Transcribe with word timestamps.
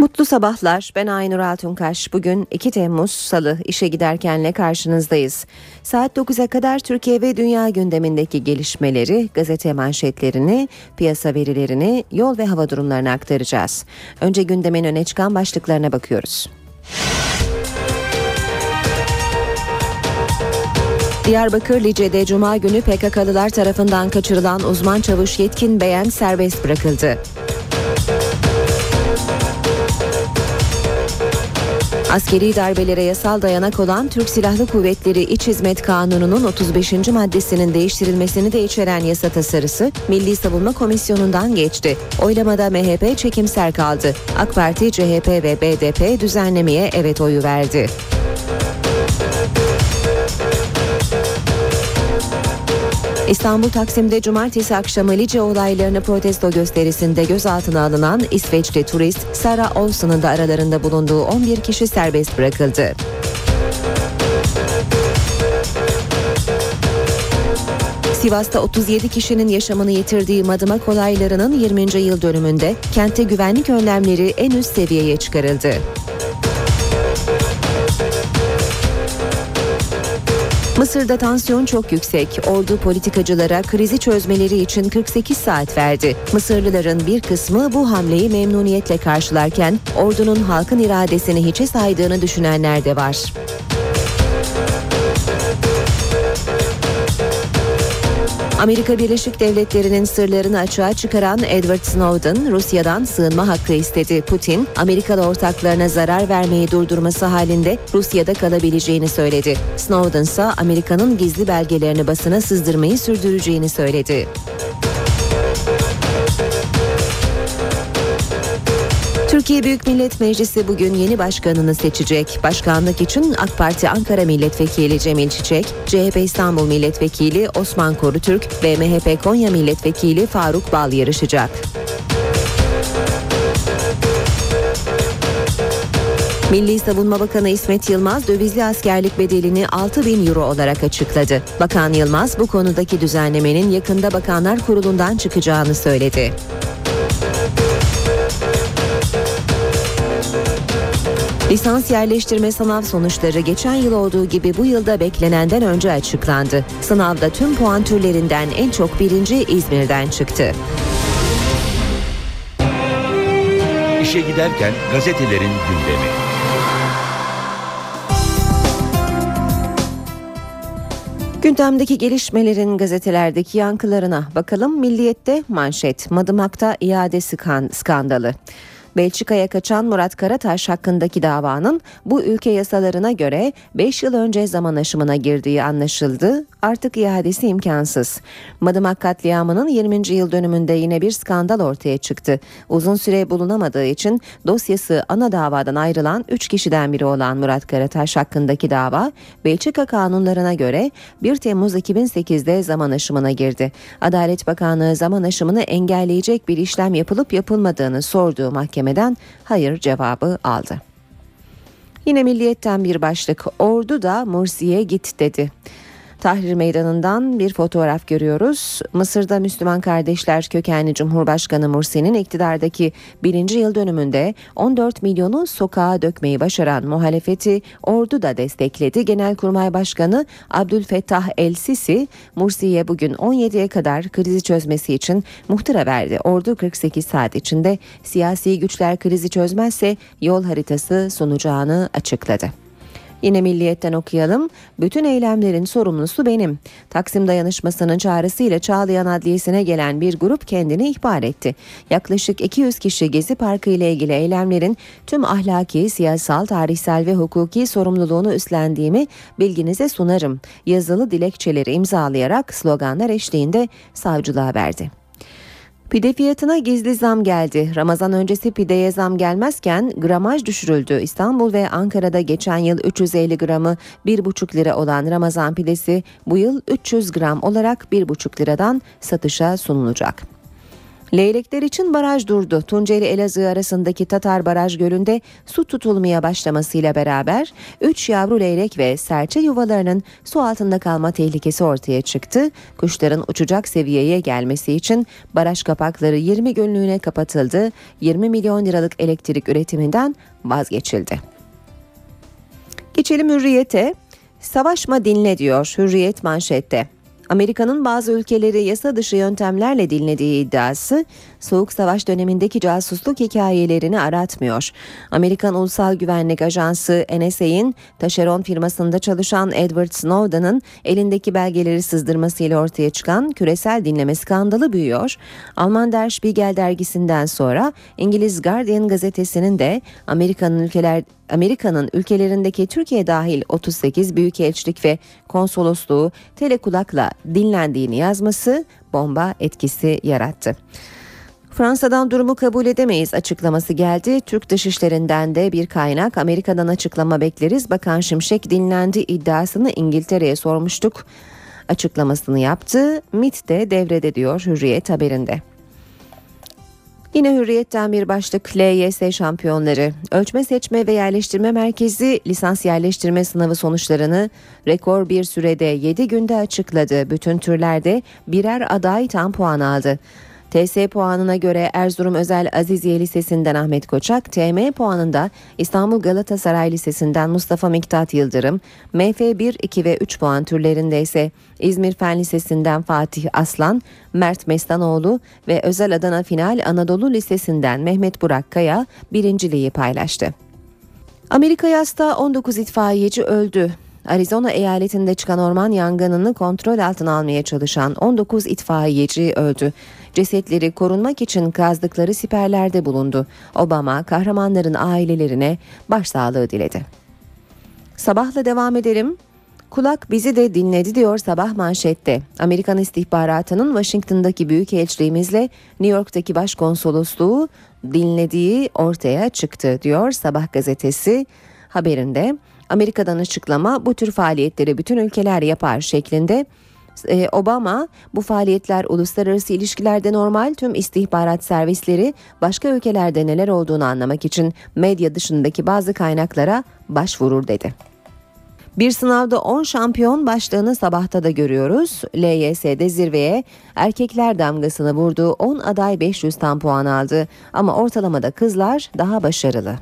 Mutlu 0.00 0.24
sabahlar. 0.24 0.92
Ben 0.96 1.06
Aynur 1.06 1.38
Altunkaş. 1.38 2.12
Bugün 2.12 2.48
2 2.50 2.70
Temmuz 2.70 3.10
Salı 3.10 3.58
işe 3.64 3.88
giderkenle 3.88 4.52
karşınızdayız. 4.52 5.46
Saat 5.82 6.16
9'a 6.16 6.46
kadar 6.46 6.78
Türkiye 6.78 7.20
ve 7.20 7.36
dünya 7.36 7.68
gündemindeki 7.68 8.44
gelişmeleri, 8.44 9.28
gazete 9.34 9.72
manşetlerini, 9.72 10.68
piyasa 10.96 11.34
verilerini, 11.34 12.04
yol 12.12 12.38
ve 12.38 12.46
hava 12.46 12.68
durumlarını 12.68 13.10
aktaracağız. 13.10 13.84
Önce 14.20 14.42
gündemin 14.42 14.84
öne 14.84 15.04
çıkan 15.04 15.34
başlıklarına 15.34 15.92
bakıyoruz. 15.92 16.50
Diyarbakır 21.24 21.80
Lice'de 21.80 22.24
Cuma 22.24 22.56
günü 22.56 22.80
PKK'lılar 22.80 23.50
tarafından 23.50 24.10
kaçırılan 24.10 24.60
uzman 24.60 25.00
çavuş 25.00 25.38
Yetkin 25.38 25.80
Beyen 25.80 26.04
serbest 26.04 26.64
bırakıldı. 26.64 27.18
Askeri 32.12 32.56
darbelere 32.56 33.02
yasal 33.02 33.42
dayanak 33.42 33.80
olan 33.80 34.08
Türk 34.08 34.28
Silahlı 34.28 34.66
Kuvvetleri 34.66 35.22
İç 35.22 35.46
Hizmet 35.46 35.82
Kanunu'nun 35.82 36.44
35. 36.44 36.92
maddesinin 36.92 37.74
değiştirilmesini 37.74 38.52
de 38.52 38.64
içeren 38.64 39.00
yasa 39.00 39.28
tasarısı 39.28 39.92
Milli 40.08 40.36
Savunma 40.36 40.72
Komisyonu'ndan 40.72 41.54
geçti. 41.54 41.96
Oylamada 42.22 42.70
MHP 42.70 43.18
çekimser 43.18 43.72
kaldı. 43.72 44.14
AK 44.38 44.54
Parti, 44.54 44.92
CHP 44.92 45.28
ve 45.28 45.58
BDP 45.60 46.20
düzenlemeye 46.20 46.90
evet 46.94 47.20
oyu 47.20 47.42
verdi. 47.42 47.86
İstanbul 53.30 53.68
Taksim'de 53.68 54.20
cumartesi 54.20 54.76
akşamı 54.76 55.12
Lice 55.12 55.40
olaylarını 55.40 56.00
protesto 56.00 56.50
gösterisinde 56.50 57.24
gözaltına 57.24 57.80
alınan 57.84 58.22
İsveçli 58.30 58.84
turist 58.84 59.36
Sarah 59.36 59.76
Olsen'ın 59.76 60.22
da 60.22 60.28
aralarında 60.28 60.82
bulunduğu 60.82 61.22
11 61.22 61.56
kişi 61.56 61.86
serbest 61.86 62.38
bırakıldı. 62.38 62.94
Sivas'ta 68.14 68.60
37 68.60 69.08
kişinin 69.08 69.48
yaşamını 69.48 69.90
yitirdiği 69.90 70.44
Madımak 70.44 70.88
olaylarının 70.88 71.60
20. 71.60 72.00
yıl 72.00 72.22
dönümünde 72.22 72.74
kentte 72.94 73.22
güvenlik 73.22 73.70
önlemleri 73.70 74.34
en 74.36 74.50
üst 74.50 74.74
seviyeye 74.74 75.16
çıkarıldı. 75.16 75.74
Mısır'da 80.80 81.16
tansiyon 81.16 81.64
çok 81.66 81.92
yüksek. 81.92 82.40
Ordu 82.46 82.76
politikacılara 82.76 83.62
krizi 83.62 83.98
çözmeleri 83.98 84.58
için 84.58 84.88
48 84.88 85.36
saat 85.36 85.76
verdi. 85.76 86.16
Mısırlıların 86.32 87.06
bir 87.06 87.20
kısmı 87.20 87.72
bu 87.72 87.90
hamleyi 87.90 88.28
memnuniyetle 88.28 88.98
karşılarken 88.98 89.78
ordunun 89.96 90.36
halkın 90.36 90.78
iradesini 90.78 91.46
hiçe 91.46 91.66
saydığını 91.66 92.22
düşünenler 92.22 92.84
de 92.84 92.96
var. 92.96 93.32
Amerika 98.60 98.98
Birleşik 98.98 99.40
Devletleri'nin 99.40 100.04
sırlarını 100.04 100.58
açığa 100.58 100.92
çıkaran 100.92 101.38
Edward 101.48 101.82
Snowden 101.82 102.52
Rusya'dan 102.52 103.04
sığınma 103.04 103.48
hakkı 103.48 103.72
istedi. 103.72 104.22
Putin, 104.22 104.68
Amerikalı 104.76 105.26
ortaklarına 105.26 105.88
zarar 105.88 106.28
vermeyi 106.28 106.70
durdurması 106.70 107.26
halinde 107.26 107.78
Rusya'da 107.94 108.34
kalabileceğini 108.34 109.08
söyledi. 109.08 109.56
Snowden 109.76 110.22
ise 110.22 110.42
Amerika'nın 110.42 111.18
gizli 111.18 111.48
belgelerini 111.48 112.06
basına 112.06 112.40
sızdırmayı 112.40 112.98
sürdüreceğini 112.98 113.68
söyledi. 113.68 114.28
Türkiye 119.50 119.64
Büyük 119.64 119.86
Millet 119.86 120.20
Meclisi 120.20 120.68
bugün 120.68 120.94
yeni 120.94 121.18
başkanını 121.18 121.74
seçecek. 121.74 122.38
Başkanlık 122.42 123.00
için 123.00 123.34
AK 123.38 123.58
Parti 123.58 123.88
Ankara 123.88 124.24
Milletvekili 124.24 125.00
Cemil 125.00 125.28
Çiçek, 125.28 125.66
CHP 125.86 126.16
İstanbul 126.16 126.66
Milletvekili 126.66 127.48
Osman 127.54 127.94
Korutürk 127.94 128.64
ve 128.64 128.76
MHP 128.76 129.22
Konya 129.24 129.50
Milletvekili 129.50 130.26
Faruk 130.26 130.72
Bal 130.72 130.92
yarışacak. 130.92 131.50
Milli 136.50 136.78
Savunma 136.78 137.20
Bakanı 137.20 137.48
İsmet 137.48 137.90
Yılmaz 137.90 138.28
dövizli 138.28 138.64
askerlik 138.64 139.18
bedelini 139.18 139.68
6 139.68 140.06
bin 140.06 140.26
euro 140.26 140.44
olarak 140.44 140.84
açıkladı. 140.84 141.42
Bakan 141.60 141.92
Yılmaz 141.92 142.38
bu 142.38 142.46
konudaki 142.46 143.00
düzenlemenin 143.00 143.70
yakında 143.70 144.12
Bakanlar 144.12 144.66
Kurulu'ndan 144.66 145.16
çıkacağını 145.16 145.74
söyledi. 145.74 146.32
Lisans 151.50 151.90
yerleştirme 151.90 152.52
sınav 152.52 152.82
sonuçları 152.82 153.40
geçen 153.40 153.74
yıl 153.74 153.92
olduğu 153.92 154.24
gibi 154.24 154.56
bu 154.56 154.64
yılda 154.64 155.00
beklenenden 155.00 155.62
önce 155.62 155.92
açıklandı. 155.92 156.64
Sınavda 156.80 157.28
tüm 157.28 157.56
puan 157.56 157.84
türlerinden 157.84 158.48
en 158.56 158.70
çok 158.70 159.00
birinci 159.00 159.36
İzmir'den 159.36 160.08
çıktı. 160.08 160.52
İşe 164.02 164.20
giderken 164.20 164.72
gazetelerin 164.92 165.50
gündemi. 165.68 166.10
Gündemdeki 171.42 171.98
gelişmelerin 171.98 172.78
gazetelerdeki 172.78 173.58
yankılarına 173.58 174.28
bakalım. 174.34 174.80
Milliyet'te 174.80 175.44
manşet 175.48 176.10
Madımak'ta 176.10 176.76
iade 176.80 177.20
skandalı. 177.72 178.34
Belçika'ya 178.96 179.48
kaçan 179.48 179.84
Murat 179.84 180.16
Karataş 180.16 180.68
hakkındaki 180.68 181.22
davanın 181.22 181.80
bu 182.06 182.22
ülke 182.22 182.50
yasalarına 182.50 183.12
göre 183.12 183.52
5 183.74 184.02
yıl 184.02 184.14
önce 184.14 184.46
zaman 184.46 184.76
aşımına 184.76 185.16
girdiği 185.16 185.62
anlaşıldı. 185.62 186.44
Artık 186.62 186.96
iadesi 186.96 187.46
imkansız. 187.46 188.20
Madımak 188.60 189.00
katliamının 189.00 189.68
20. 189.68 190.08
yıl 190.08 190.32
dönümünde 190.32 190.72
yine 190.72 191.00
bir 191.00 191.10
skandal 191.10 191.60
ortaya 191.60 191.98
çıktı. 191.98 192.40
Uzun 192.68 192.94
süre 192.94 193.30
bulunamadığı 193.30 193.84
için 193.84 194.20
dosyası 194.46 195.04
ana 195.08 195.32
davadan 195.32 195.74
ayrılan 195.74 196.24
3 196.28 196.48
kişiden 196.48 196.92
biri 196.92 197.04
olan 197.04 197.36
Murat 197.36 197.66
Karataş 197.66 198.16
hakkındaki 198.16 198.70
dava 198.70 199.12
Belçika 199.44 199.86
kanunlarına 199.86 200.54
göre 200.54 200.90
1 201.22 201.36
Temmuz 201.36 201.74
2008'de 201.74 202.62
zaman 202.62 202.90
aşımına 202.90 203.30
girdi. 203.30 203.72
Adalet 204.00 204.46
Bakanlığı 204.46 204.96
zaman 204.96 205.22
aşımını 205.22 205.60
engelleyecek 205.60 206.48
bir 206.48 206.56
işlem 206.56 206.94
yapılıp 206.94 207.32
yapılmadığını 207.32 208.02
sorduğu 208.02 208.50
mahkeme 208.50 208.79
mahkemeden 208.80 209.16
hayır 209.44 209.78
cevabı 209.78 210.38
aldı. 210.44 210.80
Yine 212.06 212.22
milliyetten 212.22 212.84
bir 212.84 213.02
başlık 213.02 213.44
ordu 213.58 214.02
da 214.02 214.24
Mursi'ye 214.24 214.82
git 214.82 215.18
dedi. 215.18 215.50
Tahrir 216.20 216.54
Meydanı'ndan 216.54 217.38
bir 217.38 217.54
fotoğraf 217.54 218.06
görüyoruz. 218.06 218.80
Mısır'da 218.92 219.40
Müslüman 219.40 219.80
Kardeşler 219.80 220.48
kökenli 220.50 220.94
Cumhurbaşkanı 220.94 221.68
Mursi'nin 221.68 222.14
iktidardaki 222.14 222.92
birinci 223.22 223.58
yıl 223.58 223.74
dönümünde 223.74 224.34
14 224.56 225.02
milyonu 225.02 225.46
sokağa 225.46 226.02
dökmeyi 226.02 226.40
başaran 226.40 226.86
muhalefeti 226.86 227.62
ordu 227.82 228.22
da 228.22 228.36
destekledi. 228.36 229.04
Genelkurmay 229.04 229.74
Başkanı 229.74 230.26
Abdülfettah 230.50 231.28
El 231.38 231.54
Sisi, 231.54 232.08
Mursi'ye 232.36 232.88
bugün 232.88 233.14
17'ye 233.14 233.68
kadar 233.68 234.08
krizi 234.08 234.42
çözmesi 234.42 234.94
için 234.94 235.24
muhtıra 235.48 235.86
verdi. 235.86 236.18
Ordu 236.24 236.56
48 236.56 237.06
saat 237.06 237.36
içinde 237.36 237.78
siyasi 238.02 238.58
güçler 238.58 238.96
krizi 238.96 239.30
çözmezse 239.30 239.96
yol 240.20 240.44
haritası 240.44 241.08
sunacağını 241.10 241.88
açıkladı. 241.94 242.59
Yine 243.22 243.40
Milliyet'ten 243.40 243.92
okuyalım. 243.92 244.48
Bütün 244.80 245.04
eylemlerin 245.04 245.64
sorumlusu 245.64 246.26
benim. 246.26 246.58
Taksim 246.90 247.28
dayanışmasının 247.28 247.98
çağrısıyla 247.98 248.58
Çağlayan 248.58 249.06
Adliyesi'ne 249.06 249.62
gelen 249.62 250.00
bir 250.00 250.18
grup 250.18 250.46
kendini 250.46 250.90
ihbar 250.90 251.22
etti. 251.22 251.54
Yaklaşık 251.90 252.40
200 252.40 252.78
kişi 252.78 253.10
Gezi 253.10 253.34
Parkı 253.34 253.70
ile 253.70 253.92
ilgili 253.92 254.12
eylemlerin 254.12 254.76
tüm 255.06 255.24
ahlaki, 255.24 255.90
siyasal, 255.90 256.46
tarihsel 256.46 257.06
ve 257.06 257.14
hukuki 257.14 257.66
sorumluluğunu 257.66 258.34
üstlendiğimi 258.34 259.06
bilginize 259.38 259.88
sunarım. 259.88 260.40
Yazılı 260.66 261.10
dilekçeleri 261.10 261.72
imzalayarak 261.72 262.54
sloganlar 262.54 263.10
eşliğinde 263.10 263.68
savcılığa 263.94 264.54
verdi. 264.54 264.99
Pide 265.90 266.12
fiyatına 266.12 266.58
gizli 266.58 266.94
zam 266.94 267.24
geldi. 267.24 267.72
Ramazan 267.76 268.12
öncesi 268.12 268.50
pideye 268.50 268.92
zam 268.92 269.18
gelmezken 269.18 269.90
gramaj 269.96 270.44
düşürüldü. 270.44 271.00
İstanbul 271.02 271.52
ve 271.52 271.68
Ankara'da 271.68 272.20
geçen 272.20 272.56
yıl 272.56 272.78
350 272.84 273.38
gramı 273.38 273.76
1,5 274.06 274.56
lira 274.56 274.76
olan 274.76 275.10
Ramazan 275.10 275.54
pidesi 275.54 276.02
bu 276.26 276.38
yıl 276.38 276.60
300 276.68 277.12
gram 277.12 277.42
olarak 277.42 277.86
1,5 277.92 278.40
liradan 278.40 278.82
satışa 279.00 279.56
sunulacak. 279.56 280.39
Leylekler 281.14 281.62
için 281.62 281.94
baraj 281.94 282.26
durdu. 282.26 282.62
Tunceli 282.62 283.04
Elazığ 283.04 283.48
arasındaki 283.48 284.04
Tatar 284.06 284.46
Baraj 284.46 284.78
Gölü'nde 284.78 285.20
su 285.46 285.64
tutulmaya 285.64 286.22
başlamasıyla 286.22 286.94
beraber 286.94 287.52
3 287.80 288.08
yavru 288.08 288.40
leylek 288.40 288.78
ve 288.78 288.96
serçe 288.96 289.40
yuvalarının 289.40 290.02
su 290.24 290.40
altında 290.40 290.78
kalma 290.78 291.10
tehlikesi 291.10 291.64
ortaya 291.64 292.02
çıktı. 292.02 292.50
Kuşların 292.76 293.24
uçacak 293.28 293.68
seviyeye 293.68 294.20
gelmesi 294.20 294.72
için 294.72 295.06
baraj 295.34 295.62
kapakları 295.62 296.16
20 296.16 296.54
günlüğüne 296.54 296.98
kapatıldı. 296.98 297.70
20 298.00 298.30
milyon 298.30 298.66
liralık 298.66 298.92
elektrik 298.98 299.48
üretiminden 299.48 300.14
vazgeçildi. 300.44 301.20
Geçelim 302.94 303.28
hürriyete. 303.30 303.94
Savaşma 304.40 305.04
dinle 305.04 305.38
diyor 305.38 305.74
Hürriyet 305.78 306.24
manşette. 306.24 306.99
Amerika'nın 307.30 307.84
bazı 307.84 308.12
ülkeleri 308.12 308.62
yasa 308.62 308.96
dışı 308.96 309.16
yöntemlerle 309.16 309.90
dinlediği 309.90 310.44
iddiası 310.44 311.04
Soğuk 311.40 311.72
Savaş 311.72 312.08
dönemindeki 312.08 312.60
casusluk 312.60 313.20
hikayelerini 313.20 314.00
aratmıyor. 314.00 314.70
Amerikan 315.10 315.54
Ulusal 315.54 315.94
Güvenlik 315.94 316.42
Ajansı 316.42 317.06
NSA'in 317.18 317.74
taşeron 317.98 318.42
firmasında 318.42 318.98
çalışan 318.98 319.52
Edward 319.52 319.92
Snowden'ın 319.92 320.62
elindeki 320.84 321.34
belgeleri 321.34 321.82
sızdırmasıyla 321.82 322.60
ortaya 322.60 322.90
çıkan 322.90 323.32
küresel 323.32 323.84
dinleme 323.84 324.14
skandalı 324.14 324.72
büyüyor. 324.72 325.16
Alman 325.56 325.92
Der 325.92 326.10
Spiegel 326.10 326.56
dergisinden 326.56 327.26
sonra 327.26 327.72
İngiliz 327.98 328.42
Guardian 328.42 328.88
gazetesinin 328.88 329.58
de 329.58 329.80
Amerika'nın 330.06 330.58
ülkeler 330.58 331.04
Amerika'nın 331.30 331.90
ülkelerindeki 331.92 332.66
Türkiye 332.66 333.06
dahil 333.06 333.42
38 333.48 334.16
büyükelçilik 334.16 334.84
ve 334.84 334.98
konsolosluğu 335.28 336.12
telekulakla 336.36 337.10
dinlendiğini 337.34 337.96
yazması 337.96 338.64
bomba 338.92 339.34
etkisi 339.40 340.00
yarattı. 340.02 340.56
Fransa'dan 341.50 342.10
durumu 342.10 342.34
kabul 342.34 342.66
edemeyiz 342.66 343.14
açıklaması 343.14 343.72
geldi. 343.72 344.20
Türk 344.20 344.50
Dışişleri'nden 344.50 345.34
de 345.34 345.52
bir 345.52 345.66
kaynak 345.66 346.18
Amerika'dan 346.18 346.68
açıklama 346.68 347.20
bekleriz. 347.20 347.70
Bakan 347.70 348.00
Şimşek 348.00 348.50
dinlendi 348.50 348.98
iddiasını 348.98 349.70
İngiltere'ye 349.76 350.36
sormuştuk. 350.36 351.06
Açıklamasını 351.68 352.38
yaptı. 352.38 353.02
MIT 353.12 353.48
de 353.48 353.70
devrede 353.70 354.14
diyor 354.14 354.40
Hürriyet 354.46 354.90
haberinde. 354.90 355.42
Yine 357.14 357.34
hürriyetten 357.34 357.92
bir 357.92 358.08
başlık 358.08 358.56
LYS 358.56 359.16
şampiyonları. 359.16 359.92
Ölçme 360.12 360.44
Seçme 360.44 360.86
ve 360.86 360.92
Yerleştirme 360.92 361.52
Merkezi 361.52 362.20
lisans 362.26 362.64
yerleştirme 362.64 363.24
sınavı 363.24 363.54
sonuçlarını 363.54 364.30
rekor 364.68 365.08
bir 365.08 365.24
sürede 365.24 365.64
7 365.64 366.08
günde 366.08 366.36
açıkladı. 366.36 367.10
Bütün 367.10 367.38
türlerde 367.38 368.02
birer 368.28 368.74
aday 368.74 369.08
tam 369.08 369.32
puan 369.32 369.60
aldı. 369.60 369.98
TS 370.50 370.86
puanına 370.90 371.36
göre 371.36 371.70
Erzurum 371.72 372.14
Özel 372.14 372.48
Aziziye 372.52 373.00
Lisesi'nden 373.00 373.54
Ahmet 373.54 373.86
Koçak, 373.86 374.32
TM 374.32 374.72
puanında 374.72 375.30
İstanbul 375.58 376.00
Galatasaray 376.00 376.72
Lisesi'nden 376.72 377.30
Mustafa 377.30 377.68
Miktat 377.68 378.14
Yıldırım, 378.14 378.60
MF 378.92 379.20
1, 379.20 379.56
2 379.62 379.84
ve 379.84 379.96
3 379.96 380.18
puan 380.18 380.44
türlerinde 380.44 381.02
ise 381.02 381.30
İzmir 381.58 381.92
Fen 381.92 382.18
Lisesi'nden 382.18 382.82
Fatih 382.82 383.26
Aslan, 383.32 383.82
Mert 384.12 384.46
Mestanoğlu 384.46 385.20
ve 385.48 385.60
Özel 385.62 385.94
Adana 385.94 386.22
Final 386.22 386.60
Anadolu 386.66 387.12
Lisesi'nden 387.12 387.80
Mehmet 387.80 388.22
Burak 388.22 388.50
Kaya 388.50 388.86
birinciliği 389.12 389.70
paylaştı. 389.70 390.34
Amerika 391.30 391.68
yasta 391.68 392.16
19 392.16 392.58
itfaiyeci 392.58 393.24
öldü. 393.24 393.70
Arizona 394.06 394.50
eyaletinde 394.50 395.14
çıkan 395.14 395.38
orman 395.38 395.70
yangınını 395.72 396.34
kontrol 396.34 396.78
altına 396.78 397.18
almaya 397.18 397.42
çalışan 397.42 397.94
19 397.94 398.46
itfaiyeci 398.46 399.32
öldü. 399.36 399.72
Cesetleri 400.14 400.72
korunmak 400.72 401.22
için 401.22 401.50
kazdıkları 401.50 402.14
siperlerde 402.14 402.84
bulundu. 402.84 403.26
Obama 403.54 404.02
kahramanların 404.02 404.74
ailelerine 404.74 405.58
başsağlığı 405.88 406.50
diledi. 406.50 406.86
Sabahla 407.96 408.44
devam 408.44 408.76
edelim. 408.76 409.16
Kulak 409.70 410.10
bizi 410.10 410.36
de 410.36 410.54
dinledi 410.54 410.94
diyor 410.94 411.18
sabah 411.18 411.56
manşette. 411.56 412.22
Amerikan 412.38 412.78
istihbaratının 412.78 413.68
Washington'daki 413.68 414.48
büyükelçiliğimizle 414.48 415.48
New 415.80 415.96
York'taki 415.96 416.34
başkonsolosluğu 416.34 417.48
dinlediği 417.92 418.70
ortaya 418.74 419.28
çıktı 419.28 419.78
diyor 419.82 420.10
sabah 420.10 420.52
gazetesi 420.52 421.26
haberinde. 421.68 422.36
Amerika'dan 422.68 423.18
açıklama 423.18 423.86
bu 423.86 423.94
tür 423.94 424.10
faaliyetleri 424.12 424.78
bütün 424.78 424.96
ülkeler 424.96 425.42
yapar 425.42 425.80
şeklinde 425.80 426.46
e, 427.08 427.28
Obama 427.32 427.88
bu 428.14 428.20
faaliyetler 428.20 428.84
uluslararası 428.84 429.52
ilişkilerde 429.52 430.12
normal 430.12 430.54
tüm 430.54 430.74
istihbarat 430.74 431.44
servisleri 431.44 432.14
başka 432.40 432.68
ülkelerde 432.68 433.26
neler 433.26 433.48
olduğunu 433.48 433.84
anlamak 433.84 434.24
için 434.24 434.54
medya 434.76 435.14
dışındaki 435.14 435.66
bazı 435.66 435.94
kaynaklara 435.94 436.64
başvurur 436.88 437.46
dedi. 437.46 437.74
Bir 438.78 438.90
sınavda 438.90 439.40
10 439.40 439.62
şampiyon 439.62 440.26
başlığını 440.26 440.76
sabahta 440.76 441.22
da 441.22 441.30
görüyoruz. 441.30 442.02
LYS'de 442.16 442.88
zirveye 442.88 443.44
erkekler 443.76 444.38
damgasını 444.38 444.92
vurdu. 444.92 445.32
10 445.38 445.58
aday 445.58 446.00
500 446.00 446.36
tam 446.36 446.58
puan 446.58 446.86
aldı 446.86 447.28
ama 447.52 447.74
ortalamada 447.74 448.30
kızlar 448.30 448.90
daha 448.98 449.22
başarılı. 449.22 449.74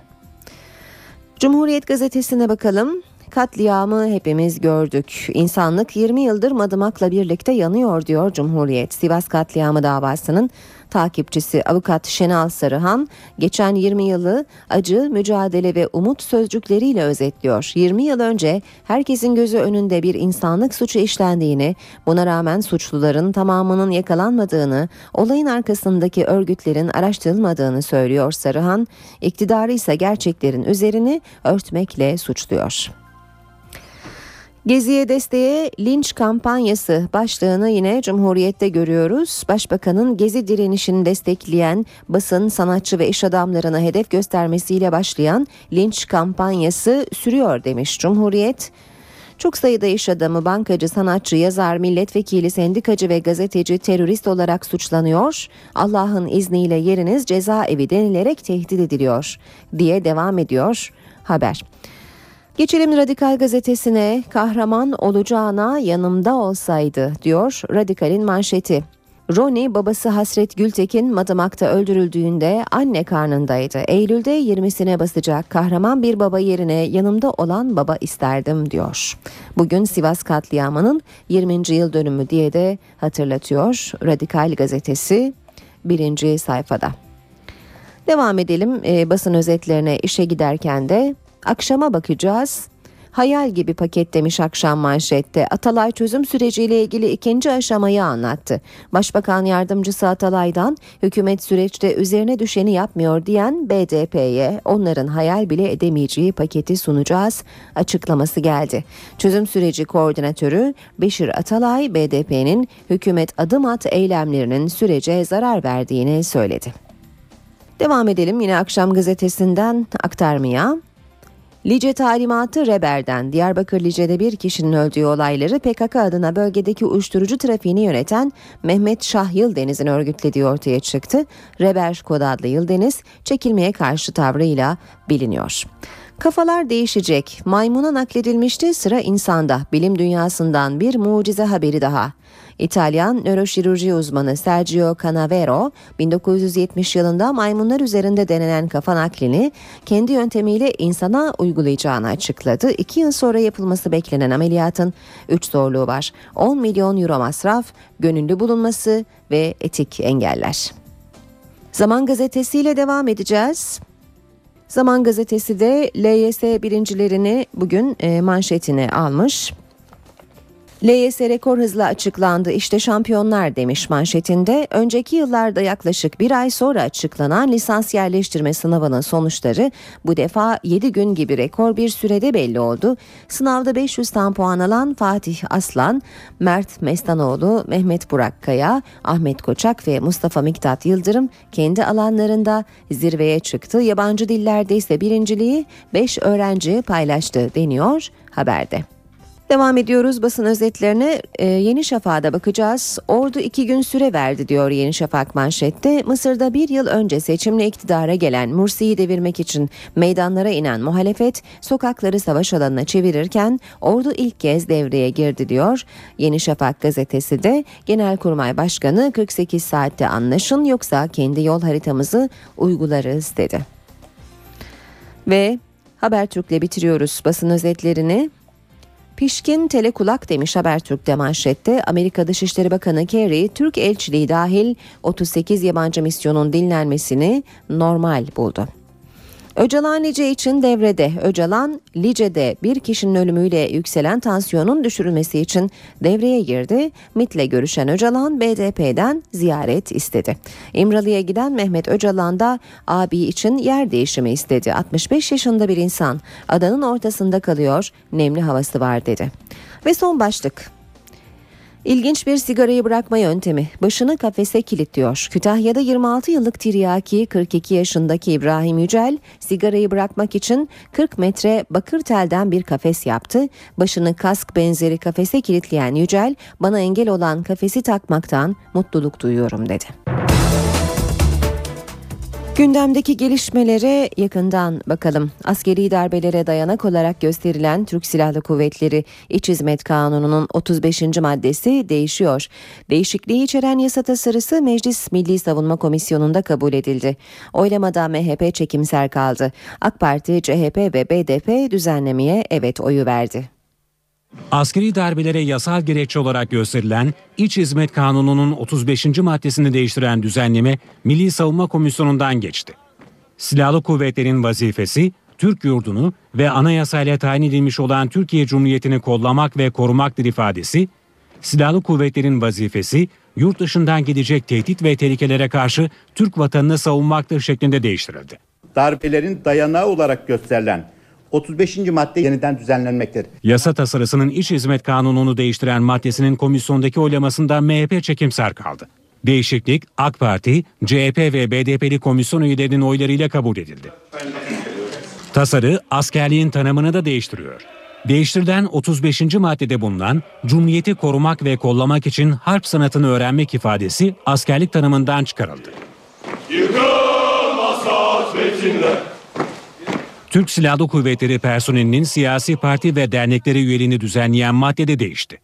Cumhuriyet 1.38 1.86
gazetesine 1.86 2.48
bakalım. 2.48 3.02
Katliamı 3.30 4.08
hepimiz 4.08 4.60
gördük. 4.60 5.28
İnsanlık 5.34 5.96
20 5.96 6.22
yıldır 6.22 6.52
Madımak'la 6.52 7.10
birlikte 7.10 7.52
yanıyor 7.52 8.06
diyor 8.06 8.32
Cumhuriyet. 8.32 8.94
Sivas 8.94 9.28
katliamı 9.28 9.82
davasının 9.82 10.50
takipçisi 10.90 11.62
avukat 11.64 12.06
Şenal 12.06 12.48
Sarıhan 12.48 13.08
geçen 13.38 13.74
20 13.74 14.04
yılı 14.04 14.44
acı, 14.70 15.10
mücadele 15.10 15.74
ve 15.74 15.88
umut 15.92 16.22
sözcükleriyle 16.22 17.02
özetliyor. 17.02 17.72
20 17.74 18.04
yıl 18.04 18.20
önce 18.20 18.62
herkesin 18.84 19.34
gözü 19.34 19.58
önünde 19.58 20.02
bir 20.02 20.14
insanlık 20.14 20.74
suçu 20.74 20.98
işlendiğini, 20.98 21.76
buna 22.06 22.26
rağmen 22.26 22.60
suçluların 22.60 23.32
tamamının 23.32 23.90
yakalanmadığını, 23.90 24.88
olayın 25.14 25.46
arkasındaki 25.46 26.24
örgütlerin 26.24 26.88
araştırılmadığını 26.88 27.82
söylüyor 27.82 28.32
Sarıhan. 28.32 28.86
İktidarı 29.20 29.72
ise 29.72 29.94
gerçeklerin 29.94 30.62
üzerini 30.62 31.20
örtmekle 31.44 32.18
suçluyor. 32.18 32.97
Geziye 34.66 35.08
desteğe 35.08 35.70
linç 35.80 36.14
kampanyası 36.14 37.08
başlığını 37.12 37.70
yine 37.70 38.02
Cumhuriyet'te 38.02 38.68
görüyoruz. 38.68 39.42
Başbakanın 39.48 40.16
gezi 40.16 40.48
direnişini 40.48 41.06
destekleyen 41.06 41.86
basın, 42.08 42.48
sanatçı 42.48 42.98
ve 42.98 43.08
iş 43.08 43.24
adamlarına 43.24 43.80
hedef 43.80 44.10
göstermesiyle 44.10 44.92
başlayan 44.92 45.46
linç 45.72 46.06
kampanyası 46.06 47.06
sürüyor 47.12 47.64
demiş 47.64 47.98
Cumhuriyet. 47.98 48.72
Çok 49.38 49.56
sayıda 49.56 49.86
iş 49.86 50.08
adamı, 50.08 50.44
bankacı, 50.44 50.88
sanatçı, 50.88 51.36
yazar, 51.36 51.76
milletvekili, 51.76 52.50
sendikacı 52.50 53.08
ve 53.08 53.18
gazeteci 53.18 53.78
terörist 53.78 54.26
olarak 54.26 54.66
suçlanıyor. 54.66 55.46
Allah'ın 55.74 56.28
izniyle 56.28 56.74
yeriniz 56.74 57.24
cezaevi 57.24 57.90
denilerek 57.90 58.44
tehdit 58.44 58.80
ediliyor 58.80 59.36
diye 59.78 60.04
devam 60.04 60.38
ediyor 60.38 60.92
haber. 61.24 61.62
Geçelim 62.58 62.96
Radikal 62.96 63.38
gazetesine 63.38 64.24
kahraman 64.30 64.92
olacağına 64.92 65.78
yanımda 65.78 66.34
olsaydı 66.34 67.12
diyor 67.22 67.60
Radikal'in 67.70 68.24
manşeti. 68.24 68.84
Roni 69.36 69.74
babası 69.74 70.08
Hasret 70.08 70.56
Gültekin 70.56 71.14
Madımak'ta 71.14 71.66
öldürüldüğünde 71.66 72.64
anne 72.70 73.04
karnındaydı. 73.04 73.78
Eylül'de 73.78 74.40
20'sine 74.40 74.98
basacak 74.98 75.50
kahraman 75.50 76.02
bir 76.02 76.20
baba 76.20 76.38
yerine 76.38 76.72
yanımda 76.72 77.30
olan 77.30 77.76
baba 77.76 77.96
isterdim 78.00 78.70
diyor. 78.70 79.18
Bugün 79.56 79.84
Sivas 79.84 80.22
katliamının 80.22 81.00
20. 81.28 81.74
yıl 81.74 81.92
dönümü 81.92 82.28
diye 82.28 82.52
de 82.52 82.78
hatırlatıyor 82.96 83.92
Radikal 84.04 84.54
gazetesi 84.54 85.32
birinci 85.84 86.38
sayfada. 86.38 86.90
Devam 88.06 88.38
edelim 88.38 88.80
e, 88.84 89.10
basın 89.10 89.34
özetlerine 89.34 89.98
işe 89.98 90.24
giderken 90.24 90.88
de 90.88 91.14
Akşama 91.44 91.92
bakacağız. 91.92 92.68
Hayal 93.10 93.50
gibi 93.50 93.74
paket 93.74 94.14
demiş 94.14 94.40
akşam 94.40 94.78
manşette. 94.78 95.46
Atalay 95.46 95.92
çözüm 95.92 96.24
süreciyle 96.24 96.82
ilgili 96.82 97.10
ikinci 97.10 97.50
aşamayı 97.50 98.04
anlattı. 98.04 98.60
Başbakan 98.92 99.44
yardımcısı 99.44 100.08
Atalay'dan 100.08 100.76
hükümet 101.02 101.42
süreçte 101.42 101.94
üzerine 101.94 102.38
düşeni 102.38 102.72
yapmıyor 102.72 103.26
diyen 103.26 103.70
BDP'ye 103.70 104.60
onların 104.64 105.06
hayal 105.06 105.50
bile 105.50 105.72
edemeyeceği 105.72 106.32
paketi 106.32 106.76
sunacağız 106.76 107.44
açıklaması 107.74 108.40
geldi. 108.40 108.84
Çözüm 109.18 109.46
süreci 109.46 109.84
koordinatörü 109.84 110.74
Beşir 110.98 111.38
Atalay 111.38 111.94
BDP'nin 111.94 112.68
hükümet 112.90 113.40
adım 113.40 113.64
at 113.64 113.86
eylemlerinin 113.86 114.66
sürece 114.66 115.24
zarar 115.24 115.64
verdiğini 115.64 116.24
söyledi. 116.24 116.72
Devam 117.80 118.08
edelim 118.08 118.40
yine 118.40 118.56
akşam 118.56 118.92
gazetesinden 118.92 119.86
aktarmaya. 120.02 120.76
Lice 121.68 121.92
talimatı 121.92 122.66
Reber'den 122.66 123.32
Diyarbakır 123.32 123.80
Lice'de 123.80 124.20
bir 124.20 124.36
kişinin 124.36 124.72
öldüğü 124.72 125.04
olayları 125.04 125.58
PKK 125.58 125.96
adına 125.96 126.36
bölgedeki 126.36 126.86
uyuşturucu 126.86 127.38
trafiğini 127.38 127.80
yöneten 127.80 128.32
Mehmet 128.62 129.04
Şah 129.04 129.34
Yıldeniz'in 129.34 129.86
örgütlediği 129.86 130.46
ortaya 130.46 130.80
çıktı. 130.80 131.24
Reber 131.60 132.02
kod 132.04 132.20
adlı 132.20 132.46
Yıldeniz 132.46 133.02
çekilmeye 133.24 133.72
karşı 133.72 134.12
tavrıyla 134.12 134.76
biliniyor. 135.08 135.64
Kafalar 136.18 136.70
değişecek. 136.70 137.40
Maymuna 137.44 137.94
nakledilmişti 137.94 138.74
sıra 138.74 139.00
insanda. 139.00 139.60
Bilim 139.72 139.98
dünyasından 139.98 140.80
bir 140.80 140.96
mucize 140.96 141.44
haberi 141.44 141.80
daha. 141.80 142.12
İtalyan 142.58 143.24
nöroşirurji 143.24 143.94
uzmanı 143.94 144.36
Sergio 144.36 144.96
Canavero 145.02 145.70
1970 145.98 146.96
yılında 146.96 147.32
maymunlar 147.32 147.80
üzerinde 147.80 148.28
denenen 148.28 148.68
kafa 148.68 148.96
naklini 148.96 149.52
kendi 149.86 150.12
yöntemiyle 150.12 150.72
insana 150.78 151.34
uygulayacağını 151.38 152.08
açıkladı. 152.08 152.70
İki 152.70 153.00
yıl 153.00 153.12
sonra 153.12 153.38
yapılması 153.38 153.92
beklenen 153.92 154.30
ameliyatın 154.30 154.94
3 155.28 155.44
zorluğu 155.44 155.86
var. 155.86 156.12
10 156.34 156.60
milyon 156.60 156.96
euro 156.96 157.18
masraf, 157.18 157.66
gönüllü 158.00 158.40
bulunması 158.40 159.04
ve 159.30 159.54
etik 159.60 160.00
engeller. 160.00 160.72
Zaman 161.72 162.06
gazetesiyle 162.06 162.76
devam 162.76 163.08
edeceğiz. 163.08 163.80
Zaman 164.68 165.04
gazetesi 165.04 165.60
de 165.60 165.90
LYS 165.96 166.42
birincilerini 166.42 167.46
bugün 167.54 167.96
e, 168.00 168.20
manşetine 168.20 168.90
almış. 168.90 169.52
LYS 170.84 171.20
rekor 171.20 171.58
hızla 171.58 171.86
açıklandı 171.86 172.50
işte 172.50 172.78
şampiyonlar 172.78 173.56
demiş 173.56 173.90
manşetinde. 173.90 174.66
Önceki 174.70 175.16
yıllarda 175.16 175.60
yaklaşık 175.60 176.20
bir 176.20 176.30
ay 176.30 176.50
sonra 176.50 176.82
açıklanan 176.82 177.52
lisans 177.52 177.94
yerleştirme 177.94 178.52
sınavının 178.54 179.00
sonuçları 179.00 179.70
bu 180.04 180.16
defa 180.16 180.58
7 180.64 180.92
gün 180.92 181.14
gibi 181.14 181.38
rekor 181.38 181.76
bir 181.76 181.88
sürede 181.88 182.34
belli 182.34 182.60
oldu. 182.60 182.96
Sınavda 183.28 183.74
500 183.74 184.10
tam 184.10 184.34
puan 184.34 184.58
alan 184.58 184.94
Fatih 184.94 185.42
Aslan, 185.50 186.02
Mert 186.40 186.82
Mestanoğlu, 186.82 187.64
Mehmet 187.66 188.10
Burak 188.10 188.42
Kaya, 188.42 188.82
Ahmet 189.04 189.42
Koçak 189.42 189.88
ve 189.88 190.00
Mustafa 190.00 190.42
Miktat 190.42 190.86
Yıldırım 190.86 191.28
kendi 191.52 191.84
alanlarında 191.84 192.64
zirveye 192.90 193.40
çıktı. 193.40 193.80
Yabancı 193.80 194.28
dillerde 194.28 194.76
ise 194.76 195.00
birinciliği 195.00 195.66
5 195.94 196.18
öğrenci 196.18 196.82
paylaştı 196.82 197.50
deniyor 197.54 198.08
haberde. 198.30 198.97
Devam 199.50 199.76
ediyoruz 199.76 200.22
basın 200.22 200.44
özetlerine. 200.44 201.22
Ee, 201.38 201.46
Yeni 201.46 201.84
Şafak'a 201.84 202.32
bakacağız. 202.32 202.98
Ordu 203.08 203.38
iki 203.38 203.66
gün 203.66 203.82
süre 203.82 204.12
verdi 204.12 204.48
diyor 204.48 204.70
Yeni 204.70 204.94
Şafak 204.94 205.34
manşette. 205.34 206.02
Mısır'da 206.02 206.54
bir 206.54 206.68
yıl 206.68 206.86
önce 206.86 207.20
seçimle 207.20 207.66
iktidara 207.66 208.14
gelen 208.14 208.50
Mursi'yi 208.50 208.98
devirmek 208.98 209.40
için 209.40 209.70
meydanlara 209.96 210.48
inen 210.48 210.80
muhalefet 210.80 211.42
sokakları 211.60 212.20
savaş 212.20 212.54
alanına 212.54 212.84
çevirirken 212.84 213.60
ordu 213.80 214.12
ilk 214.12 214.40
kez 214.40 214.68
devreye 214.68 215.10
girdi 215.10 215.48
diyor. 215.48 215.82
Yeni 216.18 216.40
Şafak 216.40 216.80
gazetesi 216.80 217.42
de 217.42 217.64
Genelkurmay 217.86 218.56
Başkanı 218.56 219.12
48 219.12 219.64
saatte 219.64 220.08
anlaşın 220.08 220.64
yoksa 220.64 221.08
kendi 221.08 221.42
yol 221.42 221.62
haritamızı 221.62 222.28
uygularız 222.56 223.36
dedi. 223.36 223.60
Ve 225.28 225.58
Habertürk'le 225.96 226.62
bitiriyoruz 226.62 227.22
basın 227.24 227.50
özetlerini. 227.50 228.30
Pişkin 229.18 229.68
telekulak 229.68 230.28
demiş 230.28 230.56
Habertürk'te 230.56 231.14
manşette. 231.14 231.82
Amerika 231.82 232.26
Dışişleri 232.26 232.70
Bakanı 232.70 233.06
Kerry, 233.06 233.48
Türk 233.48 233.78
elçiliği 233.78 234.28
dahil 234.28 234.74
38 235.02 235.62
yabancı 235.62 236.02
misyonun 236.02 236.52
dinlenmesini 236.52 237.42
normal 237.70 238.26
buldu. 238.36 238.68
Öcalan 239.58 240.04
Lice 240.04 240.30
için 240.30 240.62
devrede. 240.62 241.12
Öcalan 241.22 241.80
Lice'de 241.96 242.56
bir 242.62 242.80
kişinin 242.80 243.14
ölümüyle 243.14 243.58
yükselen 243.58 244.20
tansiyonun 244.20 244.84
düşürülmesi 244.84 245.38
için 245.38 245.70
devreye 246.04 246.40
girdi. 246.40 246.90
MIT'le 247.14 247.50
görüşen 247.50 247.88
Öcalan 247.88 248.40
BDP'den 248.40 249.22
ziyaret 249.32 249.92
istedi. 249.92 250.36
İmralı'ya 250.74 251.20
giden 251.20 251.52
Mehmet 251.52 251.88
Öcalan 251.88 252.40
da 252.40 252.58
abi 252.86 253.18
için 253.18 253.58
yer 253.58 253.90
değişimi 253.90 254.32
istedi. 254.32 254.72
65 254.72 255.32
yaşında 255.32 255.68
bir 255.68 255.76
insan 255.76 256.20
adanın 256.48 256.82
ortasında 256.82 257.40
kalıyor, 257.40 257.90
nemli 258.12 258.40
havası 258.40 258.80
var 258.80 259.06
dedi. 259.06 259.32
Ve 259.86 259.94
son 259.94 260.20
başlık. 260.20 260.77
İlginç 261.84 262.26
bir 262.26 262.36
sigarayı 262.36 262.84
bırakma 262.84 263.18
yöntemi. 263.18 263.68
Başını 263.82 264.16
kafese 264.16 264.62
kilitliyor. 264.62 265.28
Kütahya'da 265.30 265.80
26 265.80 266.30
yıllık 266.30 266.60
tiryaki 266.60 267.26
42 267.26 267.74
yaşındaki 267.74 268.32
İbrahim 268.32 268.78
Yücel 268.78 269.18
sigarayı 269.40 269.90
bırakmak 269.90 270.34
için 270.34 270.68
40 270.92 271.18
metre 271.18 271.64
bakır 271.70 272.00
telden 272.00 272.50
bir 272.50 272.62
kafes 272.62 273.06
yaptı. 273.06 273.46
Başını 273.78 274.14
kask 274.14 274.56
benzeri 274.56 274.98
kafese 274.98 275.40
kilitleyen 275.40 275.94
Yücel 275.94 276.34
bana 276.60 276.80
engel 276.80 277.08
olan 277.08 277.42
kafesi 277.42 277.82
takmaktan 277.82 278.56
mutluluk 278.74 279.20
duyuyorum 279.20 279.68
dedi. 279.68 279.84
Gündemdeki 282.58 283.16
gelişmelere 283.16 284.10
yakından 284.16 284.80
bakalım. 284.86 285.30
Askeri 285.44 285.90
darbelere 285.90 286.46
dayanak 286.46 286.84
olarak 286.84 287.20
gösterilen 287.20 287.84
Türk 287.84 288.06
Silahlı 288.06 288.40
Kuvvetleri 288.40 289.04
İç 289.28 289.48
Hizmet 289.48 289.84
Kanunu'nun 289.84 290.48
35. 290.54 291.02
maddesi 291.02 291.88
değişiyor. 291.88 292.46
Değişikliği 292.90 293.44
içeren 293.44 293.78
yasa 293.78 294.02
tasarısı 294.02 294.62
Meclis 294.62 295.12
Milli 295.12 295.38
Savunma 295.38 295.76
Komisyonu'nda 295.76 296.42
kabul 296.42 296.72
edildi. 296.72 297.16
Oylamada 297.52 298.08
MHP 298.08 298.54
çekimser 298.54 299.08
kaldı. 299.08 299.52
AK 299.80 300.00
Parti, 300.00 300.42
CHP 300.42 300.76
ve 300.76 301.10
BDP 301.10 301.70
düzenlemeye 301.70 302.44
evet 302.50 302.80
oyu 302.80 303.06
verdi. 303.06 303.57
Askeri 304.50 304.94
darbelere 304.94 305.40
yasal 305.40 305.82
gerekçe 305.82 306.18
olarak 306.18 306.50
gösterilen 306.50 307.14
İç 307.36 307.56
Hizmet 307.56 307.92
Kanunu'nun 307.92 308.52
35. 308.52 309.06
maddesini 309.06 309.72
değiştiren 309.72 310.22
düzenleme 310.22 310.78
Milli 311.04 311.30
Savunma 311.30 311.66
Komisyonu'ndan 311.66 312.34
geçti. 312.34 312.72
Silahlı 313.38 313.82
kuvvetlerin 313.82 314.42
vazifesi 314.42 315.12
Türk 315.38 315.64
yurdunu 315.64 316.12
ve 316.34 316.50
anayasayla 316.50 317.18
tayin 317.18 317.42
edilmiş 317.42 317.80
olan 317.80 318.08
Türkiye 318.08 318.46
Cumhuriyeti'ni 318.46 319.00
kollamak 319.00 319.56
ve 319.56 319.70
korumaktır 319.70 320.24
ifadesi, 320.24 320.88
silahlı 321.40 321.82
kuvvetlerin 321.82 322.40
vazifesi 322.40 323.08
yurt 323.36 323.60
dışından 323.60 324.04
gidecek 324.04 324.48
tehdit 324.48 324.82
ve 324.82 324.96
tehlikelere 324.96 325.48
karşı 325.48 325.90
Türk 326.14 326.38
vatanını 326.38 326.78
savunmaktır 326.78 327.40
şeklinde 327.40 327.82
değiştirildi. 327.82 328.38
Darbelerin 328.76 329.40
dayanağı 329.44 329.86
olarak 329.86 330.28
gösterilen 330.28 330.97
35. 331.32 331.78
madde 331.78 332.20
yeniden 332.20 332.58
düzenlenmektedir. 332.58 333.30
Yasa 333.42 333.74
tasarısının 333.74 334.28
iç 334.28 334.50
hizmet 334.50 334.82
kanununu 334.82 335.36
değiştiren 335.36 335.82
maddesinin 335.82 336.36
komisyondaki 336.36 337.00
oylamasında 337.00 337.60
MHP 337.60 338.02
çekimser 338.02 338.54
kaldı. 338.54 338.88
Değişiklik 339.26 339.82
AK 339.96 340.18
Parti, 340.18 340.64
CHP 340.84 341.18
ve 341.18 341.50
BDP'li 341.50 342.00
komisyon 342.00 342.42
üyelerinin 342.42 342.80
oylarıyla 342.80 343.28
kabul 343.28 343.56
edildi. 343.56 343.92
Tasarı 345.32 345.80
askerliğin 345.90 346.50
tanımını 346.50 346.92
da 346.92 347.04
değiştiriyor. 347.04 347.62
Değiştirilen 348.08 348.64
35. 348.64 349.34
maddede 349.34 349.80
bulunan 349.80 350.22
Cumhuriyeti 350.46 350.94
korumak 350.94 351.44
ve 351.44 351.56
kollamak 351.56 352.06
için 352.06 352.30
harp 352.30 352.66
sanatını 352.66 353.08
öğrenmek 353.08 353.54
ifadesi 353.54 354.14
askerlik 354.26 354.72
tanımından 354.72 355.24
çıkarıldı. 355.24 355.70
Türk 360.30 360.50
Silahlı 360.50 360.88
Kuvvetleri 360.88 361.38
personelinin 361.38 362.02
siyasi 362.02 362.56
parti 362.56 362.96
ve 362.96 363.12
dernekleri 363.12 363.58
üyeliğini 363.58 364.00
düzenleyen 364.00 364.54
maddede 364.54 364.98
değişti. 364.98 365.38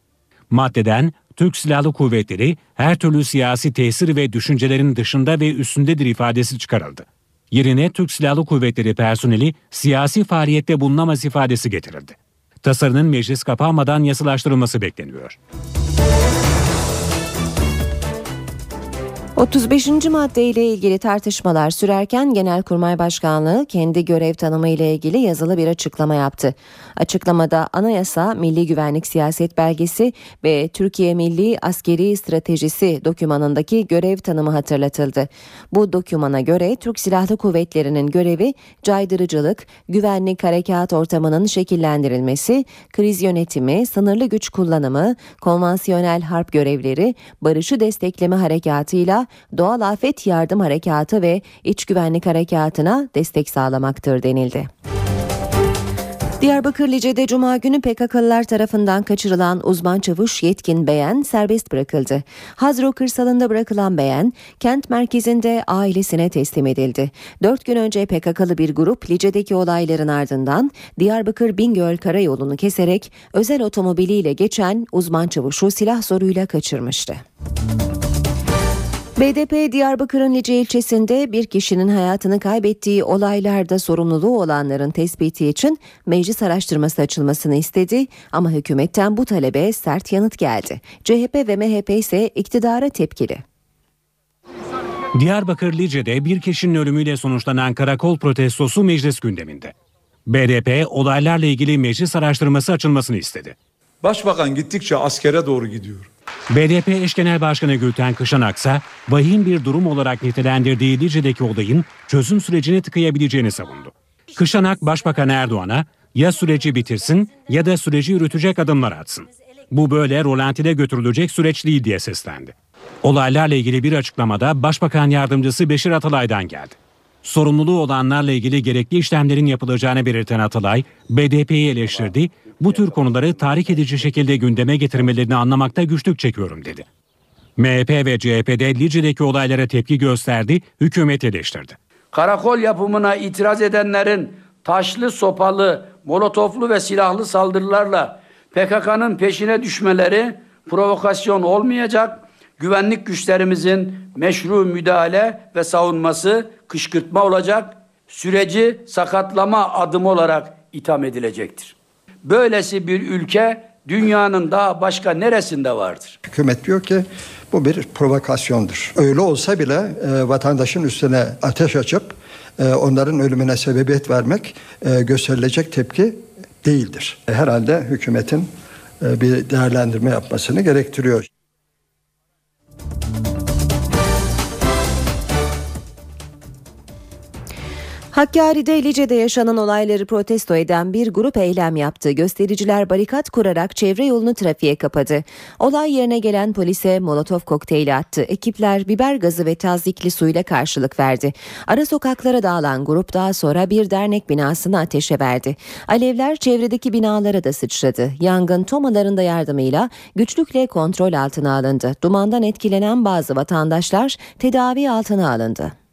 Maddeden 0.50 1.12
Türk 1.36 1.56
Silahlı 1.56 1.92
Kuvvetleri 1.92 2.56
her 2.74 2.98
türlü 2.98 3.24
siyasi 3.24 3.72
tesir 3.72 4.16
ve 4.16 4.32
düşüncelerin 4.32 4.96
dışında 4.96 5.40
ve 5.40 5.54
üstündedir 5.54 6.06
ifadesi 6.06 6.58
çıkarıldı. 6.58 7.06
Yerine 7.50 7.90
Türk 7.90 8.12
Silahlı 8.12 8.44
Kuvvetleri 8.44 8.94
personeli 8.94 9.54
siyasi 9.70 10.24
faaliyette 10.24 10.80
bulunamaz 10.80 11.24
ifadesi 11.24 11.70
getirildi. 11.70 12.12
Tasarının 12.62 13.06
meclis 13.06 13.42
kapanmadan 13.42 14.02
yasalaştırılması 14.02 14.80
bekleniyor. 14.80 15.38
35. 19.44 19.88
madde 20.10 20.42
ile 20.42 20.66
ilgili 20.66 20.98
tartışmalar 20.98 21.70
sürerken 21.70 22.34
Genelkurmay 22.34 22.98
Başkanlığı 22.98 23.66
kendi 23.68 24.04
görev 24.04 24.34
tanımı 24.34 24.68
ile 24.68 24.94
ilgili 24.94 25.18
yazılı 25.18 25.56
bir 25.56 25.66
açıklama 25.66 26.14
yaptı. 26.14 26.54
Açıklamada 26.96 27.68
anayasa, 27.72 28.34
milli 28.34 28.66
güvenlik 28.66 29.06
siyaset 29.06 29.58
belgesi 29.58 30.12
ve 30.44 30.68
Türkiye 30.68 31.14
Milli 31.14 31.58
Askeri 31.62 32.16
Stratejisi 32.16 33.00
dokümanındaki 33.04 33.86
görev 33.86 34.16
tanımı 34.16 34.50
hatırlatıldı. 34.50 35.28
Bu 35.72 35.92
dokümana 35.92 36.40
göre 36.40 36.76
Türk 36.76 37.00
Silahlı 37.00 37.36
Kuvvetleri'nin 37.36 38.06
görevi 38.06 38.54
caydırıcılık, 38.82 39.66
güvenlik 39.88 40.44
harekat 40.44 40.92
ortamının 40.92 41.46
şekillendirilmesi, 41.46 42.64
kriz 42.92 43.22
yönetimi, 43.22 43.86
sınırlı 43.86 44.26
güç 44.26 44.48
kullanımı, 44.48 45.14
konvansiyonel 45.40 46.22
harp 46.22 46.52
görevleri, 46.52 47.14
barışı 47.42 47.80
destekleme 47.80 48.36
harekatıyla 48.36 49.26
doğal 49.58 49.80
afet 49.80 50.26
yardım 50.26 50.60
harekatı 50.60 51.22
ve 51.22 51.42
iç 51.64 51.84
güvenlik 51.84 52.26
harekatına 52.26 53.08
destek 53.14 53.50
sağlamaktır 53.50 54.22
denildi. 54.22 54.68
Diyarbakır 56.44 56.88
Lice'de 56.88 57.26
Cuma 57.26 57.56
günü 57.56 57.80
PKK'lılar 57.80 58.44
tarafından 58.44 59.02
kaçırılan 59.02 59.68
uzman 59.68 60.00
çavuş 60.00 60.42
Yetkin 60.42 60.86
Beyen 60.86 61.22
serbest 61.22 61.72
bırakıldı. 61.72 62.22
Hazro 62.56 62.92
kırsalında 62.92 63.50
bırakılan 63.50 63.98
Beyen, 63.98 64.32
kent 64.60 64.90
merkezinde 64.90 65.64
ailesine 65.66 66.28
teslim 66.28 66.66
edildi. 66.66 67.10
Dört 67.42 67.64
gün 67.64 67.76
önce 67.76 68.06
PKK'lı 68.06 68.58
bir 68.58 68.74
grup 68.74 69.10
Lice'deki 69.10 69.54
olayların 69.54 70.08
ardından 70.08 70.70
Diyarbakır 70.98 71.58
Bingöl 71.58 71.96
karayolunu 71.96 72.56
keserek 72.56 73.12
özel 73.32 73.62
otomobiliyle 73.62 74.32
geçen 74.32 74.86
uzman 74.92 75.28
çavuşu 75.28 75.70
silah 75.70 76.02
zoruyla 76.02 76.46
kaçırmıştı. 76.46 77.14
BDP 79.24 79.72
Diyarbakır'ın 79.72 80.34
Lice 80.34 80.60
ilçesinde 80.60 81.32
bir 81.32 81.46
kişinin 81.46 81.88
hayatını 81.88 82.40
kaybettiği 82.40 83.04
olaylarda 83.04 83.78
sorumluluğu 83.78 84.42
olanların 84.42 84.90
tespiti 84.90 85.46
için 85.46 85.78
meclis 86.06 86.42
araştırması 86.42 87.02
açılmasını 87.02 87.54
istedi 87.54 88.06
ama 88.32 88.50
hükümetten 88.50 89.16
bu 89.16 89.24
talebe 89.24 89.72
sert 89.72 90.12
yanıt 90.12 90.38
geldi. 90.38 90.80
CHP 91.04 91.34
ve 91.34 91.56
MHP 91.56 91.90
ise 91.90 92.28
iktidara 92.28 92.88
tepkili. 92.88 93.38
Diyarbakır 95.20 95.72
Lice'de 95.72 96.24
bir 96.24 96.40
kişinin 96.40 96.74
ölümüyle 96.74 97.16
sonuçlanan 97.16 97.74
karakol 97.74 98.18
protestosu 98.18 98.84
meclis 98.84 99.20
gündeminde. 99.20 99.72
BDP 100.26 100.86
olaylarla 100.90 101.46
ilgili 101.46 101.78
meclis 101.78 102.16
araştırması 102.16 102.72
açılmasını 102.72 103.16
istedi. 103.16 103.56
Başbakan 104.02 104.54
gittikçe 104.54 104.96
askere 104.96 105.46
doğru 105.46 105.66
gidiyor. 105.66 106.10
BDP 106.50 106.88
eş 106.88 107.14
genel 107.14 107.40
başkanı 107.40 107.74
Gülten 107.74 108.14
Kışanaksa 108.14 108.82
vahim 109.08 109.46
bir 109.46 109.64
durum 109.64 109.86
olarak 109.86 110.22
nitelendirdiği 110.22 111.00
Lice'deki 111.00 111.44
olayın 111.44 111.84
çözüm 112.08 112.40
sürecini 112.40 112.82
tıkayabileceğini 112.82 113.50
savundu. 113.50 113.92
Kışanak 114.36 114.82
Başbakan 114.82 115.28
Erdoğan'a 115.28 115.86
ya 116.14 116.32
süreci 116.32 116.74
bitirsin 116.74 117.30
ya 117.48 117.66
da 117.66 117.76
süreci 117.76 118.12
yürütecek 118.12 118.58
adımlar 118.58 118.92
atsın. 118.92 119.28
Bu 119.70 119.90
böyle 119.90 120.24
rolantide 120.24 120.72
götürülecek 120.72 121.30
süreç 121.30 121.66
değil 121.66 121.84
diye 121.84 121.98
seslendi. 121.98 122.54
Olaylarla 123.02 123.54
ilgili 123.54 123.82
bir 123.82 123.92
açıklamada 123.92 124.62
Başbakan 124.62 125.10
Yardımcısı 125.10 125.68
Beşir 125.68 125.90
Atalay'dan 125.90 126.48
geldi. 126.48 126.83
Sorumluluğu 127.24 127.80
olanlarla 127.80 128.32
ilgili 128.32 128.62
gerekli 128.62 128.98
işlemlerin 128.98 129.46
yapılacağını 129.46 130.06
belirten 130.06 130.38
Atalay, 130.38 130.82
BDP'yi 131.10 131.70
eleştirdi, 131.70 132.30
bu 132.60 132.72
tür 132.72 132.90
konuları 132.90 133.34
tahrik 133.34 133.70
edici 133.70 133.98
şekilde 133.98 134.36
gündeme 134.36 134.76
getirmelerini 134.76 135.34
anlamakta 135.34 135.82
güçlük 135.82 136.18
çekiyorum 136.18 136.64
dedi. 136.64 136.84
MHP 137.56 137.90
ve 137.90 138.18
CHP'de 138.18 138.74
Lice'deki 138.74 139.24
olaylara 139.24 139.66
tepki 139.66 139.98
gösterdi, 139.98 140.60
hükümet 140.80 141.24
eleştirdi. 141.24 141.72
Karakol 142.10 142.58
yapımına 142.58 143.16
itiraz 143.16 143.62
edenlerin 143.62 144.32
taşlı, 144.64 145.10
sopalı, 145.10 145.86
molotoflu 146.04 146.70
ve 146.70 146.80
silahlı 146.80 147.26
saldırılarla 147.26 148.20
PKK'nın 148.50 149.16
peşine 149.16 149.62
düşmeleri 149.62 150.34
provokasyon 150.70 151.42
olmayacak, 151.42 152.23
güvenlik 152.58 153.06
güçlerimizin 153.06 153.94
meşru 154.16 154.64
müdahale 154.64 155.40
ve 155.56 155.64
savunması 155.64 156.50
kışkırtma 156.68 157.22
olacak, 157.22 157.76
süreci 158.08 158.80
sakatlama 158.86 159.72
adımı 159.72 160.08
olarak 160.08 160.54
itham 160.72 161.04
edilecektir. 161.04 161.76
Böylesi 162.24 162.86
bir 162.86 163.10
ülke 163.10 163.64
dünyanın 163.88 164.50
daha 164.50 164.80
başka 164.80 165.10
neresinde 165.10 165.72
vardır? 165.72 166.20
Hükümet 166.26 166.64
diyor 166.64 166.82
ki 166.82 167.04
bu 167.52 167.64
bir 167.64 167.82
provokasyondur. 167.94 168.92
Öyle 168.96 169.20
olsa 169.20 169.58
bile 169.58 169.74
e, 169.74 170.28
vatandaşın 170.28 170.82
üstüne 170.82 171.24
ateş 171.42 171.76
açıp 171.76 172.14
e, 172.58 172.74
onların 172.74 173.20
ölümüne 173.20 173.56
sebebiyet 173.56 174.10
vermek 174.10 174.54
e, 174.82 175.02
gösterilecek 175.02 175.72
tepki 175.72 176.16
değildir. 176.64 177.18
Herhalde 177.26 177.80
hükümetin 177.80 178.48
e, 179.02 179.20
bir 179.20 179.50
değerlendirme 179.50 180.10
yapmasını 180.10 180.60
gerektiriyor. 180.60 181.26
Hakkari'de 188.14 188.82
Lice'de 188.82 189.14
yaşanan 189.14 189.56
olayları 189.56 190.06
protesto 190.06 190.56
eden 190.56 190.92
bir 190.92 191.12
grup 191.12 191.36
eylem 191.36 191.76
yaptı. 191.76 192.10
Göstericiler 192.10 192.90
barikat 192.90 193.30
kurarak 193.30 193.76
çevre 193.76 194.04
yolunu 194.04 194.34
trafiğe 194.34 194.76
kapadı. 194.76 195.24
Olay 195.58 195.92
yerine 195.92 196.18
gelen 196.18 196.52
polise 196.52 197.00
molotof 197.00 197.44
kokteyli 197.44 197.94
attı. 197.94 198.22
Ekipler 198.22 198.88
biber 198.88 199.16
gazı 199.16 199.46
ve 199.46 199.54
tazikli 199.54 200.10
suyla 200.10 200.42
karşılık 200.42 201.00
verdi. 201.00 201.32
Ara 201.66 201.86
sokaklara 201.86 202.42
dağılan 202.42 202.84
grup 202.84 203.14
daha 203.14 203.32
sonra 203.32 203.70
bir 203.70 203.90
dernek 203.90 204.28
binasını 204.28 204.78
ateşe 204.78 205.18
verdi. 205.20 205.56
Alevler 205.88 206.36
çevredeki 206.36 206.92
binalara 206.92 207.44
da 207.44 207.52
sıçradı. 207.52 208.12
Yangın 208.20 208.64
tomaların 208.64 209.16
da 209.16 209.22
yardımıyla 209.22 209.90
güçlükle 210.16 210.66
kontrol 210.66 211.12
altına 211.12 211.56
alındı. 211.56 211.92
Dumandan 212.02 212.42
etkilenen 212.42 213.04
bazı 213.04 213.36
vatandaşlar 213.36 214.16
tedavi 214.38 214.90
altına 214.90 215.30
alındı. 215.30 215.83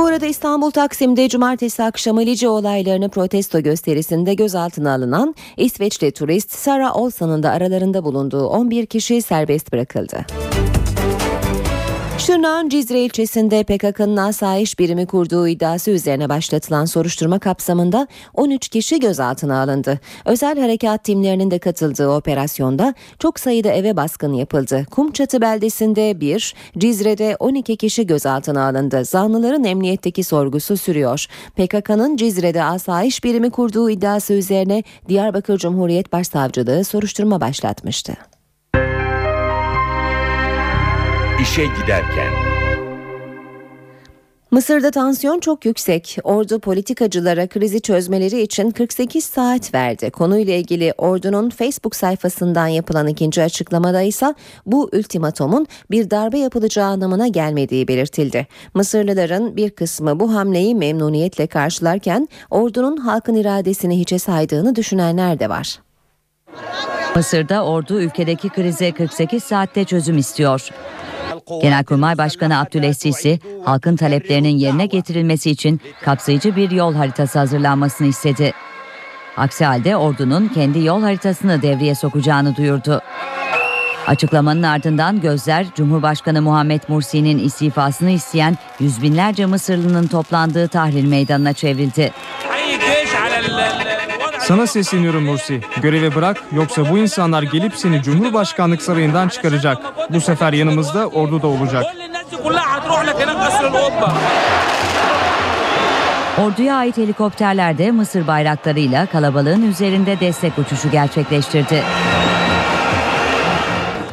Bu 0.00 0.04
arada 0.06 0.26
İstanbul 0.26 0.70
Taksim'de 0.70 1.28
cumartesi 1.28 1.82
akşamı 1.82 2.20
Lice 2.20 2.48
olaylarını 2.48 3.08
protesto 3.08 3.60
gösterisinde 3.60 4.34
gözaltına 4.34 4.94
alınan 4.94 5.34
İsveçli 5.56 6.12
turist 6.12 6.52
Sarah 6.52 6.96
Olsan'ın 6.96 7.42
da 7.42 7.50
aralarında 7.50 8.04
bulunduğu 8.04 8.46
11 8.46 8.86
kişi 8.86 9.22
serbest 9.22 9.72
bırakıldı. 9.72 10.26
Şırnak'ın 12.20 12.68
Cizre 12.68 13.00
ilçesinde 13.00 13.64
PKK'nın 13.64 14.16
asayiş 14.16 14.78
birimi 14.78 15.06
kurduğu 15.06 15.48
iddiası 15.48 15.90
üzerine 15.90 16.28
başlatılan 16.28 16.84
soruşturma 16.84 17.38
kapsamında 17.38 18.06
13 18.34 18.68
kişi 18.68 19.00
gözaltına 19.00 19.62
alındı. 19.62 20.00
Özel 20.24 20.60
harekat 20.60 21.04
timlerinin 21.04 21.50
de 21.50 21.58
katıldığı 21.58 22.08
operasyonda 22.08 22.94
çok 23.18 23.40
sayıda 23.40 23.68
eve 23.68 23.96
baskın 23.96 24.32
yapıldı. 24.32 24.86
Kumçatı 24.90 25.40
beldesinde 25.40 26.20
1, 26.20 26.54
Cizre'de 26.78 27.36
12 27.38 27.76
kişi 27.76 28.06
gözaltına 28.06 28.68
alındı. 28.68 29.04
Zanlıların 29.04 29.64
emniyetteki 29.64 30.24
sorgusu 30.24 30.76
sürüyor. 30.76 31.26
PKK'nın 31.56 32.16
Cizre'de 32.16 32.64
asayiş 32.64 33.24
birimi 33.24 33.50
kurduğu 33.50 33.90
iddiası 33.90 34.32
üzerine 34.32 34.82
Diyarbakır 35.08 35.58
Cumhuriyet 35.58 36.12
Başsavcılığı 36.12 36.84
soruşturma 36.84 37.40
başlatmıştı. 37.40 38.39
İşe 41.42 41.64
giderken 41.64 42.32
Mısır'da 44.50 44.90
tansiyon 44.90 45.40
çok 45.40 45.64
yüksek. 45.64 46.18
Ordu 46.24 46.60
politikacılara 46.60 47.46
krizi 47.46 47.80
çözmeleri 47.80 48.40
için 48.40 48.70
48 48.70 49.24
saat 49.24 49.74
verdi. 49.74 50.10
Konuyla 50.10 50.54
ilgili 50.54 50.94
ordunun 50.98 51.50
Facebook 51.50 51.96
sayfasından 51.96 52.66
yapılan 52.66 53.06
ikinci 53.06 53.42
açıklamada 53.42 54.02
ise 54.02 54.34
bu 54.66 54.90
ultimatomun 54.92 55.66
bir 55.90 56.10
darbe 56.10 56.38
yapılacağı 56.38 56.86
anlamına 56.86 57.28
gelmediği 57.28 57.88
belirtildi. 57.88 58.46
Mısırlıların 58.74 59.56
bir 59.56 59.70
kısmı 59.70 60.20
bu 60.20 60.34
hamleyi 60.34 60.74
memnuniyetle 60.74 61.46
karşılarken 61.46 62.28
ordunun 62.50 62.96
halkın 62.96 63.34
iradesini 63.34 63.98
hiçe 63.98 64.18
saydığını 64.18 64.76
düşünenler 64.76 65.40
de 65.40 65.48
var. 65.48 65.80
Mısır'da 67.16 67.64
ordu 67.64 68.00
ülkedeki 68.00 68.48
krize 68.48 68.92
48 68.92 69.44
saatte 69.44 69.84
çözüm 69.84 70.18
istiyor. 70.18 70.70
Genelkurmay 71.62 72.18
Başkanı 72.18 72.60
Abdülhamid 72.60 72.94
Sisi, 72.94 73.40
halkın 73.64 73.96
taleplerinin 73.96 74.56
yerine 74.56 74.86
getirilmesi 74.86 75.50
için 75.50 75.80
kapsayıcı 76.04 76.56
bir 76.56 76.70
yol 76.70 76.94
haritası 76.94 77.38
hazırlanmasını 77.38 78.06
istedi. 78.08 78.52
Aksi 79.36 79.64
halde 79.64 79.96
ordunun 79.96 80.48
kendi 80.48 80.84
yol 80.84 81.02
haritasını 81.02 81.62
devreye 81.62 81.94
sokacağını 81.94 82.56
duyurdu. 82.56 83.02
Açıklamanın 84.06 84.62
ardından 84.62 85.20
gözler 85.20 85.66
Cumhurbaşkanı 85.74 86.42
Muhammed 86.42 86.80
Mursi'nin 86.88 87.38
istifasını 87.38 88.10
isteyen 88.10 88.58
yüz 88.80 89.02
binlerce 89.02 89.46
Mısırlı'nın 89.46 90.06
toplandığı 90.06 90.68
tahrir 90.68 91.04
meydanına 91.04 91.52
çevrildi. 91.52 92.12
Sana 94.42 94.66
sesleniyorum 94.66 95.24
Mursi. 95.24 95.60
Görevi 95.82 96.14
bırak 96.14 96.42
yoksa 96.52 96.90
bu 96.90 96.98
insanlar 96.98 97.42
gelip 97.42 97.76
seni 97.76 98.02
Cumhurbaşkanlık 98.02 98.82
sarayından 98.82 99.28
çıkaracak. 99.28 99.78
Bu 100.10 100.20
sefer 100.20 100.52
yanımızda 100.52 101.06
ordu 101.06 101.42
da 101.42 101.46
olacak. 101.46 101.84
Orduya 106.38 106.76
ait 106.76 106.96
helikopterler 106.96 107.78
de 107.78 107.90
Mısır 107.90 108.26
bayraklarıyla 108.26 109.06
kalabalığın 109.06 109.70
üzerinde 109.70 110.20
destek 110.20 110.58
uçuşu 110.58 110.90
gerçekleştirdi. 110.90 111.82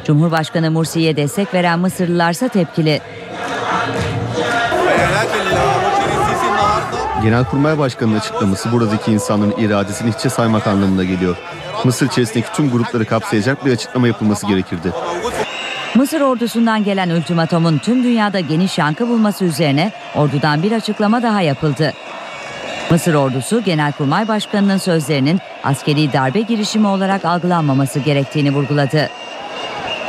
Cumhurbaşkanı 0.06 0.72
Mursi'ye 0.72 1.18
destek 1.18 1.54
veren 1.54 1.80
Mısırlılarsa 1.80 2.48
tepkili. 2.48 3.02
Genelkurmay 7.24 7.78
Başkanı'nın 7.78 8.20
açıklaması 8.20 8.72
buradaki 8.72 9.12
insanların 9.12 9.54
iradesini 9.58 10.12
hiçe 10.12 10.30
saymak 10.30 10.68
anlamına 10.68 11.04
geliyor. 11.04 11.36
Mısır 11.84 12.08
içerisindeki 12.08 12.54
tüm 12.54 12.72
grupları 12.72 13.06
kapsayacak 13.06 13.66
bir 13.66 13.72
açıklama 13.72 14.08
yapılması 14.08 14.48
gerekirdi. 14.48 14.94
Mısır 15.96 16.22
ordusundan 16.22 16.84
gelen 16.84 17.10
ultimatomun 17.10 17.78
tüm 17.78 18.04
dünyada 18.04 18.40
geniş 18.40 18.78
yankı 18.78 19.08
bulması 19.10 19.46
üzerine 19.46 19.92
ordudan 20.16 20.64
bir 20.64 20.72
açıklama 20.72 21.24
daha 21.24 21.42
yapıldı. 21.42 21.94
Mısır 22.92 23.14
ordusu 23.14 23.64
Genelkurmay 23.64 24.28
Başkanı'nın 24.28 24.78
sözlerinin 24.78 25.40
askeri 25.64 26.14
darbe 26.14 26.42
girişimi 26.42 26.88
olarak 26.88 27.26
algılanmaması 27.26 28.00
gerektiğini 28.00 28.54
vurguladı. 28.54 29.10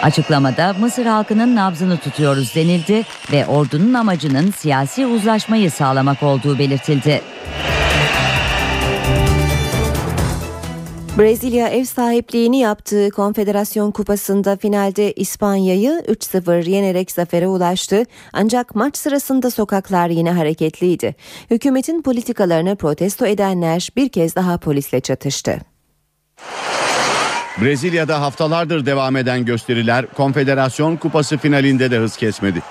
Açıklamada 0.02 0.72
Mısır 0.80 1.06
halkının 1.06 1.56
nabzını 1.56 1.96
tutuyoruz 1.96 2.54
denildi 2.54 3.04
ve 3.32 3.46
ordunun 3.46 3.94
amacının 3.94 4.50
siyasi 4.50 5.06
uzlaşmayı 5.06 5.70
sağlamak 5.70 6.22
olduğu 6.22 6.58
belirtildi. 6.58 7.22
Brezilya 11.18 11.68
ev 11.68 11.84
sahipliğini 11.84 12.58
yaptığı 12.58 13.11
Konfederasyon 13.11 13.90
Kupası'nda 13.90 14.56
finalde 14.56 15.12
İspanya'yı 15.12 16.02
3-0 16.08 16.70
yenerek 16.70 17.11
zafere 17.11 17.48
ulaştı. 17.48 18.02
Ancak 18.32 18.74
maç 18.74 18.96
sırasında 18.96 19.50
sokaklar 19.50 20.08
yine 20.08 20.32
hareketliydi. 20.32 21.14
Hükümetin 21.50 22.02
politikalarını 22.02 22.76
protesto 22.76 23.26
edenler 23.26 23.88
bir 23.96 24.08
kez 24.08 24.37
daha 24.37 24.58
polisle 24.58 25.00
çatıştı. 25.00 25.58
Brezilya'da 27.62 28.21
haftalardır 28.21 28.87
devam 28.87 29.16
eden 29.16 29.44
gösteriler 29.44 30.07
Konfederasyon 30.16 30.97
Kupası 30.97 31.38
finalinde 31.38 31.90
de 31.90 31.99
hız 31.99 32.16
kesmedi. 32.16 32.62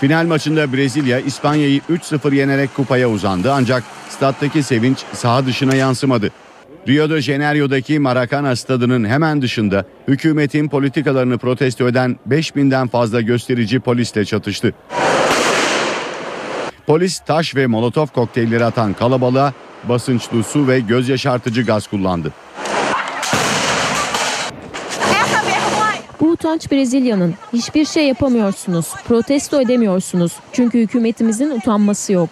Final 0.00 0.26
maçında 0.26 0.72
Brezilya 0.72 1.20
İspanya'yı 1.20 1.80
3-0 1.90 2.34
yenerek 2.34 2.74
kupaya 2.76 3.10
uzandı 3.10 3.52
ancak 3.52 3.82
stat'taki 4.08 4.62
sevinç 4.62 4.98
saha 5.12 5.46
dışına 5.46 5.74
yansımadı. 5.74 6.30
Rio 6.88 7.10
de 7.10 7.22
Janeiro'daki 7.22 7.98
Maracana 7.98 8.56
stadının 8.56 9.04
hemen 9.04 9.42
dışında 9.42 9.84
hükümetin 10.08 10.68
politikalarını 10.68 11.38
protesto 11.38 11.88
eden 11.88 12.18
5000'den 12.28 12.88
fazla 12.88 13.20
gösterici 13.20 13.80
polisle 13.80 14.24
çatıştı. 14.24 14.74
Polis 16.86 17.18
taş 17.18 17.56
ve 17.56 17.66
molotof 17.66 18.12
kokteylleri 18.12 18.64
atan 18.64 18.92
kalabalığa 18.92 19.52
basınçlı 19.88 20.44
su 20.44 20.68
ve 20.68 20.80
göz 20.80 21.08
yaşartıcı 21.08 21.62
gaz 21.62 21.86
kullandı. 21.86 22.32
Bu 26.20 26.26
utanç 26.30 26.72
Brezilya'nın. 26.72 27.34
Hiçbir 27.52 27.84
şey 27.84 28.08
yapamıyorsunuz. 28.08 28.86
Protesto 29.08 29.60
edemiyorsunuz. 29.60 30.32
Çünkü 30.52 30.78
hükümetimizin 30.78 31.50
utanması 31.50 32.12
yok. 32.12 32.28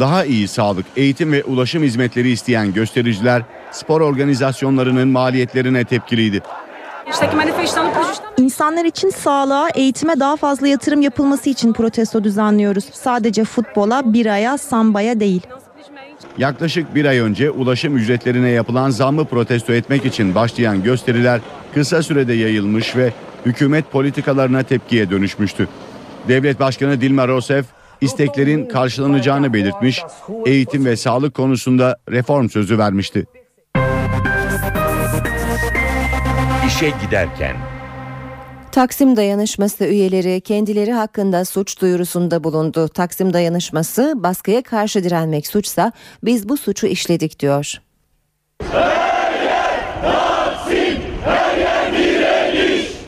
Daha 0.00 0.24
iyi 0.24 0.48
sağlık, 0.48 0.86
eğitim 0.96 1.32
ve 1.32 1.44
ulaşım 1.44 1.82
hizmetleri 1.82 2.30
isteyen 2.30 2.72
göstericiler 2.72 3.42
spor 3.72 4.00
organizasyonlarının 4.00 5.08
maliyetlerine 5.08 5.84
tepkiliydi. 5.84 6.42
İnsanlar 8.36 8.84
için 8.84 9.10
sağlığa, 9.10 9.68
eğitime 9.74 10.20
daha 10.20 10.36
fazla 10.36 10.68
yatırım 10.68 11.02
yapılması 11.02 11.50
için 11.50 11.72
protesto 11.72 12.24
düzenliyoruz. 12.24 12.84
Sadece 12.92 13.44
futbola, 13.44 14.12
biraya, 14.12 14.58
sambaya 14.58 15.20
değil. 15.20 15.42
Yaklaşık 16.38 16.94
bir 16.94 17.04
ay 17.04 17.18
önce 17.18 17.50
ulaşım 17.50 17.96
ücretlerine 17.96 18.50
yapılan 18.50 18.90
zammı 18.90 19.24
protesto 19.24 19.72
etmek 19.72 20.04
için 20.04 20.34
başlayan 20.34 20.82
gösteriler 20.82 21.40
kısa 21.74 22.02
sürede 22.02 22.32
yayılmış 22.32 22.96
ve 22.96 23.12
hükümet 23.46 23.92
politikalarına 23.92 24.62
tepkiye 24.62 25.10
dönüşmüştü. 25.10 25.68
Devlet 26.28 26.60
Başkanı 26.60 27.00
Dilma 27.00 27.28
Rousseff 27.28 27.66
isteklerin 28.00 28.66
karşılanacağını 28.66 29.52
belirtmiş, 29.52 30.02
eğitim 30.46 30.84
ve 30.84 30.96
sağlık 30.96 31.34
konusunda 31.34 31.96
reform 32.10 32.48
sözü 32.48 32.78
vermişti. 32.78 33.26
İşe 36.66 36.92
giderken 37.04 37.56
Taksim 38.72 39.16
Dayanışması 39.16 39.84
üyeleri 39.84 40.40
kendileri 40.40 40.92
hakkında 40.92 41.44
suç 41.44 41.80
duyurusunda 41.80 42.44
bulundu. 42.44 42.88
Taksim 42.88 43.32
Dayanışması 43.32 44.12
baskıya 44.16 44.62
karşı 44.62 45.04
direnmek 45.04 45.46
suçsa 45.46 45.92
biz 46.24 46.48
bu 46.48 46.56
suçu 46.56 46.86
işledik 46.86 47.40
diyor. 47.40 47.74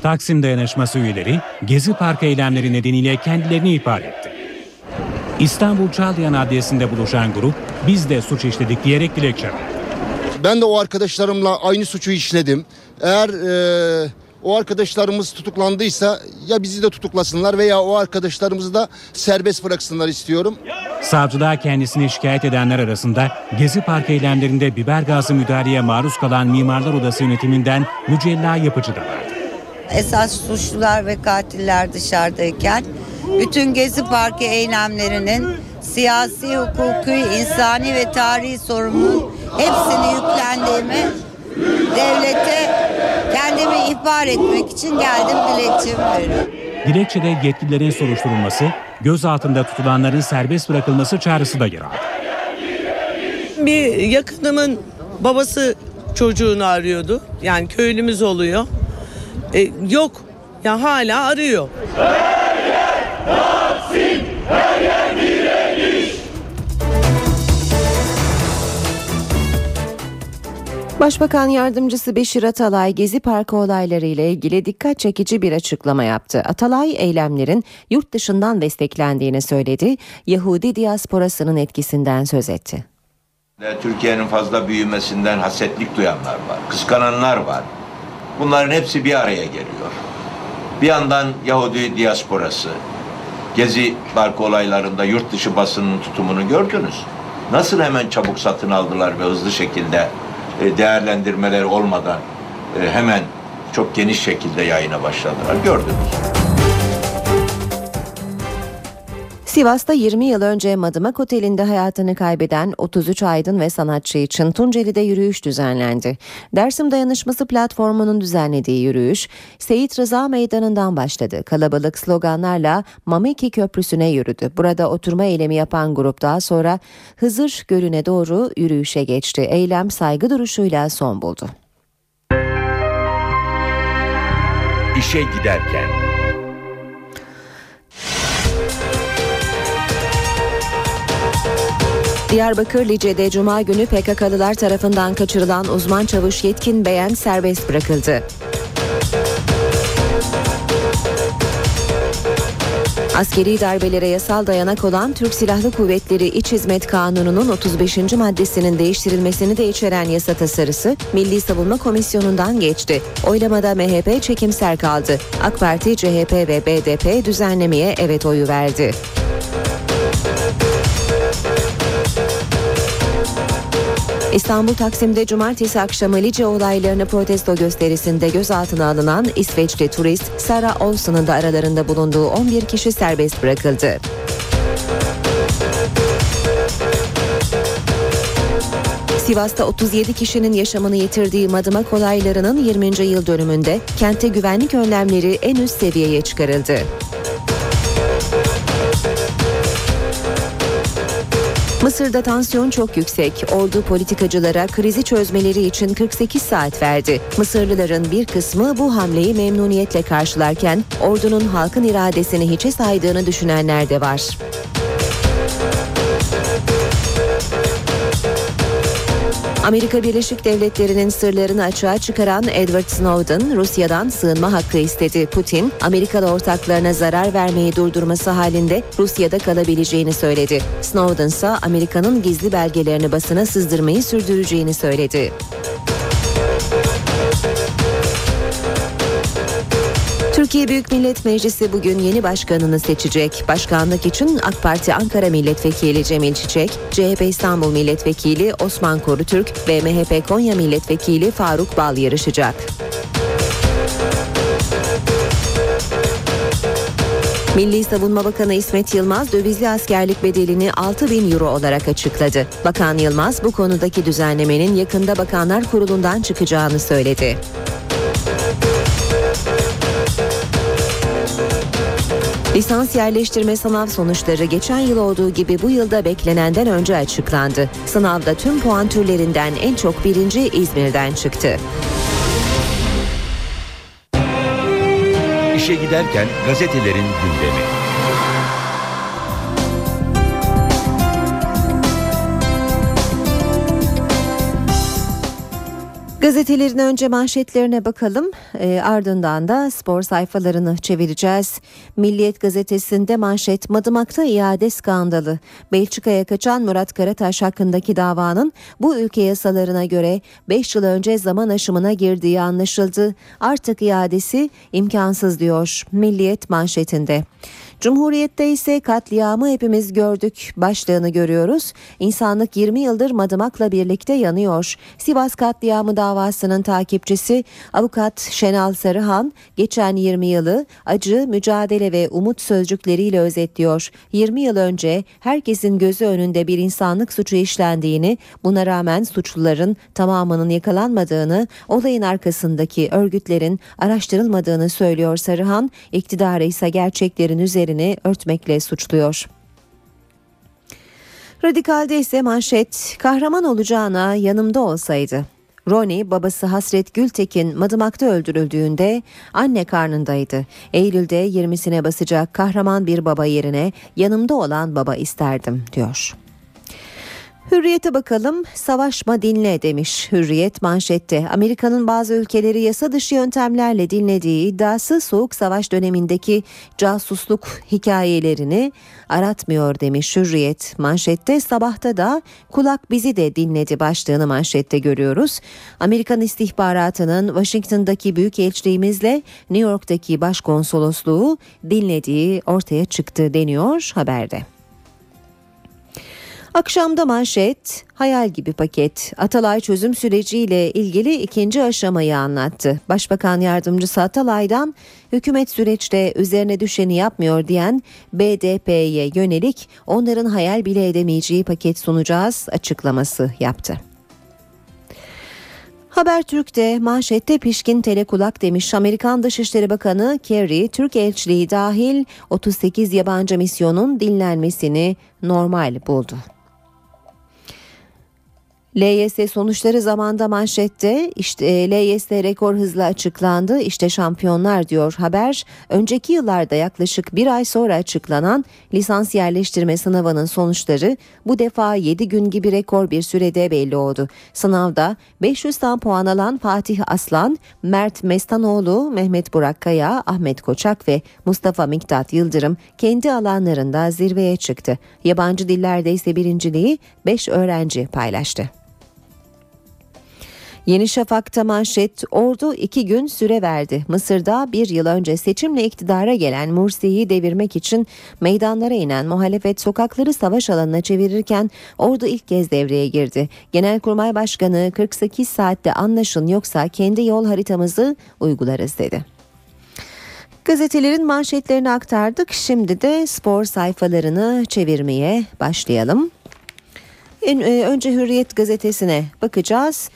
Taksim 0.02 0.42
Dayanışması 0.42 0.98
üyeleri 0.98 1.40
Gezi 1.64 1.94
Parkı 1.94 2.26
eylemleri 2.26 2.72
nedeniyle 2.72 3.16
kendilerini 3.16 3.74
ihbar 3.74 4.00
etti. 4.00 4.32
İstanbul 5.40 5.90
Çağlayan 5.92 6.32
Adliyesi'nde 6.32 6.96
buluşan 6.96 7.32
grup 7.32 7.54
biz 7.86 8.08
de 8.08 8.22
suç 8.22 8.44
işledik 8.44 8.84
diyerek 8.84 9.16
dilekçe 9.16 9.46
verdi. 9.46 9.72
Ben 10.44 10.60
de 10.60 10.64
o 10.64 10.78
arkadaşlarımla 10.78 11.62
aynı 11.62 11.84
suçu 11.84 12.10
işledim. 12.10 12.64
Eğer 13.00 13.28
e, 13.28 14.08
o 14.42 14.56
arkadaşlarımız 14.56 15.32
tutuklandıysa 15.32 16.18
ya 16.46 16.62
bizi 16.62 16.82
de 16.82 16.90
tutuklasınlar 16.90 17.58
veya 17.58 17.80
o 17.82 17.94
arkadaşlarımızı 17.94 18.74
da 18.74 18.88
serbest 19.12 19.64
bıraksınlar 19.64 20.08
istiyorum. 20.08 20.58
Savcılığa 21.02 21.56
kendisini 21.56 22.10
şikayet 22.10 22.44
edenler 22.44 22.78
arasında 22.78 23.28
Gezi 23.58 23.80
Parkı 23.80 24.12
eylemlerinde 24.12 24.76
biber 24.76 25.02
gazı 25.02 25.34
müdahaleye 25.34 25.80
maruz 25.80 26.16
kalan 26.18 26.46
Mimarlar 26.46 26.94
Odası 26.94 27.24
yönetiminden 27.24 27.86
Mücella 28.08 28.56
Yapıcı 28.56 28.92
da 28.92 29.00
vardı. 29.00 29.32
Esas 29.90 30.40
suçlular 30.40 31.06
ve 31.06 31.22
katiller 31.22 31.92
dışarıdayken 31.92 32.84
bütün 33.40 33.74
Gezi 33.74 34.04
Parkı 34.04 34.44
eylemlerinin 34.44 35.46
siyasi, 35.80 36.56
hukuki, 36.56 37.14
insani 37.14 37.94
ve 37.94 38.12
tarihi 38.12 38.58
sorumluluğun 38.58 39.30
hepsini 39.58 40.14
yüklendiğimi 40.14 41.10
devlete 41.96 42.91
kendimi 43.34 43.74
ihbar 43.90 44.26
etmek 44.26 44.70
için 44.70 44.98
geldim 44.98 45.36
dilekçemi 45.48 46.04
veriyorum. 46.04 46.50
Dilekçede 46.86 47.36
yetkililerin 47.44 47.90
soruşturulması, 47.90 48.64
gözaltında 49.00 49.62
tutulanların 49.62 50.20
serbest 50.20 50.68
bırakılması 50.68 51.18
çağrısı 51.18 51.60
da 51.60 51.66
yer 51.66 51.80
aldı. 51.80 51.94
Bir 53.58 53.96
yakınımın 53.96 54.80
babası 55.20 55.74
çocuğunu 56.14 56.64
arıyordu. 56.64 57.20
Yani 57.42 57.68
köylümüz 57.68 58.22
oluyor. 58.22 58.66
E, 59.54 59.60
yok. 59.88 60.12
Ya 60.64 60.82
hala 60.82 61.26
arıyor. 61.26 61.68
Başbakan 71.02 71.46
Yardımcısı 71.46 72.16
Beşir 72.16 72.42
Atalay 72.42 72.92
Gezi 72.92 73.20
Parkı 73.20 73.56
olayları 73.56 74.06
ile 74.06 74.30
ilgili 74.30 74.64
dikkat 74.64 74.98
çekici 74.98 75.42
bir 75.42 75.52
açıklama 75.52 76.04
yaptı. 76.04 76.42
Atalay 76.46 76.96
eylemlerin 76.98 77.64
yurt 77.90 78.12
dışından 78.12 78.62
desteklendiğini 78.62 79.42
söyledi. 79.42 79.96
Yahudi 80.26 80.76
diasporasının 80.76 81.56
etkisinden 81.56 82.24
söz 82.24 82.48
etti. 82.48 82.84
Türkiye'nin 83.82 84.26
fazla 84.26 84.68
büyümesinden 84.68 85.38
hasetlik 85.38 85.96
duyanlar 85.96 86.34
var, 86.34 86.58
kıskananlar 86.68 87.36
var. 87.36 87.62
Bunların 88.40 88.74
hepsi 88.74 89.04
bir 89.04 89.20
araya 89.20 89.44
geliyor. 89.44 89.92
Bir 90.82 90.86
yandan 90.86 91.28
Yahudi 91.46 91.96
diasporası, 91.96 92.68
Gezi 93.56 93.94
Parkı 94.14 94.44
olaylarında 94.44 95.04
yurt 95.04 95.32
dışı 95.32 95.56
basının 95.56 95.98
tutumunu 95.98 96.48
gördünüz. 96.48 97.02
Nasıl 97.52 97.80
hemen 97.80 98.08
çabuk 98.08 98.38
satın 98.38 98.70
aldılar 98.70 99.18
ve 99.18 99.24
hızlı 99.24 99.52
şekilde 99.52 100.08
değerlendirmeler 100.78 101.62
olmadan 101.62 102.18
hemen 102.92 103.20
çok 103.72 103.94
geniş 103.94 104.20
şekilde 104.20 104.62
yayına 104.62 105.02
başladılar. 105.02 105.56
Gördünüz. 105.64 106.51
Sivas'ta 109.52 109.92
20 109.92 110.24
yıl 110.24 110.42
önce 110.42 110.76
Madımak 110.76 111.20
Oteli'nde 111.20 111.62
hayatını 111.62 112.14
kaybeden 112.14 112.74
33 112.78 113.22
aydın 113.22 113.60
ve 113.60 113.70
sanatçı 113.70 114.18
için 114.18 114.52
Tunceli'de 114.52 115.00
yürüyüş 115.00 115.44
düzenlendi. 115.44 116.18
Dersim 116.56 116.90
Dayanışması 116.90 117.46
platformunun 117.46 118.20
düzenlediği 118.20 118.84
yürüyüş 118.84 119.28
Seyit 119.58 119.98
Rıza 119.98 120.28
Meydanı'ndan 120.28 120.96
başladı. 120.96 121.42
Kalabalık 121.42 121.98
sloganlarla 121.98 122.84
Mameki 123.06 123.50
Köprüsü'ne 123.50 124.10
yürüdü. 124.10 124.52
Burada 124.56 124.90
oturma 124.90 125.24
eylemi 125.24 125.54
yapan 125.54 125.94
grup 125.94 126.22
daha 126.22 126.40
sonra 126.40 126.78
Hızır 127.16 127.64
Gölü'ne 127.68 128.06
doğru 128.06 128.50
yürüyüşe 128.56 129.04
geçti. 129.04 129.40
Eylem 129.40 129.90
saygı 129.90 130.30
duruşuyla 130.30 130.88
son 130.88 131.22
buldu. 131.22 131.46
İşe 134.98 135.20
giderken 135.20 136.11
Diyarbakır 142.32 142.88
Lice'de 142.88 143.30
Cuma 143.30 143.62
günü 143.62 143.86
PKK'lılar 143.86 144.54
tarafından 144.54 145.14
kaçırılan 145.14 145.68
uzman 145.68 146.06
çavuş 146.06 146.44
Yetkin 146.44 146.84
Beyen 146.84 147.08
serbest 147.08 147.68
bırakıldı. 147.68 148.22
Askeri 153.16 153.60
darbelere 153.60 154.06
yasal 154.06 154.46
dayanak 154.46 154.84
olan 154.84 155.12
Türk 155.12 155.34
Silahlı 155.34 155.70
Kuvvetleri 155.70 156.26
İç 156.26 156.52
Hizmet 156.52 156.86
Kanunu'nun 156.86 157.48
35. 157.48 157.96
maddesinin 158.12 158.78
değiştirilmesini 158.78 159.56
de 159.56 159.68
içeren 159.68 160.08
yasa 160.08 160.34
tasarısı 160.34 160.96
Milli 161.12 161.40
Savunma 161.40 161.76
Komisyonu'ndan 161.76 162.60
geçti. 162.60 163.02
Oylamada 163.26 163.74
MHP 163.74 164.22
çekimser 164.22 164.76
kaldı. 164.76 165.18
AK 165.42 165.60
Parti, 165.60 165.96
CHP 165.96 166.32
ve 166.32 166.62
BDP 166.66 167.26
düzenlemeye 167.26 167.94
evet 167.98 168.26
oyu 168.26 168.48
verdi. 168.48 168.92
İstanbul 174.32 174.74
Taksim'de 174.74 175.26
cumartesi 175.26 175.80
akşamı 175.80 176.16
Lice 176.16 176.46
olaylarını 176.46 177.06
protesto 177.06 177.54
gösterisinde 177.54 178.28
gözaltına 178.28 178.86
alınan 178.86 179.26
İsveçli 179.36 179.88
turist 179.88 180.40
Sara 180.40 180.74
Olsen'ın 180.80 181.26
da 181.26 181.32
aralarında 181.32 181.88
bulunduğu 181.88 182.28
11 182.28 182.60
kişi 182.60 182.92
serbest 182.92 183.42
bırakıldı. 183.42 183.98
Sivas'ta 189.18 189.64
37 189.64 190.12
kişinin 190.12 190.52
yaşamını 190.52 190.96
yitirdiği 190.96 191.48
Madımak 191.48 191.92
olaylarının 191.92 192.64
20. 192.64 192.86
yıl 192.86 193.26
dönümünde 193.26 193.80
kentte 193.98 194.28
güvenlik 194.28 194.74
önlemleri 194.74 195.38
en 195.42 195.56
üst 195.56 195.80
seviyeye 195.80 196.20
çıkarıldı. 196.20 196.78
Mısır'da 201.82 202.22
tansiyon 202.22 202.70
çok 202.70 202.96
yüksek. 202.96 203.44
Ordu 203.52 203.82
politikacılara 203.82 204.66
krizi 204.66 205.02
çözmeleri 205.02 205.62
için 205.62 205.94
48 205.94 206.42
saat 206.42 206.82
verdi. 206.82 207.20
Mısırlıların 207.38 208.10
bir 208.10 208.26
kısmı 208.26 208.78
bu 208.78 208.96
hamleyi 208.96 209.34
memnuniyetle 209.34 210.02
karşılarken 210.02 210.84
ordunun 211.00 211.40
halkın 211.40 211.84
iradesini 211.84 212.50
hiçe 212.50 212.70
saydığını 212.70 213.26
düşünenler 213.26 213.88
de 213.88 214.00
var. 214.00 214.38
Amerika 219.64 220.02
Birleşik 220.02 220.44
Devletleri'nin 220.44 221.08
sırlarını 221.08 221.64
açığa 221.64 221.98
çıkaran 221.98 222.44
Edward 222.48 222.88
Snowden 222.88 223.56
Rusya'dan 223.56 224.08
sığınma 224.08 224.52
hakkı 224.52 224.78
istedi. 224.78 225.26
Putin, 225.26 225.72
Amerikalı 225.80 226.32
ortaklarına 226.32 226.92
zarar 226.92 227.34
vermeyi 227.34 227.76
durdurması 227.76 228.30
halinde 228.30 228.82
Rusya'da 228.98 229.38
kalabileceğini 229.38 230.12
söyledi. 230.12 230.62
Snowden 230.80 231.28
ise 231.28 231.48
Amerika'nın 231.48 232.22
gizli 232.22 232.52
belgelerini 232.52 233.12
basına 233.12 233.46
sızdırmayı 233.46 234.02
sürdüreceğini 234.02 234.74
söyledi. 234.74 235.32
Türkiye 240.52 240.68
Büyük 240.68 240.92
Millet 240.92 241.24
Meclisi 241.24 241.72
bugün 241.72 241.98
yeni 241.98 242.22
başkanını 242.22 242.80
seçecek. 242.80 243.44
Başkanlık 243.48 244.06
için 244.06 244.40
AK 244.42 244.62
Parti 244.62 244.94
Ankara 244.94 245.30
Milletvekili 245.30 246.04
Cemil 246.04 246.34
Çiçek, 246.34 246.70
CHP 246.90 247.22
İstanbul 247.22 247.72
Milletvekili 247.72 248.54
Osman 248.60 248.98
Korutürk 248.98 249.68
ve 249.68 249.80
MHP 249.80 250.28
Konya 250.28 250.54
Milletvekili 250.54 251.30
Faruk 251.30 251.76
Bal 251.76 251.96
yarışacak. 251.96 252.54
Milli 257.56 257.84
Savunma 257.84 258.24
Bakanı 258.24 258.54
İsmet 258.54 258.94
Yılmaz 258.94 259.32
dövizli 259.32 259.68
askerlik 259.68 260.22
bedelini 260.22 260.72
6 260.72 261.10
bin 261.10 261.32
euro 261.32 261.48
olarak 261.48 261.88
açıkladı. 261.88 262.46
Bakan 262.64 262.98
Yılmaz 262.98 263.44
bu 263.44 263.52
konudaki 263.52 264.06
düzenlemenin 264.06 264.76
yakında 264.76 265.16
Bakanlar 265.16 265.64
Kurulu'ndan 265.70 266.22
çıkacağını 266.22 266.78
söyledi. 266.78 267.38
Lisans 272.62 272.96
yerleştirme 272.96 273.56
sınav 273.56 273.86
sonuçları 273.86 274.44
geçen 274.44 274.78
yıl 274.78 274.96
olduğu 274.96 275.30
gibi 275.30 275.62
bu 275.62 275.70
yılda 275.70 276.04
beklenenden 276.04 276.66
önce 276.66 276.96
açıklandı. 276.96 277.70
Sınavda 277.86 278.34
tüm 278.34 278.60
puan 278.60 278.88
türlerinden 278.88 279.52
en 279.62 279.74
çok 279.74 280.04
birinci 280.04 280.40
İzmir'den 280.40 281.12
çıktı. 281.12 281.56
İşe 285.56 285.74
giderken 285.74 286.26
gazetelerin 286.46 287.06
gündemi. 287.22 287.81
Gazetelerin 296.22 296.78
önce 296.78 297.08
manşetlerine 297.08 297.84
bakalım 297.84 298.30
e, 298.58 298.80
ardından 298.84 299.48
da 299.48 299.70
spor 299.70 300.02
sayfalarını 300.02 300.76
çevireceğiz. 300.76 301.60
Milliyet 301.96 302.40
gazetesinde 302.40 303.16
manşet 303.16 303.70
Madımak'ta 303.70 304.24
iade 304.24 304.70
skandalı. 304.70 305.38
Belçika'ya 305.72 306.24
kaçan 306.24 306.62
Murat 306.62 306.92
Karataş 306.92 307.42
hakkındaki 307.42 307.96
davanın 307.96 308.52
bu 308.80 308.96
ülke 308.96 309.22
yasalarına 309.22 309.84
göre 309.84 310.20
5 310.48 310.76
yıl 310.76 310.84
önce 310.84 311.18
zaman 311.18 311.48
aşımına 311.48 311.92
girdiği 311.92 312.40
anlaşıldı. 312.40 313.14
Artık 313.40 313.82
iadesi 313.82 314.50
imkansız 314.72 315.40
diyor 315.40 315.82
Milliyet 315.92 316.50
manşetinde. 316.50 317.24
Cumhuriyette 317.82 318.50
ise 318.50 318.80
katliamı 318.80 319.48
hepimiz 319.48 319.92
gördük 319.92 320.52
başlığını 320.56 321.08
görüyoruz. 321.08 321.72
İnsanlık 322.00 322.56
20 322.56 322.80
yıldır 322.80 323.10
Madımak'la 323.10 323.72
birlikte 323.72 324.12
yanıyor. 324.12 324.74
Sivas 324.98 325.34
katliamı 325.34 325.96
davasının 325.96 326.62
takipçisi 326.62 327.44
avukat 327.72 328.20
Şenal 328.20 328.74
Sarıhan 328.74 329.32
geçen 329.56 329.96
20 329.96 330.26
yılı 330.26 330.66
acı, 330.86 331.26
mücadele 331.28 331.92
ve 331.92 332.08
umut 332.08 332.40
sözcükleriyle 332.40 333.20
özetliyor. 333.20 333.90
20 334.12 334.40
yıl 334.40 334.56
önce 334.56 335.04
herkesin 335.20 335.78
gözü 335.78 336.04
önünde 336.04 336.46
bir 336.46 336.58
insanlık 336.58 337.12
suçu 337.12 337.36
işlendiğini, 337.36 338.18
buna 338.44 338.66
rağmen 338.66 339.02
suçluların 339.02 339.76
tamamının 339.94 340.48
yakalanmadığını, 340.48 341.48
olayın 341.68 342.02
arkasındaki 342.02 342.88
örgütlerin 342.92 343.60
araştırılmadığını 343.78 344.68
söylüyor 344.68 345.16
Sarıhan. 345.16 345.70
İktidarı 345.92 346.44
ise 346.44 346.68
gerçeklerin 346.68 347.38
üzerine 347.72 347.96
örtmekle 348.04 348.60
suçluyor. 348.60 349.28
Radikal'de 351.44 351.98
ise 351.98 352.22
manşet 352.22 352.96
kahraman 352.98 353.44
olacağına 353.44 354.14
yanımda 354.14 354.60
olsaydı. 354.60 355.24
Ronnie 355.70 356.10
babası 356.10 356.46
Hasret 356.46 356.94
Gültekin 356.94 357.58
Madımak'ta 357.58 358.06
öldürüldüğünde 358.06 359.02
anne 359.32 359.64
karnındaydı. 359.64 360.46
Eylül'de 360.72 361.28
20'sine 361.28 361.84
basacak 361.84 362.34
kahraman 362.34 362.86
bir 362.86 363.04
baba 363.04 363.24
yerine 363.24 363.72
yanımda 363.96 364.34
olan 364.34 364.76
baba 364.76 364.94
isterdim 364.96 365.64
diyor. 365.72 366.21
Hürriyete 367.52 367.94
bakalım. 367.94 368.42
Savaşma 368.54 369.22
dinle 369.22 369.62
demiş 369.62 370.12
Hürriyet 370.12 370.62
manşette. 370.62 371.28
Amerika'nın 371.32 371.86
bazı 371.86 372.14
ülkeleri 372.14 372.60
yasa 372.60 372.92
dışı 372.92 373.14
yöntemlerle 373.14 373.90
dinlediği 373.90 374.46
iddiası 374.48 375.00
soğuk 375.00 375.34
savaş 375.34 375.72
dönemindeki 375.72 376.42
casusluk 376.78 377.48
hikayelerini 377.72 378.72
aratmıyor 379.08 379.80
demiş 379.80 380.16
Hürriyet. 380.16 380.78
Manşette 380.78 381.40
sabahta 381.40 381.96
da 381.96 382.22
kulak 382.50 382.90
bizi 382.90 383.16
de 383.16 383.36
dinledi 383.36 383.80
başlığını 383.80 384.26
manşette 384.26 384.78
görüyoruz. 384.78 385.40
Amerikan 385.80 386.20
istihbaratının 386.20 387.26
Washington'daki 387.26 388.16
büyükelçiliğimizle 388.16 389.22
New 389.50 389.70
York'taki 389.70 390.20
başkonsolosluğu 390.20 391.38
dinlediği 391.70 392.42
ortaya 392.46 392.84
çıktı 392.84 393.34
deniyor 393.34 393.90
haberde. 393.94 394.51
Akşamda 396.54 397.04
manşet, 397.04 397.84
hayal 397.94 398.28
gibi 398.28 398.52
paket. 398.52 399.12
Atalay 399.16 399.60
çözüm 399.60 399.94
süreciyle 399.94 400.70
ilgili 400.70 401.14
ikinci 401.14 401.62
aşamayı 401.62 402.16
anlattı. 402.16 402.80
Başbakan 402.88 403.40
yardımcısı 403.40 404.02
Atalay'dan 404.02 404.74
hükümet 405.12 405.50
süreçte 405.50 406.12
üzerine 406.16 406.60
düşeni 406.60 406.96
yapmıyor 406.96 407.48
diyen 407.48 407.82
BDP'ye 408.12 409.10
yönelik 409.14 409.68
onların 409.86 410.24
hayal 410.24 410.64
bile 410.64 410.88
edemeyeceği 410.88 411.44
paket 411.44 411.78
sunacağız 411.78 412.46
açıklaması 412.52 413.30
yaptı. 413.40 413.80
Habertürk'te 415.90 416.78
manşette 416.78 417.38
pişkin 417.38 417.82
telekulak 417.82 418.42
demiş 418.42 418.74
Amerikan 418.74 419.22
Dışişleri 419.22 419.70
Bakanı 419.70 420.18
Kerry, 420.22 420.68
Türk 420.68 420.96
elçiliği 420.96 421.50
dahil 421.50 422.04
38 422.30 422.92
yabancı 422.92 423.38
misyonun 423.38 424.00
dinlenmesini 424.00 424.96
normal 425.22 425.86
buldu. 425.86 426.16
LYS 428.76 429.32
sonuçları 429.32 429.80
zamanda 429.80 430.28
manşette 430.28 431.10
işte 431.16 431.46
e, 431.46 431.70
LYS 431.70 432.12
rekor 432.12 432.54
hızla 432.54 432.84
açıklandı 432.84 433.60
işte 433.60 433.88
şampiyonlar 433.88 434.68
diyor 434.68 434.94
haber. 434.98 435.44
Önceki 435.68 436.12
yıllarda 436.12 436.54
yaklaşık 436.54 437.14
bir 437.14 437.26
ay 437.26 437.44
sonra 437.44 437.74
açıklanan 437.74 438.44
lisans 438.74 439.14
yerleştirme 439.14 439.76
sınavının 439.76 440.24
sonuçları 440.24 440.96
bu 441.26 441.38
defa 441.38 441.74
7 441.74 442.08
gün 442.08 442.30
gibi 442.30 442.52
rekor 442.52 442.90
bir 442.90 443.02
sürede 443.02 443.50
belli 443.50 443.76
oldu. 443.76 444.08
Sınavda 444.32 444.96
500'ten 445.22 445.78
puan 445.78 446.06
alan 446.06 446.38
Fatih 446.38 446.80
Aslan, 446.86 447.38
Mert 447.62 448.04
Mestanoğlu, 448.04 448.90
Mehmet 448.90 449.34
Burak 449.34 449.60
Kaya, 449.60 450.02
Ahmet 450.06 450.42
Koçak 450.42 450.88
ve 450.88 451.02
Mustafa 451.26 451.66
Miktat 451.66 452.12
Yıldırım 452.12 452.56
kendi 452.78 453.12
alanlarında 453.12 453.90
zirveye 453.90 454.36
çıktı. 454.36 454.78
Yabancı 455.04 455.48
dillerde 455.48 455.92
ise 455.92 456.16
birinciliği 456.16 456.78
5 457.06 457.28
öğrenci 457.28 457.86
paylaştı. 457.86 458.61
Yeni 460.66 460.88
Şafak'ta 460.88 461.44
manşet 461.44 462.04
ordu 462.10 462.54
iki 462.54 462.86
gün 462.86 463.06
süre 463.06 463.42
verdi. 463.42 463.84
Mısır'da 463.88 464.48
bir 464.52 464.68
yıl 464.68 464.86
önce 464.86 465.16
seçimle 465.16 465.64
iktidara 465.64 466.14
gelen 466.14 466.50
Mursi'yi 466.50 467.08
devirmek 467.08 467.56
için 467.56 467.86
meydanlara 468.20 468.74
inen 468.74 469.06
muhalefet 469.06 469.60
sokakları 469.60 470.12
savaş 470.12 470.50
alanına 470.50 470.80
çevirirken 470.80 471.50
ordu 471.78 472.06
ilk 472.06 472.28
kez 472.28 472.50
devreye 472.50 472.88
girdi. 472.88 473.28
Genelkurmay 473.52 474.14
Başkanı 474.14 474.72
48 474.74 475.28
saatte 475.28 475.72
anlaşın 475.72 476.26
yoksa 476.26 476.68
kendi 476.68 477.04
yol 477.04 477.26
haritamızı 477.26 477.96
uygularız 478.20 478.78
dedi. 478.78 479.04
Gazetelerin 480.44 481.06
manşetlerini 481.06 481.70
aktardık. 481.70 482.32
Şimdi 482.32 482.80
de 482.80 483.06
spor 483.06 483.44
sayfalarını 483.44 484.44
çevirmeye 484.48 485.24
başlayalım. 485.40 486.10
E, 487.22 487.64
önce 487.66 487.92
Hürriyet 487.92 488.36
gazetesine 488.36 489.04
bakacağız. 489.22 489.90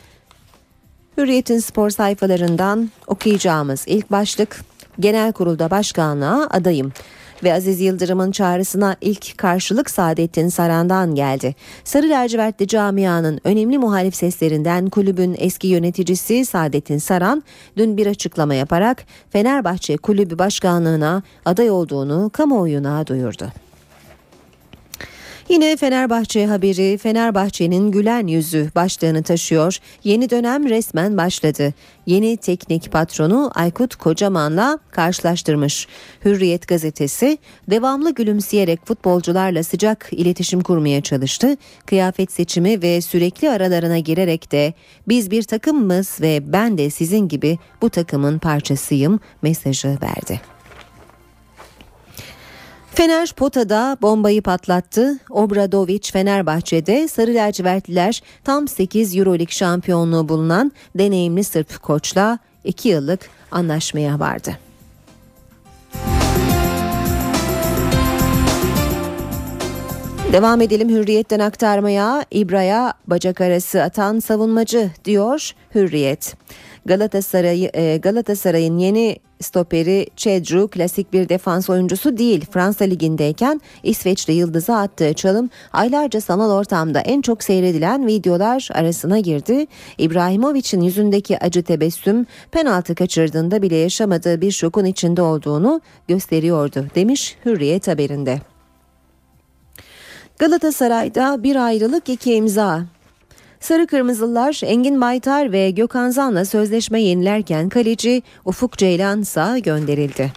Hürriyet'in 1.19 1.59
spor 1.59 1.91
sayfalarından 1.91 2.91
okuyacağımız 3.07 3.85
ilk 3.87 4.11
başlık 4.11 4.61
Genel 5.01 5.33
Kurulda 5.33 5.71
başkanlığa 5.71 6.47
adayım 6.51 6.93
ve 7.45 7.55
Aziz 7.55 7.81
Yıldırım'ın 7.81 8.31
çağrısına 8.31 8.97
ilk 9.01 9.39
karşılık 9.39 9.91
Saadettin 9.91 10.49
Saran'dan 10.49 11.15
geldi. 11.15 11.55
Sarı 11.85 12.11
lacivertli 12.11 12.69
camianın 12.69 13.41
önemli 13.45 13.79
muhalif 13.79 14.15
seslerinden 14.15 14.91
kulübün 14.91 15.37
eski 15.39 15.67
yöneticisi 15.67 16.45
Saadettin 16.45 16.99
Saran 16.99 17.43
dün 17.77 17.97
bir 17.97 18.07
açıklama 18.07 18.55
yaparak 18.55 19.05
Fenerbahçe 19.31 19.97
kulübü 19.97 20.39
başkanlığına 20.39 21.23
aday 21.45 21.71
olduğunu 21.71 22.31
kamuoyuna 22.33 23.07
duyurdu. 23.07 23.66
Yine 25.49 25.77
Fenerbahçe 25.77 26.47
haberi 26.47 26.99
Fenerbahçe'nin 26.99 27.91
gülen 27.91 28.27
yüzü 28.27 28.71
başlığını 28.75 29.23
taşıyor. 29.23 29.79
Yeni 30.05 30.31
dönem 30.31 30.69
resmen 30.69 31.17
başladı. 31.17 31.75
Yeni 32.07 32.37
teknik 32.37 32.93
patronu 32.93 33.51
Aykut 33.55 33.97
Kocaman'la 33.97 34.79
karşılaştırmış. 34.91 35.89
Hürriyet 36.25 36.69
gazetesi 36.69 37.39
devamlı 37.71 38.15
gülümseyerek 38.15 38.87
futbolcularla 38.87 39.63
sıcak 39.63 40.09
iletişim 40.13 40.61
kurmaya 40.61 41.01
çalıştı. 41.01 41.57
Kıyafet 41.87 42.33
seçimi 42.33 42.83
ve 42.83 43.01
sürekli 43.01 43.51
aralarına 43.51 43.99
girerek 43.99 44.53
de 44.53 44.75
biz 45.09 45.31
bir 45.31 45.43
takımız 45.43 46.21
ve 46.21 46.53
ben 46.53 46.79
de 46.79 46.91
sizin 46.91 47.29
gibi 47.29 47.59
bu 47.83 47.91
takımın 47.91 48.39
parçasıyım 48.39 49.21
mesajı 49.43 49.89
verdi. 49.89 50.56
Fener 52.97 53.33
potada 53.33 53.97
bombayı 54.03 54.43
patlattı. 54.43 55.19
Obradovic 55.31 56.01
Fenerbahçe'de 56.13 57.09
Sarı 57.09 57.35
Lacivertliler 57.35 58.23
tam 58.45 58.69
8 58.69 59.17
Euroleague 59.17 59.53
şampiyonluğu 59.53 60.29
bulunan 60.29 60.73
deneyimli 60.99 61.45
Sırp 61.45 61.83
koçla 61.83 62.39
2 62.65 62.89
yıllık 62.89 63.21
anlaşmaya 63.51 64.21
vardı. 64.21 64.59
Devam 70.33 70.61
edelim 70.61 70.89
Hürriyet'ten 70.89 71.41
aktarmaya. 71.41 72.25
İbra'ya 72.31 72.93
bacak 73.07 73.41
arası 73.41 73.83
atan 73.83 74.19
savunmacı 74.19 74.91
diyor 75.05 75.51
Hürriyet. 75.75 76.37
Galatasaray 76.87 77.71
e, 77.75 77.97
Galatasaray'ın 77.97 78.79
yeni 78.79 79.17
stoperi 79.41 80.07
Cedru 80.17 80.69
klasik 80.69 81.13
bir 81.13 81.29
defans 81.29 81.71
oyuncusu 81.71 82.19
değil. 82.19 82.45
Fransa 82.51 82.85
ligindeyken 82.85 83.61
İsveçli 83.83 84.33
yıldızı 84.33 84.77
attığı 84.77 85.15
çalım 85.15 85.51
aylarca 85.73 86.21
sanal 86.21 86.51
ortamda 86.51 87.01
en 87.01 87.21
çok 87.21 87.43
seyredilen 87.43 88.07
videolar 88.07 88.69
arasına 88.75 89.19
girdi. 89.19 89.67
İbrahimovic'in 89.99 90.81
yüzündeki 90.81 91.39
acı 91.39 91.63
tebessüm 91.63 92.27
penaltı 92.51 92.95
kaçırdığında 92.95 93.63
bile 93.63 93.77
yaşamadığı 93.77 94.41
bir 94.41 94.51
şokun 94.51 94.85
içinde 94.85 95.23
olduğunu 95.23 95.81
gösteriyordu 96.09 96.87
demiş 96.95 97.37
Hürriyet 97.45 97.89
haberinde. 97.89 98.41
Galatasaray'da 100.39 101.43
bir 101.43 101.57
ayrılık 101.57 102.09
iki 102.09 102.35
imza. 102.35 102.96
Sarı 103.61 103.87
Kırmızılar 103.87 104.61
Engin 104.65 105.01
Baytar 105.01 105.53
ve 105.53 105.71
Gökhan 105.71 106.11
Zan'la 106.11 106.45
sözleşme 106.45 107.03
yenilerken 107.03 107.69
kaleci 107.69 108.23
Ufuk 108.45 108.79
Ceylan 108.79 109.23
ise 109.23 109.61
gönderildi. 109.61 110.33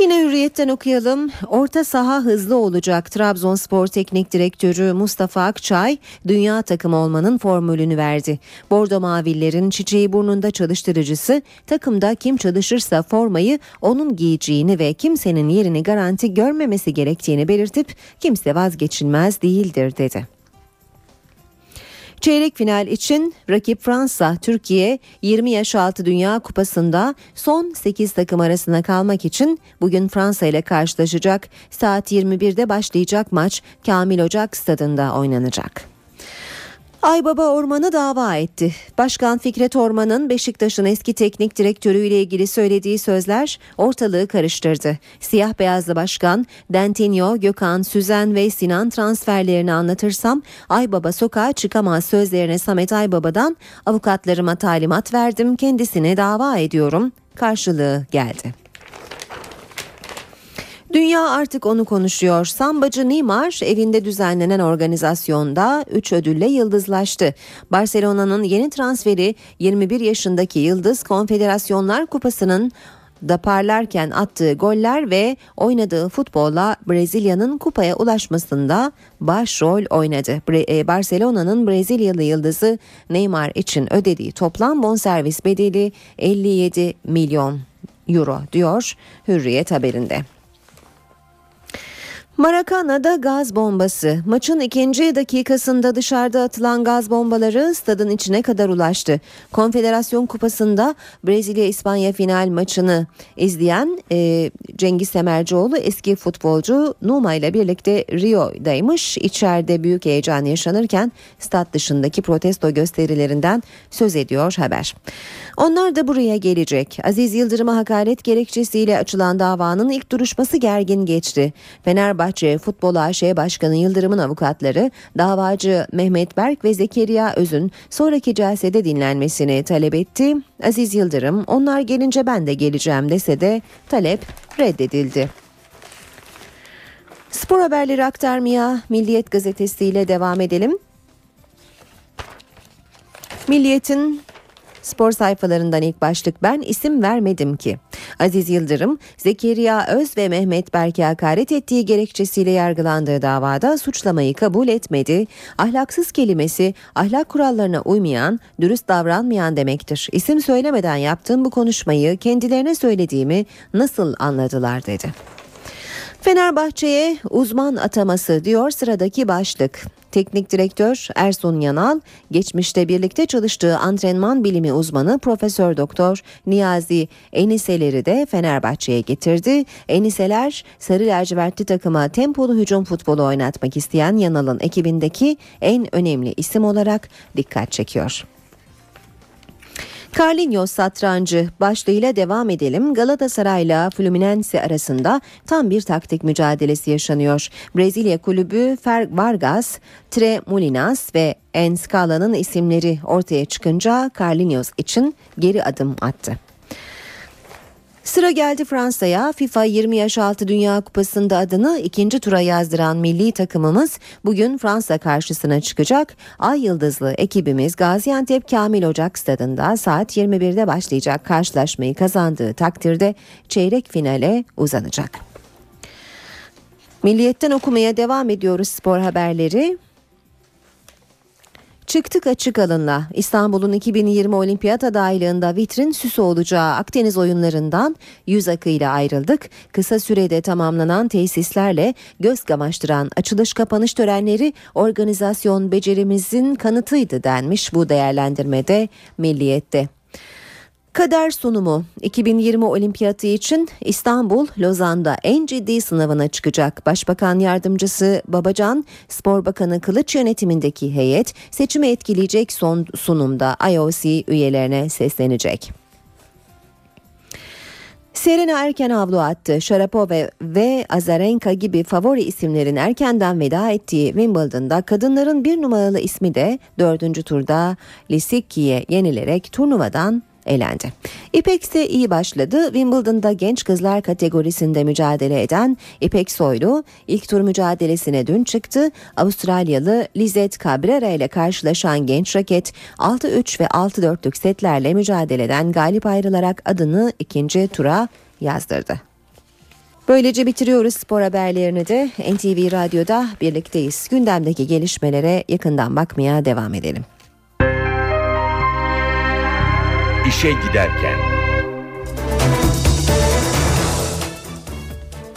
Yine 0.00 0.22
hürriyetten 0.22 0.68
okuyalım. 0.68 1.30
Orta 1.48 1.84
saha 1.84 2.20
hızlı 2.20 2.56
olacak. 2.56 3.10
Trabzonspor 3.10 3.86
Teknik 3.86 4.32
Direktörü 4.32 4.92
Mustafa 4.92 5.44
Akçay 5.44 5.98
dünya 6.28 6.62
takımı 6.62 6.96
olmanın 6.96 7.38
formülünü 7.38 7.96
verdi. 7.96 8.38
Bordo 8.70 9.00
Mavillerin 9.00 9.70
çiçeği 9.70 10.12
burnunda 10.12 10.50
çalıştırıcısı 10.50 11.42
takımda 11.66 12.14
kim 12.14 12.36
çalışırsa 12.36 13.02
formayı 13.02 13.58
onun 13.82 14.16
giyeceğini 14.16 14.78
ve 14.78 14.92
kimsenin 14.92 15.48
yerini 15.48 15.82
garanti 15.82 16.34
görmemesi 16.34 16.94
gerektiğini 16.94 17.48
belirtip 17.48 17.94
kimse 18.20 18.54
vazgeçilmez 18.54 19.42
değildir 19.42 19.96
dedi. 19.96 20.35
Çeyrek 22.20 22.56
final 22.56 22.86
için 22.86 23.34
rakip 23.50 23.80
Fransa, 23.80 24.36
Türkiye 24.42 24.98
20 25.22 25.50
yaş 25.50 25.74
altı 25.74 26.04
Dünya 26.04 26.38
Kupası'nda 26.38 27.14
son 27.34 27.72
8 27.76 28.12
takım 28.12 28.40
arasına 28.40 28.82
kalmak 28.82 29.24
için 29.24 29.60
bugün 29.80 30.08
Fransa 30.08 30.46
ile 30.46 30.62
karşılaşacak. 30.62 31.48
Saat 31.70 32.12
21'de 32.12 32.68
başlayacak 32.68 33.32
maç 33.32 33.62
Kamil 33.86 34.20
Ocak 34.20 34.56
stadında 34.56 35.14
oynanacak. 35.14 35.95
Aybaba 37.06 37.48
Orman'ı 37.48 37.92
dava 37.92 38.36
etti. 38.36 38.74
Başkan 38.98 39.38
Fikret 39.38 39.76
Orman'ın 39.76 40.30
Beşiktaş'ın 40.30 40.84
eski 40.84 41.14
teknik 41.14 41.56
direktörüyle 41.56 42.20
ilgili 42.20 42.46
söylediği 42.46 42.98
sözler 42.98 43.58
ortalığı 43.78 44.28
karıştırdı. 44.28 44.98
Siyah 45.20 45.58
beyazlı 45.58 45.96
başkan 45.96 46.46
Dentinho, 46.70 47.40
Gökhan, 47.40 47.82
Süzen 47.82 48.34
ve 48.34 48.50
Sinan 48.50 48.90
transferlerini 48.90 49.72
anlatırsam 49.72 50.42
Aybaba 50.68 51.12
sokağa 51.12 51.52
çıkamaz 51.52 52.04
sözlerine 52.04 52.58
Samet 52.58 52.92
Aybaba'dan 52.92 53.56
avukatlarıma 53.86 54.54
talimat 54.54 55.14
verdim 55.14 55.56
kendisine 55.56 56.16
dava 56.16 56.58
ediyorum 56.58 57.12
karşılığı 57.34 58.06
geldi. 58.10 58.65
Dünya 60.96 61.30
artık 61.30 61.66
onu 61.66 61.84
konuşuyor. 61.84 62.44
Sambacı 62.44 63.08
Neymar 63.08 63.60
evinde 63.64 64.04
düzenlenen 64.04 64.60
organizasyonda 64.60 65.84
3 65.90 66.12
ödülle 66.12 66.46
yıldızlaştı. 66.46 67.34
Barcelona'nın 67.70 68.42
yeni 68.42 68.70
transferi 68.70 69.34
21 69.58 70.00
yaşındaki 70.00 70.58
Yıldız 70.58 71.02
Konfederasyonlar 71.02 72.06
Kupası'nın 72.06 72.72
da 73.28 73.38
parlarken 73.38 74.10
attığı 74.10 74.52
goller 74.52 75.10
ve 75.10 75.36
oynadığı 75.56 76.08
futbolla 76.08 76.76
Brezilya'nın 76.88 77.58
kupaya 77.58 77.96
ulaşmasında 77.96 78.92
başrol 79.20 79.84
oynadı. 79.90 80.42
E, 80.68 80.86
Barcelona'nın 80.86 81.66
Brezilyalı 81.66 82.22
yıldızı 82.22 82.78
Neymar 83.10 83.52
için 83.54 83.92
ödediği 83.92 84.32
toplam 84.32 84.82
bonservis 84.82 85.44
bedeli 85.44 85.92
57 86.18 86.94
milyon 87.04 87.60
euro 88.08 88.38
diyor 88.52 88.92
Hürriyet 89.28 89.70
haberinde. 89.70 90.35
Maracana'da 92.38 93.16
gaz 93.16 93.56
bombası. 93.56 94.18
Maçın 94.26 94.60
ikinci 94.60 95.14
dakikasında 95.14 95.94
dışarıda 95.94 96.42
atılan 96.42 96.84
gaz 96.84 97.10
bombaları 97.10 97.74
stadın 97.74 98.10
içine 98.10 98.42
kadar 98.42 98.68
ulaştı. 98.68 99.20
Konfederasyon 99.52 100.26
Kupası'nda 100.26 100.94
Brezilya-İspanya 101.26 102.12
final 102.12 102.48
maçını 102.48 103.06
izleyen 103.36 103.98
e, 104.12 104.50
Cengiz 104.76 105.08
Semercioğlu 105.08 105.76
eski 105.76 106.16
futbolcu 106.16 106.94
Numa 107.02 107.34
ile 107.34 107.54
birlikte 107.54 108.04
Rio'daymış. 108.12 109.18
İçeride 109.18 109.82
büyük 109.84 110.04
heyecan 110.04 110.44
yaşanırken 110.44 111.12
stat 111.38 111.72
dışındaki 111.72 112.22
protesto 112.22 112.74
gösterilerinden 112.74 113.62
söz 113.90 114.16
ediyor 114.16 114.54
haber. 114.58 114.94
Onlar 115.56 115.96
da 115.96 116.08
buraya 116.08 116.36
gelecek. 116.36 116.98
Aziz 117.04 117.34
Yıldırım'a 117.34 117.76
hakaret 117.76 118.24
gerekçesiyle 118.24 118.98
açılan 118.98 119.38
davanın 119.38 119.88
ilk 119.88 120.12
duruşması 120.12 120.56
gergin 120.56 121.06
geçti. 121.06 121.52
Fenerbahçe 121.84 122.25
Futbol 122.58 122.94
AŞ 122.94 123.22
Başkanı 123.22 123.76
Yıldırım'ın 123.76 124.18
avukatları 124.18 124.90
davacı 125.18 125.86
Mehmet 125.92 126.36
Berk 126.36 126.64
ve 126.64 126.74
Zekeriya 126.74 127.32
Öz'ün 127.36 127.72
sonraki 127.90 128.34
celsede 128.34 128.84
dinlenmesini 128.84 129.62
talep 129.62 129.94
etti. 129.94 130.34
Aziz 130.62 130.94
Yıldırım 130.94 131.44
onlar 131.46 131.80
gelince 131.80 132.26
ben 132.26 132.46
de 132.46 132.54
geleceğim 132.54 133.10
dese 133.10 133.40
de 133.40 133.62
talep 133.88 134.20
reddedildi. 134.58 135.30
Spor 137.30 137.60
haberleri 137.60 138.04
aktarmaya 138.04 138.80
Milliyet 138.88 139.30
gazetesiyle 139.30 140.08
devam 140.08 140.40
edelim. 140.40 140.78
Milliyet'in 143.48 144.22
Spor 144.86 145.12
sayfalarından 145.12 145.82
ilk 145.82 146.02
başlık 146.02 146.42
ben 146.42 146.60
isim 146.60 147.02
vermedim 147.02 147.56
ki. 147.56 147.78
Aziz 148.18 148.48
Yıldırım, 148.48 148.98
Zekeriya 149.16 149.86
Öz 149.86 150.16
ve 150.16 150.28
Mehmet 150.28 150.74
Berk'e 150.74 151.04
hakaret 151.04 151.52
ettiği 151.52 151.84
gerekçesiyle 151.84 152.50
yargılandığı 152.50 153.22
davada 153.22 153.78
suçlamayı 153.78 154.34
kabul 154.34 154.68
etmedi. 154.68 155.26
Ahlaksız 155.58 156.12
kelimesi 156.12 156.74
ahlak 156.94 157.28
kurallarına 157.28 157.80
uymayan, 157.80 158.40
dürüst 158.60 158.88
davranmayan 158.88 159.56
demektir. 159.56 160.08
İsim 160.12 160.40
söylemeden 160.40 160.96
yaptığım 160.96 161.44
bu 161.44 161.50
konuşmayı 161.50 162.16
kendilerine 162.16 162.74
söylediğimi 162.74 163.46
nasıl 163.74 164.14
anladılar 164.18 164.86
dedi. 164.86 165.14
Fenerbahçe'ye 166.20 167.18
uzman 167.30 167.76
ataması 167.76 168.44
diyor 168.44 168.70
sıradaki 168.70 169.28
başlık. 169.28 169.95
Teknik 170.16 170.52
direktör 170.52 171.08
Ersun 171.14 171.60
Yanal, 171.60 172.00
geçmişte 172.30 172.88
birlikte 172.88 173.26
çalıştığı 173.26 173.78
antrenman 173.78 174.44
bilimi 174.44 174.72
uzmanı 174.72 175.18
Profesör 175.18 175.76
Doktor 175.76 176.22
Niyazi 176.46 177.08
Eniseleri 177.32 178.04
de 178.04 178.26
Fenerbahçe'ye 178.30 179.00
getirdi. 179.00 179.64
Eniseler 179.88 180.64
sarı 180.78 181.06
lacivertli 181.06 181.64
takıma 181.64 182.08
tempolu 182.08 182.54
hücum 182.54 182.84
futbolu 182.84 183.24
oynatmak 183.24 183.76
isteyen 183.76 184.16
Yanal'ın 184.16 184.58
ekibindeki 184.60 185.36
en 185.60 185.94
önemli 185.94 186.34
isim 186.36 186.64
olarak 186.64 187.08
dikkat 187.36 187.72
çekiyor. 187.72 188.24
Carlinhos 190.18 190.70
satrancı 190.70 191.48
başlığıyla 191.60 192.16
devam 192.16 192.50
edelim. 192.50 192.94
Galatasaray'la 192.94 193.90
Fluminense 193.90 194.62
arasında 194.62 195.20
tam 195.46 195.70
bir 195.70 195.82
taktik 195.82 196.24
mücadelesi 196.24 196.90
yaşanıyor. 196.90 197.48
Brezilya 197.76 198.18
kulübü 198.18 198.76
Fer 198.82 199.16
Vargas, 199.16 199.78
Tre 200.10 200.40
Molinas 200.46 201.14
ve 201.14 201.34
Enscala'nın 201.54 202.34
isimleri 202.34 202.98
ortaya 203.04 203.44
çıkınca 203.44 204.10
Carlinhos 204.18 204.70
için 204.76 205.14
geri 205.38 205.64
adım 205.64 205.96
attı. 206.00 206.38
Sıra 208.06 208.30
geldi 208.30 208.64
Fransa'ya. 208.64 209.32
FIFA 209.32 209.64
20 209.64 209.96
yaş 209.96 210.18
altı 210.18 210.48
Dünya 210.48 210.80
Kupası'nda 210.80 211.38
adını 211.38 211.80
ikinci 211.84 212.20
tura 212.20 212.40
yazdıran 212.40 212.96
milli 212.96 213.32
takımımız 213.32 213.98
bugün 214.24 214.58
Fransa 214.58 214.98
karşısına 214.98 215.60
çıkacak. 215.60 216.16
Ay 216.38 216.64
Yıldızlı 216.64 217.12
ekibimiz 217.18 217.76
Gaziantep 217.76 218.48
Kamil 218.48 218.84
Ocak 218.84 219.18
stadında 219.18 219.76
saat 219.76 220.16
21'de 220.16 220.66
başlayacak 220.66 221.24
karşılaşmayı 221.24 221.94
kazandığı 221.94 222.54
takdirde 222.54 223.14
çeyrek 223.48 223.92
finale 223.92 224.44
uzanacak. 224.56 225.10
Milliyetten 227.02 227.50
okumaya 227.50 227.96
devam 227.96 228.30
ediyoruz 228.30 228.68
spor 228.68 228.98
haberleri. 228.98 229.78
Çıktık 231.86 232.26
açık 232.26 232.58
alınla 232.58 233.08
İstanbul'un 233.14 233.72
2020 233.72 234.34
olimpiyat 234.34 234.84
adaylığında 234.84 235.56
vitrin 235.56 235.90
süsü 235.90 236.22
olacağı 236.22 236.74
Akdeniz 236.74 237.16
oyunlarından 237.16 237.96
yüz 238.26 238.48
akıyla 238.48 238.92
ayrıldık. 238.92 239.50
Kısa 239.72 239.98
sürede 239.98 240.40
tamamlanan 240.40 241.08
tesislerle 241.08 241.94
göz 242.20 242.44
kamaştıran 242.44 243.10
açılış 243.16 243.52
kapanış 243.52 243.94
törenleri 243.94 244.52
organizasyon 244.74 245.72
becerimizin 245.72 246.54
kanıtıydı 246.54 247.24
denmiş 247.24 247.74
bu 247.74 247.88
değerlendirmede 247.88 248.88
Milliyet'te. 249.18 249.95
Kader 250.96 251.30
sunumu 251.30 251.84
2020 252.02 252.64
olimpiyatı 252.64 253.26
için 253.26 253.68
İstanbul 253.80 254.46
Lozan'da 254.58 255.16
en 255.22 255.46
ciddi 255.46 255.80
sınavına 255.80 256.28
çıkacak. 256.28 256.86
Başbakan 256.86 257.38
yardımcısı 257.38 258.22
Babacan, 258.28 258.84
Spor 259.08 259.44
Bakanı 259.44 259.80
Kılıç 259.80 260.14
yönetimindeki 260.14 260.94
heyet 260.94 261.34
seçimi 261.50 261.88
etkileyecek 261.88 262.52
son 262.52 262.86
sunumda 262.94 263.56
IOC 263.72 264.24
üyelerine 264.28 264.88
seslenecek. 264.88 265.72
Serena 268.12 268.66
erken 268.66 268.90
avlu 268.90 269.20
attı. 269.20 269.60
Sharapova 269.60 270.30
ve 270.42 270.86
Azarenka 270.88 271.52
gibi 271.52 271.84
favori 271.84 272.22
isimlerin 272.22 272.76
erkenden 272.76 273.40
veda 273.40 273.70
ettiği 273.70 274.06
Wimbledon'da 274.06 274.82
kadınların 274.82 275.44
bir 275.44 275.62
numaralı 275.62 275.98
ismi 275.98 276.34
de 276.34 276.58
dördüncü 276.78 277.22
turda 277.22 277.76
Lisicki'ye 278.10 278.84
yenilerek 278.88 279.52
turnuvadan 279.52 280.22
elendi. 280.46 280.92
İpek 281.32 281.62
ise 281.62 281.88
iyi 281.88 282.10
başladı. 282.10 282.64
Wimbledon'da 282.64 283.32
genç 283.32 283.64
kızlar 283.64 284.02
kategorisinde 284.02 284.84
mücadele 284.84 285.42
eden 285.42 285.76
İpek 286.00 286.30
Soylu 286.30 286.84
ilk 287.08 287.28
tur 287.28 287.40
mücadelesine 287.40 288.26
dün 288.26 288.44
çıktı. 288.44 288.90
Avustralyalı 289.16 290.08
Lizette 290.16 290.64
Cabrera 290.64 291.08
ile 291.08 291.28
karşılaşan 291.28 292.06
genç 292.06 292.36
raket 292.36 292.72
6-3 292.98 293.60
ve 293.60 293.64
6-4'lük 293.64 294.38
setlerle 294.38 294.94
mücadeleden 294.94 295.72
galip 295.72 296.06
ayrılarak 296.06 296.62
adını 296.64 297.12
ikinci 297.18 297.68
tura 297.68 298.08
yazdırdı. 298.40 299.00
Böylece 300.08 300.46
bitiriyoruz 300.46 300.94
spor 300.94 301.22
haberlerini 301.22 301.86
de 301.86 302.10
NTV 302.18 302.72
Radyo'da 302.72 303.28
birlikteyiz. 303.40 304.08
Gündemdeki 304.10 304.66
gelişmelere 304.66 305.44
yakından 305.48 305.96
bakmaya 305.96 306.44
devam 306.44 306.74
edelim. 306.74 307.04
İşe 310.28 310.50
giderken. 310.50 311.18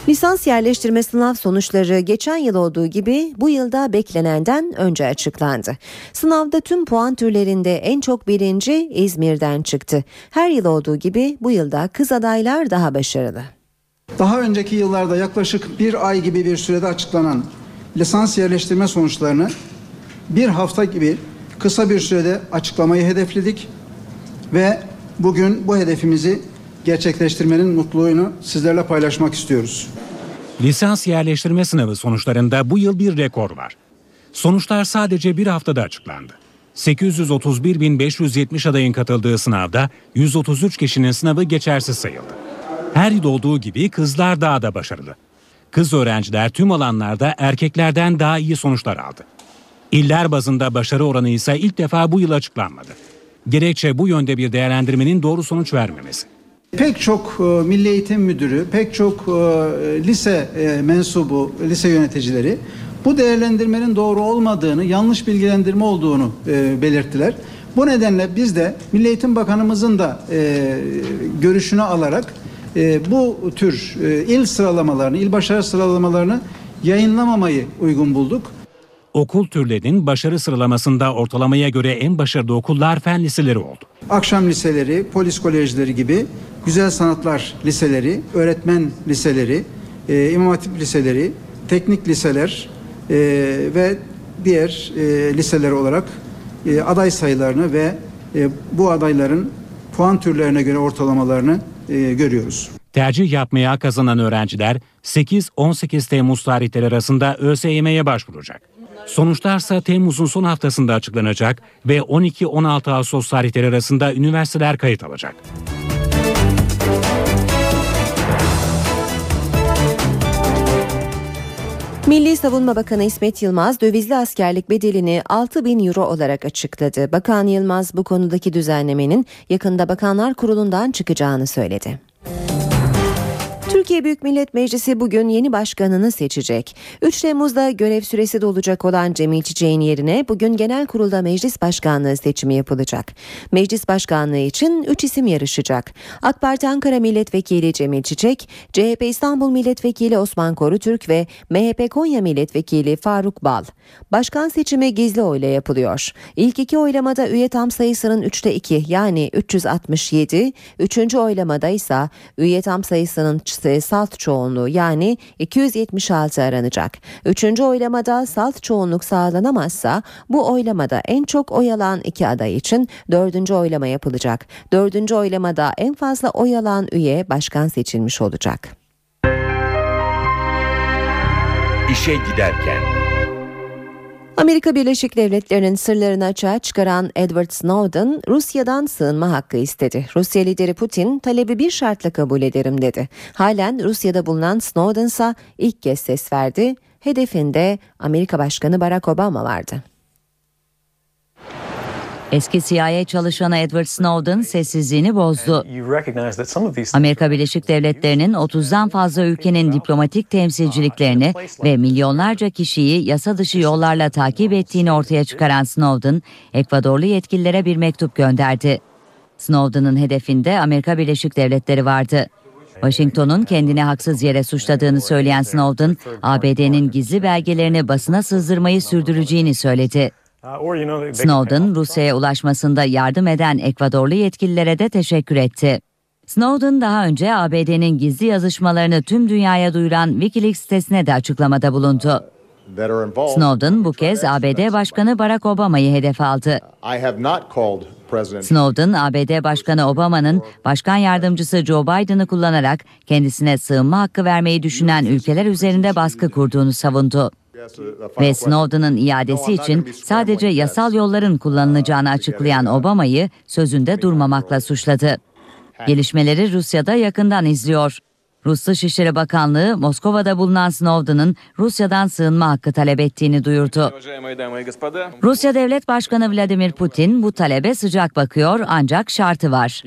Lisans 0.08 0.46
yerleştirme 0.46 1.02
sınav 1.02 1.34
sonuçları 1.34 2.00
geçen 2.00 2.36
yıl 2.36 2.54
olduğu 2.54 2.86
gibi 2.86 3.34
bu 3.36 3.48
yılda 3.48 3.92
beklenenden 3.92 4.74
önce 4.76 5.06
açıklandı. 5.06 5.76
Sınavda 6.12 6.60
tüm 6.60 6.84
puan 6.84 7.14
türlerinde 7.14 7.76
en 7.76 8.00
çok 8.00 8.28
birinci 8.28 8.88
İzmir'den 8.88 9.62
çıktı. 9.62 10.04
Her 10.30 10.50
yıl 10.50 10.64
olduğu 10.64 10.96
gibi 10.96 11.38
bu 11.40 11.50
yılda 11.50 11.88
kız 11.88 12.12
adaylar 12.12 12.70
daha 12.70 12.94
başarılı. 12.94 13.42
Daha 14.18 14.40
önceki 14.40 14.76
yıllarda 14.76 15.16
yaklaşık 15.16 15.78
bir 15.78 16.08
ay 16.08 16.20
gibi 16.20 16.44
bir 16.44 16.56
sürede 16.56 16.86
açıklanan 16.86 17.44
lisans 17.96 18.38
yerleştirme 18.38 18.88
sonuçlarını 18.88 19.50
bir 20.28 20.48
hafta 20.48 20.84
gibi 20.84 21.16
kısa 21.58 21.90
bir 21.90 22.00
sürede 22.00 22.40
açıklamayı 22.52 23.04
hedefledik 23.04 23.68
ve 24.52 24.80
bugün 25.18 25.68
bu 25.68 25.76
hedefimizi 25.76 26.42
gerçekleştirmenin 26.84 27.68
mutluluğunu 27.68 28.32
sizlerle 28.40 28.86
paylaşmak 28.86 29.34
istiyoruz. 29.34 29.88
Lisans 30.60 31.06
yerleştirme 31.06 31.64
sınavı 31.64 31.96
sonuçlarında 31.96 32.70
bu 32.70 32.78
yıl 32.78 32.98
bir 32.98 33.16
rekor 33.16 33.56
var. 33.56 33.76
Sonuçlar 34.32 34.84
sadece 34.84 35.36
bir 35.36 35.46
haftada 35.46 35.82
açıklandı. 35.82 36.32
831.570 36.76 38.68
adayın 38.68 38.92
katıldığı 38.92 39.38
sınavda 39.38 39.90
133 40.14 40.76
kişinin 40.76 41.10
sınavı 41.10 41.42
geçersiz 41.42 41.98
sayıldı. 41.98 42.34
Her 42.94 43.10
yıl 43.10 43.24
olduğu 43.24 43.60
gibi 43.60 43.88
kızlar 43.90 44.40
daha 44.40 44.62
da 44.62 44.74
başarılı. 44.74 45.14
Kız 45.70 45.92
öğrenciler 45.92 46.50
tüm 46.50 46.72
alanlarda 46.72 47.34
erkeklerden 47.38 48.18
daha 48.18 48.38
iyi 48.38 48.56
sonuçlar 48.56 48.96
aldı. 48.96 49.24
İller 49.92 50.30
bazında 50.30 50.74
başarı 50.74 51.04
oranı 51.04 51.28
ise 51.28 51.58
ilk 51.58 51.78
defa 51.78 52.12
bu 52.12 52.20
yıl 52.20 52.30
açıklanmadı. 52.30 52.88
Gerekçe 53.48 53.98
bu 53.98 54.08
yönde 54.08 54.36
bir 54.36 54.52
değerlendirmenin 54.52 55.22
doğru 55.22 55.42
sonuç 55.42 55.74
vermemesi. 55.74 56.26
Pek 56.76 57.00
çok 57.00 57.36
e, 57.40 57.42
Milli 57.42 57.88
Eğitim 57.88 58.22
Müdürü, 58.22 58.66
pek 58.72 58.94
çok 58.94 59.20
e, 59.20 59.32
lise 60.04 60.48
e, 60.56 60.82
mensubu, 60.82 61.52
lise 61.68 61.88
yöneticileri 61.88 62.58
bu 63.04 63.18
değerlendirmenin 63.18 63.96
doğru 63.96 64.20
olmadığını, 64.20 64.84
yanlış 64.84 65.26
bilgilendirme 65.26 65.84
olduğunu 65.84 66.32
belirttiler. 66.82 67.34
Bu 67.76 67.86
nedenle 67.86 68.28
biz 68.36 68.56
de 68.56 68.76
Milli 68.92 69.08
Eğitim 69.08 69.36
Bakanımızın 69.36 69.98
da 69.98 70.22
görüşünü 71.40 71.82
alarak 71.82 72.34
bu 73.10 73.50
tür 73.56 73.96
il 74.28 74.44
sıralamalarını, 74.44 75.18
il 75.18 75.32
başarı 75.32 75.62
sıralamalarını 75.62 76.40
yayınlamamayı 76.84 77.66
uygun 77.80 78.14
bulduk. 78.14 78.52
Okul 79.14 79.46
türlerinin 79.46 80.06
başarı 80.06 80.38
sıralamasında 80.38 81.14
ortalamaya 81.14 81.68
göre 81.68 81.92
en 81.92 82.18
başarılı 82.18 82.54
okullar 82.54 83.00
fen 83.00 83.24
liseleri 83.24 83.58
oldu. 83.58 83.84
Akşam 84.10 84.48
liseleri, 84.48 85.06
polis 85.12 85.38
kolejleri 85.38 85.94
gibi 85.94 86.26
güzel 86.66 86.90
sanatlar 86.90 87.54
liseleri, 87.64 88.20
öğretmen 88.34 88.90
liseleri, 89.08 89.64
e, 90.08 90.30
imam 90.30 90.48
hatip 90.48 90.80
liseleri, 90.80 91.32
teknik 91.68 92.08
liseler 92.08 92.68
e, 93.10 93.16
ve 93.74 93.98
diğer 94.44 94.92
e, 94.96 95.34
liseler 95.36 95.70
olarak 95.70 96.04
e, 96.66 96.80
aday 96.80 97.10
sayılarını 97.10 97.72
ve 97.72 97.94
e, 98.34 98.48
bu 98.72 98.90
adayların 98.90 99.50
puan 99.96 100.20
türlerine 100.20 100.62
göre 100.62 100.78
ortalamalarını 100.78 101.60
e, 101.88 102.14
görüyoruz. 102.14 102.70
Tercih 102.92 103.32
yapmaya 103.32 103.78
kazanan 103.78 104.18
öğrenciler 104.18 104.76
8-18 105.04 106.08
Temmuz 106.08 106.44
tarihleri 106.44 106.86
arasında 106.86 107.36
ÖSYM'ye 107.36 108.06
başvuracak. 108.06 108.62
Sonuçlarsa 109.06 109.80
Temmuz'un 109.80 110.26
son 110.26 110.44
haftasında 110.44 110.94
açıklanacak 110.94 111.62
ve 111.86 111.98
12-16 111.98 112.90
Ağustos 112.90 113.28
tarihleri 113.28 113.66
arasında 113.66 114.14
üniversiteler 114.14 114.78
kayıt 114.78 115.04
alacak. 115.04 115.34
Milli 122.06 122.36
Savunma 122.36 122.76
Bakanı 122.76 123.04
İsmet 123.04 123.42
Yılmaz 123.42 123.80
dövizli 123.80 124.16
askerlik 124.16 124.70
bedelini 124.70 125.22
6 125.28 125.64
bin 125.64 125.86
euro 125.86 126.04
olarak 126.04 126.44
açıkladı. 126.44 127.12
Bakan 127.12 127.46
Yılmaz 127.46 127.94
bu 127.94 128.04
konudaki 128.04 128.52
düzenlemenin 128.52 129.26
yakında 129.50 129.88
Bakanlar 129.88 130.34
Kurulu'ndan 130.34 130.90
çıkacağını 130.90 131.46
söyledi. 131.46 132.00
Türkiye 133.80 134.04
Büyük 134.04 134.22
Millet 134.22 134.54
Meclisi 134.54 135.00
bugün 135.00 135.28
yeni 135.28 135.52
başkanını 135.52 136.12
seçecek. 136.12 136.76
3 137.02 137.20
Temmuz'da 137.20 137.70
görev 137.70 138.00
süresi 138.00 138.40
dolacak 138.40 138.84
olan 138.84 139.12
Cemil 139.12 139.42
Çiçek'in 139.42 139.80
yerine 139.80 140.24
bugün 140.28 140.56
genel 140.56 140.86
kurulda 140.86 141.22
meclis 141.22 141.62
başkanlığı 141.62 142.16
seçimi 142.16 142.54
yapılacak. 142.54 143.12
Meclis 143.52 143.88
başkanlığı 143.88 144.36
için 144.36 144.82
3 144.82 145.04
isim 145.04 145.26
yarışacak. 145.26 145.94
AK 146.22 146.40
Parti 146.40 146.68
Ankara 146.68 147.00
Milletvekili 147.00 147.72
Cemil 147.72 148.02
Çiçek, 148.02 148.48
CHP 148.72 149.02
İstanbul 149.02 149.50
Milletvekili 149.50 150.18
Osman 150.18 150.54
Korutürk 150.54 151.08
ve 151.08 151.26
MHP 151.50 151.90
Konya 151.90 152.20
Milletvekili 152.20 152.96
Faruk 152.96 153.44
Bal. 153.44 153.64
Başkan 154.12 154.48
seçimi 154.48 154.94
gizli 154.94 155.22
oyla 155.22 155.48
yapılıyor. 155.48 156.08
İlk 156.36 156.58
iki 156.58 156.78
oylamada 156.78 157.28
üye 157.28 157.48
tam 157.48 157.70
sayısının 157.70 158.22
3'te 158.22 158.54
2 158.54 158.84
yani 158.88 159.30
367, 159.32 160.52
üçüncü 160.78 161.18
oylamada 161.18 161.68
ise 161.68 162.08
üye 162.38 162.62
tam 162.62 162.84
sayısının 162.84 163.38
salt 163.78 164.18
çoğunluğu 164.18 164.68
yani 164.68 165.18
276 165.38 166.42
aranacak. 166.42 166.98
Üçüncü 167.24 167.62
oylamada 167.62 168.26
salt 168.26 168.62
çoğunluk 168.62 169.04
sağlanamazsa 169.04 170.02
bu 170.28 170.52
oylamada 170.52 171.02
en 171.04 171.24
çok 171.24 171.52
oy 171.52 171.72
alan 171.72 172.00
iki 172.04 172.26
aday 172.26 172.56
için 172.56 172.88
dördüncü 173.10 173.54
oylama 173.54 173.86
yapılacak. 173.86 174.46
Dördüncü 174.72 175.14
oylamada 175.14 175.72
en 175.78 175.94
fazla 175.94 176.30
oy 176.30 176.56
alan 176.56 176.88
üye 176.92 177.30
başkan 177.30 177.68
seçilmiş 177.68 178.20
olacak. 178.20 178.68
İşe 181.92 182.14
giderken 182.14 182.99
Amerika 184.40 184.74
Birleşik 184.74 185.16
Devletleri'nin 185.16 185.74
sırlarını 185.74 186.24
açığa 186.24 186.58
çıkaran 186.58 187.10
Edward 187.16 187.50
Snowden 187.50 188.22
Rusya'dan 188.28 188.86
sığınma 188.86 189.32
hakkı 189.32 189.56
istedi. 189.56 190.06
Rusya 190.16 190.42
lideri 190.42 190.74
Putin 190.74 191.18
talebi 191.18 191.58
bir 191.58 191.70
şartla 191.70 192.10
kabul 192.10 192.42
ederim 192.42 192.82
dedi. 192.82 193.08
Halen 193.34 193.84
Rusya'da 193.84 194.26
bulunan 194.26 194.58
Snowden 194.58 195.06
ise 195.06 195.34
ilk 195.58 195.82
kez 195.82 196.00
ses 196.00 196.32
verdi. 196.32 196.74
Hedefinde 197.00 197.78
Amerika 197.98 198.38
Başkanı 198.38 198.80
Barack 198.80 199.08
Obama 199.08 199.44
vardı. 199.44 199.82
Eski 202.32 202.62
CIA 202.62 203.04
çalışanı 203.04 203.56
Edward 203.56 203.84
Snowden 203.84 204.42
sessizliğini 204.42 205.14
bozdu. 205.14 205.66
Amerika 206.94 207.30
Birleşik 207.30 207.68
Devletleri'nin 207.68 208.32
30'dan 208.32 208.88
fazla 208.88 209.24
ülkenin 209.24 209.72
diplomatik 209.72 210.30
temsilciliklerini 210.30 211.34
ve 211.64 211.76
milyonlarca 211.76 212.50
kişiyi 212.50 213.08
yasa 213.08 213.38
dışı 213.38 213.58
yollarla 213.58 214.10
takip 214.10 214.52
ettiğini 214.52 214.92
ortaya 214.92 215.24
çıkaran 215.24 215.64
Snowden, 215.64 216.22
Ekvadorlu 216.54 217.04
yetkililere 217.04 217.64
bir 217.64 217.76
mektup 217.76 218.14
gönderdi. 218.14 218.80
Snowden'ın 219.38 219.96
hedefinde 219.96 220.60
Amerika 220.60 220.98
Birleşik 220.98 221.36
Devletleri 221.36 221.84
vardı. 221.84 222.26
Washington'un 222.72 223.42
kendini 223.42 223.82
haksız 223.82 224.22
yere 224.22 224.42
suçladığını 224.42 225.00
söyleyen 225.00 225.42
Snowden, 225.42 225.96
ABD'nin 226.22 226.90
gizli 226.90 227.22
belgelerini 227.22 227.88
basına 227.88 228.22
sızdırmayı 228.22 228.82
sürdüreceğini 228.82 229.54
söyledi. 229.54 230.10
Snowden, 231.14 231.74
Rusya'ya 231.74 232.16
ulaşmasında 232.16 232.84
yardım 232.84 233.26
eden 233.26 233.58
Ekvadorlu 233.58 234.14
yetkililere 234.14 234.78
de 234.78 234.88
teşekkür 234.88 235.36
etti. 235.36 235.80
Snowden 236.26 236.80
daha 236.80 237.06
önce 237.06 237.34
ABD'nin 237.34 237.98
gizli 237.98 238.26
yazışmalarını 238.26 239.02
tüm 239.02 239.28
dünyaya 239.28 239.74
duyuran 239.74 240.10
Wikileaks 240.12 240.60
sitesine 240.60 241.06
de 241.06 241.14
açıklamada 241.14 241.72
bulundu. 241.72 242.24
Snowden 243.34 243.84
bu 243.84 243.92
kez 243.92 244.24
ABD 244.24 244.72
Başkanı 244.72 245.18
Barack 245.18 245.46
Obama'yı 245.46 245.94
hedef 245.94 246.20
aldı. 246.20 246.58
Snowden, 248.42 248.92
ABD 248.92 249.44
Başkanı 249.44 249.88
Obama'nın 249.88 250.42
başkan 250.64 250.96
yardımcısı 250.96 251.64
Joe 251.64 251.82
Biden'ı 251.82 252.26
kullanarak 252.26 252.84
kendisine 253.06 253.58
sığınma 253.58 254.00
hakkı 254.00 254.24
vermeyi 254.24 254.62
düşünen 254.62 255.04
ülkeler 255.04 255.46
üzerinde 255.46 255.96
baskı 255.96 256.30
kurduğunu 256.30 256.72
savundu. 256.72 257.30
Ve 258.20 258.34
Snowden'ın 258.34 258.96
iadesi 258.96 259.52
için 259.52 259.88
sadece 260.04 260.46
yasal 260.46 260.92
yolların 260.92 261.38
kullanılacağını 261.38 262.10
açıklayan 262.10 262.66
Obama'yı 262.66 263.30
sözünde 263.46 264.02
durmamakla 264.02 264.60
suçladı. 264.60 265.16
Gelişmeleri 265.86 266.52
Rusya'da 266.52 266.94
yakından 266.94 267.46
izliyor. 267.46 267.98
Rus 268.46 268.66
Dışişleri 268.66 269.14
Bakanlığı 269.14 269.76
Moskova'da 269.76 270.38
bulunan 270.38 270.70
Snowden'ın 270.70 271.36
Rusya'dan 271.58 272.06
sığınma 272.06 272.48
hakkı 272.50 272.72
talep 272.72 273.00
ettiğini 273.00 273.44
duyurdu. 273.44 273.92
Rusya 275.22 275.54
Devlet 275.54 275.88
Başkanı 275.88 276.32
Vladimir 276.32 276.72
Putin 276.72 277.22
bu 277.22 277.32
talebe 277.32 277.74
sıcak 277.74 278.16
bakıyor 278.16 278.60
ancak 278.68 279.10
şartı 279.10 279.50
var. 279.50 279.82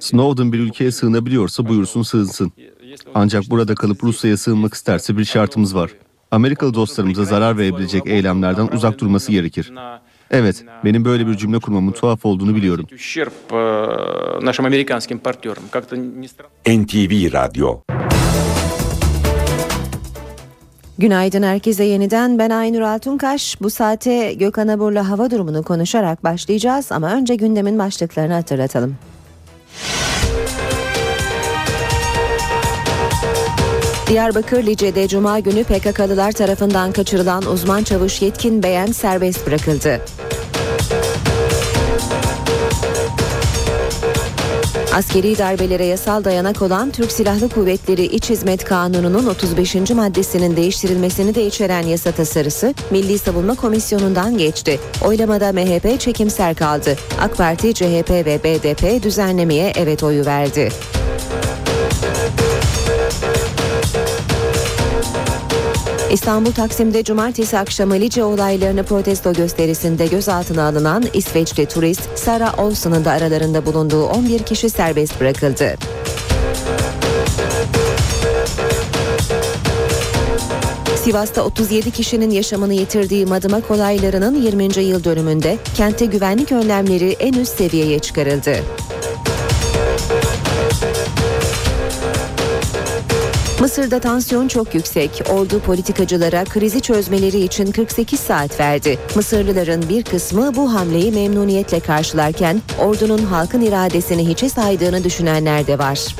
Snowden 0.00 0.52
bir 0.52 0.58
ülkeye 0.58 0.90
sığınabiliyorsa 0.90 1.68
buyursun 1.68 2.02
sığınsın. 2.02 2.52
Ancak 3.14 3.50
burada 3.50 3.74
kalıp 3.74 4.04
Rusya'ya 4.04 4.36
sığınmak 4.36 4.74
isterse 4.74 5.18
bir 5.18 5.24
şartımız 5.24 5.74
var. 5.74 5.90
Amerikalı 6.30 6.74
dostlarımıza 6.74 7.24
zarar 7.24 7.58
verebilecek 7.58 8.06
eylemlerden 8.06 8.68
uzak 8.72 8.98
durması 8.98 9.32
gerekir. 9.32 9.72
Evet, 10.30 10.64
benim 10.84 11.04
böyle 11.04 11.26
bir 11.26 11.36
cümle 11.36 11.58
kurmamın 11.58 11.92
tuhaf 11.92 12.26
olduğunu 12.26 12.54
biliyorum. 12.54 12.86
NTV 16.66 17.32
Radyo 17.32 17.80
Günaydın 20.98 21.42
herkese 21.42 21.84
yeniden 21.84 22.38
ben 22.38 22.50
Aynur 22.50 22.80
Altunkaş. 22.80 23.60
Bu 23.60 23.70
saate 23.70 24.32
Gökhan 24.34 24.68
Abur'la 24.68 25.08
hava 25.08 25.30
durumunu 25.30 25.62
konuşarak 25.62 26.24
başlayacağız 26.24 26.92
ama 26.92 27.12
önce 27.12 27.34
gündemin 27.34 27.78
başlıklarını 27.78 28.32
hatırlatalım. 28.32 28.96
Diyarbakır 34.10 34.66
Lice'de 34.66 35.08
Cuma 35.08 35.38
günü 35.38 35.64
PKK'lılar 35.64 36.32
tarafından 36.32 36.92
kaçırılan 36.92 37.46
uzman 37.46 37.82
çavuş 37.82 38.22
Yetkin 38.22 38.62
Beyen 38.62 38.86
serbest 38.86 39.46
bırakıldı. 39.46 40.00
Askeri 44.94 45.38
darbelere 45.38 45.84
yasal 45.84 46.24
dayanak 46.24 46.62
olan 46.62 46.90
Türk 46.90 47.12
Silahlı 47.12 47.48
Kuvvetleri 47.48 48.04
İç 48.04 48.30
Hizmet 48.30 48.64
Kanunu'nun 48.64 49.26
35. 49.26 49.74
maddesinin 49.74 50.56
değiştirilmesini 50.56 51.34
de 51.34 51.46
içeren 51.46 51.82
yasa 51.82 52.12
tasarısı 52.12 52.74
Milli 52.90 53.18
Savunma 53.18 53.54
Komisyonu'ndan 53.54 54.38
geçti. 54.38 54.80
Oylamada 55.04 55.52
MHP 55.52 56.00
çekimser 56.00 56.54
kaldı. 56.54 56.96
AK 57.20 57.36
Parti, 57.36 57.74
CHP 57.74 58.10
ve 58.10 58.40
BDP 58.44 59.02
düzenlemeye 59.02 59.72
evet 59.76 60.02
oyu 60.02 60.26
verdi. 60.26 60.70
İstanbul 66.10 66.52
Taksim'de 66.52 67.04
cumartesi 67.04 67.58
akşamı 67.58 67.94
Lice 67.94 68.24
olaylarını 68.24 68.84
protesto 68.84 69.32
gösterisinde 69.32 70.06
gözaltına 70.06 70.68
alınan 70.68 71.04
İsveçli 71.14 71.66
turist 71.66 72.18
Sara 72.18 72.52
Olsen'ın 72.58 73.04
da 73.04 73.10
aralarında 73.10 73.66
bulunduğu 73.66 74.04
11 74.04 74.38
kişi 74.38 74.70
serbest 74.70 75.20
bırakıldı. 75.20 75.76
Sivas'ta 80.96 81.42
37 81.42 81.90
kişinin 81.90 82.30
yaşamını 82.30 82.74
yitirdiği 82.74 83.26
Madımak 83.26 83.70
olaylarının 83.70 84.42
20. 84.42 84.84
yıl 84.84 85.04
dönümünde 85.04 85.58
kentte 85.76 86.06
güvenlik 86.06 86.52
önlemleri 86.52 87.16
en 87.20 87.32
üst 87.32 87.56
seviyeye 87.58 87.98
çıkarıldı. 87.98 88.56
Mısır'da 93.60 94.00
tansiyon 94.00 94.48
çok 94.48 94.74
yüksek. 94.74 95.22
Ordu 95.30 95.60
politikacılara 95.60 96.44
krizi 96.44 96.80
çözmeleri 96.80 97.40
için 97.40 97.72
48 97.72 98.20
saat 98.20 98.60
verdi. 98.60 98.98
Mısırlıların 99.14 99.88
bir 99.88 100.02
kısmı 100.04 100.56
bu 100.56 100.74
hamleyi 100.74 101.12
memnuniyetle 101.12 101.80
karşılarken 101.80 102.62
ordunun 102.78 103.18
halkın 103.18 103.60
iradesini 103.60 104.28
hiçe 104.28 104.48
saydığını 104.48 105.04
düşünenler 105.04 105.66
de 105.66 105.78
var. 105.78 106.16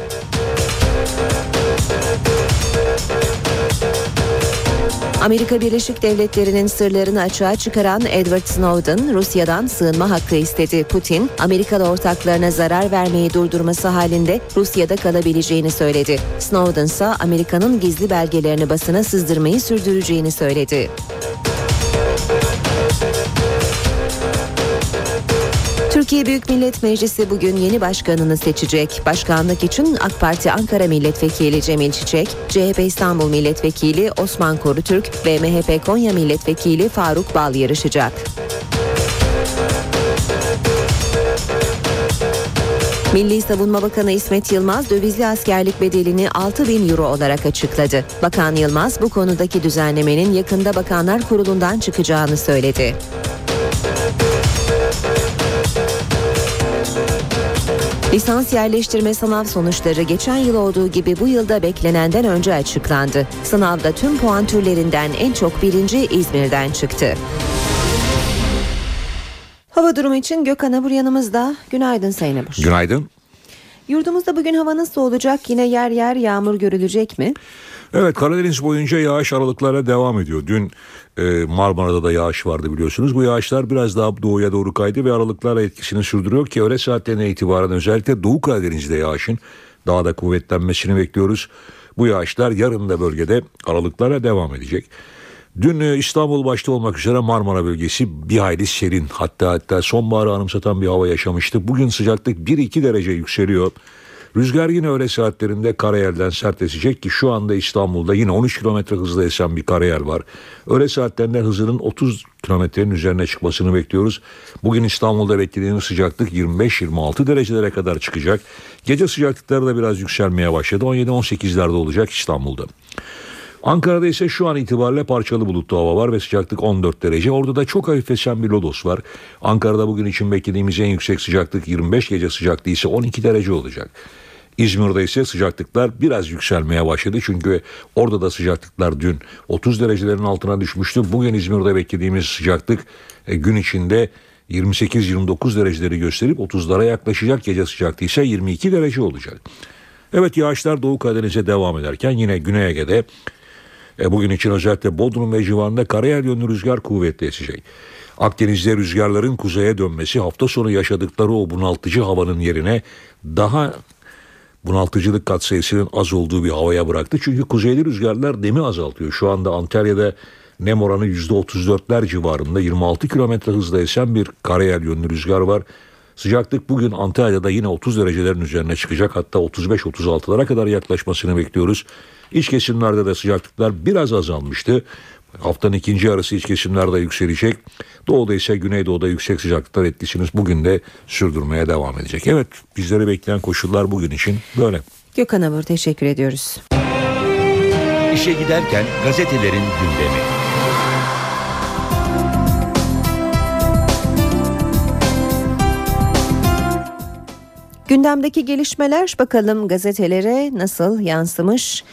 Amerika 5.21 5.61
Birleşik 5.61 6.03
Devletleri'nin 6.03 6.67
sırlarını 6.67 7.21
açığa 7.21 7.57
çıkaran 7.57 8.03
Edward 8.11 8.47
Snowden 8.47 9.15
Rusya'dan 9.15 9.67
sığınma 9.67 10.11
hakkı 10.11 10.35
istedi. 10.35 10.85
Putin, 10.85 11.31
Amerikalı 11.39 11.89
ortaklarına 11.89 12.51
zarar 12.51 12.91
vermeyi 12.91 13.35
durdurması 13.35 13.89
halinde 13.89 14.41
Rusya'da 14.57 14.97
kalabileceğini 14.97 15.71
söyledi. 15.71 16.21
Snowden 16.39 16.85
ise 16.85 17.05
Amerika'nın 17.05 17.81
gizli 17.81 18.11
belgelerini 18.11 18.71
basına 18.71 19.05
sızdırmayı 19.05 19.61
sürdüreceğini 19.61 20.33
söyledi. 20.33 20.91
Türkiye 26.01 26.27
Büyük 26.27 26.49
Millet 26.49 26.83
Meclisi 26.83 27.31
bugün 27.31 27.57
yeni 27.57 27.81
başkanını 27.81 28.37
seçecek. 28.37 29.03
Başkanlık 29.07 29.65
için 29.65 29.97
AK 30.01 30.21
Parti 30.21 30.53
Ankara 30.53 30.87
Milletvekili 30.87 31.63
Cemil 31.63 31.93
Çiçek, 31.93 32.29
CHP 32.49 32.79
İstanbul 32.79 33.29
Milletvekili 33.29 34.13
Osman 34.19 34.57
Korutürk 34.57 35.27
ve 35.27 35.39
MHP 35.39 35.87
Konya 35.87 36.13
Milletvekili 36.13 36.89
Faruk 36.89 37.35
Bal 37.35 37.55
yarışacak. 37.55 38.13
Milli 43.15 43.43
Savunma 43.43 43.83
Bakanı 43.83 44.13
İsmet 44.13 44.53
Yılmaz 44.53 44.91
dövizli 44.91 45.27
askerlik 45.27 45.81
bedelini 45.81 46.31
6 46.31 46.69
bin 46.69 46.89
euro 46.89 47.07
olarak 47.07 47.47
açıkladı. 47.47 48.05
Bakan 48.23 48.57
Yılmaz 48.57 49.03
bu 49.03 49.09
konudaki 49.09 49.63
düzenlemenin 49.63 50.33
yakında 50.33 50.75
Bakanlar 50.75 51.29
Kurulu'ndan 51.29 51.79
çıkacağını 51.79 52.37
söyledi. 52.37 52.97
Lisans 58.13 58.53
yerleştirme 58.53 59.15
sınav 59.15 59.45
sonuçları 59.45 60.03
geçen 60.03 60.37
yıl 60.37 60.55
olduğu 60.55 60.89
gibi 60.89 61.15
bu 61.21 61.29
yılda 61.29 61.63
beklenenden 61.63 62.25
önce 62.25 62.55
açıklandı. 62.55 63.29
Sınavda 63.45 63.93
tüm 63.93 64.19
puan 64.19 64.47
türlerinden 64.47 65.11
en 65.21 65.33
çok 65.33 65.63
birinci 65.63 65.99
İzmir'den 66.07 66.71
çıktı. 66.71 67.15
Hava 69.71 69.97
durumu 69.97 70.15
için 70.17 70.45
Gökhan 70.45 70.73
Abur 70.73 70.91
yanımızda. 70.91 71.57
Günaydın 71.71 72.11
Sayın 72.11 72.37
Abur. 72.37 72.63
Günaydın. 72.65 73.11
Yurdumuzda 73.89 74.37
bugün 74.37 74.55
hava 74.55 74.77
nasıl 74.77 75.01
olacak? 75.01 75.51
Yine 75.51 75.67
yer 75.67 75.91
yer 75.91 76.17
yağmur 76.17 76.55
görülecek 76.55 77.19
mi? 77.19 77.35
Evet 77.95 78.15
Karadeniz 78.15 78.63
boyunca 78.63 78.99
yağış 78.99 79.33
aralıklara 79.33 79.87
devam 79.87 80.21
ediyor. 80.21 80.43
Dün 80.47 80.71
e, 81.19 81.45
Marmara'da 81.49 82.03
da 82.03 82.13
yağış 82.13 82.47
vardı 82.47 82.73
biliyorsunuz. 82.73 83.15
Bu 83.15 83.23
yağışlar 83.23 83.71
biraz 83.71 83.97
daha 83.97 84.23
doğuya 84.23 84.53
doğru 84.53 84.75
kaydı 84.75 85.05
ve 85.05 85.13
aralıklarla 85.13 85.63
etkisini 85.63 86.05
sürdürüyor 86.05 86.47
ki 86.47 86.63
öğle 86.63 86.79
saatlerine 86.79 87.31
itibaren 87.31 87.71
özellikle 87.71 88.23
Doğu 88.23 88.41
Karadeniz'de 88.41 88.97
yağışın 88.97 89.39
daha 89.87 90.05
da 90.05 90.13
kuvvetlenmesini 90.13 90.97
bekliyoruz. 90.97 91.49
Bu 91.99 92.07
yağışlar 92.07 92.51
yarın 92.51 92.89
da 92.89 93.01
bölgede 93.01 93.43
aralıklara 93.67 94.23
devam 94.23 94.55
edecek. 94.55 94.91
Dün 95.61 95.81
e, 95.81 95.97
İstanbul 95.97 96.45
başta 96.45 96.73
olmak 96.73 96.99
üzere 96.99 97.19
Marmara 97.19 97.65
bölgesi 97.65 98.29
bir 98.29 98.39
hayli 98.39 98.67
serin 98.67 99.07
hatta 99.13 99.51
hatta 99.51 99.83
sonbaharı 99.83 100.33
anımsatan 100.33 100.81
bir 100.81 100.87
hava 100.87 101.09
yaşamıştı. 101.09 101.69
Bugün 101.69 101.89
sıcaklık 101.89 102.39
1-2 102.39 102.83
derece 102.83 103.13
yükseliyor. 103.13 103.73
Rüzgar 104.37 104.69
yine 104.69 104.89
öğle 104.89 105.09
saatlerinde 105.09 105.73
karayelden 105.73 106.31
sert 106.31 106.63
esecek 106.63 107.03
ki 107.03 107.11
şu 107.11 107.31
anda 107.31 107.55
İstanbul'da 107.55 108.15
yine 108.15 108.31
13 108.31 108.59
kilometre 108.59 108.97
hızla 108.97 109.25
esen 109.25 109.57
bir 109.57 109.63
karayel 109.63 110.07
var. 110.07 110.23
Öğle 110.67 110.89
saatlerinde 110.89 111.41
hızının 111.41 111.79
30 111.79 112.25
kilometrenin 112.43 112.91
üzerine 112.91 113.27
çıkmasını 113.27 113.75
bekliyoruz. 113.75 114.23
Bugün 114.65 114.85
İstanbul'da 114.85 115.39
beklediğimiz 115.39 115.85
sıcaklık 115.85 116.33
25-26 116.33 117.27
derecelere 117.27 117.71
kadar 117.71 117.99
çıkacak. 117.99 118.41
Gece 118.85 119.09
sıcaklıkları 119.09 119.67
da 119.67 119.77
biraz 119.77 120.01
yükselmeye 120.01 120.53
başladı. 120.53 120.85
17-18'lerde 120.85 121.71
olacak 121.71 122.11
İstanbul'da. 122.11 122.67
Ankara'da 123.63 124.07
ise 124.07 124.29
şu 124.29 124.49
an 124.49 124.57
itibariyle 124.57 125.05
parçalı 125.05 125.47
bulutlu 125.47 125.77
hava 125.77 125.97
var 125.97 126.13
ve 126.13 126.21
sıcaklık 126.21 126.63
14 126.63 127.03
derece. 127.03 127.31
Orada 127.31 127.57
da 127.57 127.65
çok 127.65 127.89
hafif 127.89 128.11
esen 128.11 128.43
bir 128.43 128.49
lodos 128.49 128.87
var. 128.87 129.01
Ankara'da 129.43 129.89
bugün 129.89 130.05
için 130.05 130.33
beklediğimiz 130.33 130.81
en 130.81 130.87
yüksek 130.87 131.21
sıcaklık 131.21 131.69
25 131.69 132.09
gece 132.09 132.31
sıcaklığı 132.31 132.71
ise 132.71 132.89
12 132.89 133.23
derece 133.23 133.53
olacak. 133.53 133.91
İzmir'de 134.59 135.05
ise 135.05 135.25
sıcaklıklar 135.25 136.01
biraz 136.01 136.31
yükselmeye 136.31 136.87
başladı. 136.87 137.19
Çünkü 137.23 137.61
orada 137.95 138.21
da 138.21 138.31
sıcaklıklar 138.31 139.01
dün 139.01 139.19
30 139.49 139.81
derecelerin 139.81 140.25
altına 140.25 140.61
düşmüştü. 140.61 141.03
Bugün 141.13 141.35
İzmir'de 141.35 141.75
beklediğimiz 141.75 142.27
sıcaklık 142.27 142.81
e, 143.27 143.37
gün 143.37 143.57
içinde 143.57 144.11
28-29 144.51 145.57
dereceleri 145.57 145.99
gösterip 145.99 146.39
30'lara 146.39 146.85
yaklaşacak. 146.85 147.45
Gece 147.45 147.67
sıcaklığı 147.67 148.07
ise 148.07 148.23
22 148.23 148.73
derece 148.73 149.03
olacak. 149.03 149.41
Evet 150.13 150.37
yağışlar 150.37 150.83
Doğu 150.83 150.99
Karadeniz'e 150.99 151.47
devam 151.47 151.79
ederken 151.79 152.11
yine 152.11 152.39
Güney 152.39 152.67
Ege'de 152.67 153.05
e, 154.01 154.13
bugün 154.13 154.31
için 154.31 154.51
özellikle 154.51 154.99
Bodrum 154.99 155.33
ve 155.33 155.45
civarında 155.45 155.85
karayel 155.85 156.25
yönlü 156.25 156.49
rüzgar 156.49 156.81
kuvvetli 156.81 157.27
esecek. 157.27 157.63
Akdeniz'de 158.19 158.77
rüzgarların 158.77 159.37
kuzeye 159.37 159.79
dönmesi 159.79 160.21
hafta 160.21 160.49
sonu 160.49 160.71
yaşadıkları 160.71 161.33
o 161.33 161.51
bunaltıcı 161.51 162.03
havanın 162.03 162.41
yerine 162.41 162.83
daha 163.25 163.75
bunaltıcılık 164.65 165.27
katsayısının 165.27 165.89
az 165.93 166.13
olduğu 166.13 166.45
bir 166.45 166.51
havaya 166.51 166.89
bıraktı. 166.89 167.19
Çünkü 167.23 167.43
kuzeyli 167.43 167.85
rüzgarlar 167.85 168.43
demi 168.43 168.65
azaltıyor. 168.65 169.13
Şu 169.13 169.31
anda 169.31 169.51
Antalya'da 169.51 170.15
nem 170.61 170.83
oranı 170.83 171.07
%34'ler 171.07 172.09
civarında 172.09 172.61
26 172.61 173.09
kilometre 173.09 173.53
hızla 173.53 173.81
esen 173.81 174.15
bir 174.15 174.29
karayel 174.43 174.83
yönlü 174.83 175.11
rüzgar 175.11 175.41
var. 175.41 175.63
Sıcaklık 176.21 176.69
bugün 176.69 176.91
Antalya'da 176.91 177.51
yine 177.51 177.69
30 177.69 177.97
derecelerin 177.97 178.41
üzerine 178.41 178.77
çıkacak. 178.77 179.17
Hatta 179.17 179.39
35-36'lara 179.39 180.47
kadar 180.47 180.67
yaklaşmasını 180.67 181.37
bekliyoruz. 181.37 181.85
İç 182.33 182.49
kesimlerde 182.49 183.07
de 183.07 183.15
sıcaklıklar 183.15 183.87
biraz 183.87 184.13
azalmıştı. 184.13 184.85
Haftanın 185.39 185.73
ikinci 185.73 186.07
yarısı 186.07 186.37
iç 186.37 186.45
kesimlerde 186.45 186.99
yükselecek. 186.99 187.57
Doğuda 188.07 188.35
ise 188.35 188.57
Güneydoğu'da 188.57 189.09
yüksek 189.09 189.41
sıcaklıklar 189.41 189.85
etkisini 189.85 190.27
bugün 190.35 190.65
de 190.65 190.81
sürdürmeye 191.07 191.67
devam 191.67 191.99
edecek. 191.99 192.27
Evet 192.27 192.47
bizleri 192.77 193.07
bekleyen 193.07 193.41
koşullar 193.41 193.91
bugün 193.91 194.11
için 194.11 194.39
böyle. 194.59 194.81
Gökhan 195.17 195.43
Abur 195.43 195.63
teşekkür 195.63 196.07
ediyoruz. 196.07 196.57
İşe 198.15 198.33
giderken 198.33 198.85
gazetelerin 199.05 199.65
gündemi. 199.81 200.40
Gündemdeki 207.91 208.45
gelişmeler 208.45 209.17
bakalım 209.19 209.69
gazetelere 209.69 210.51
nasıl 210.53 211.01
yansımış. 211.01 211.85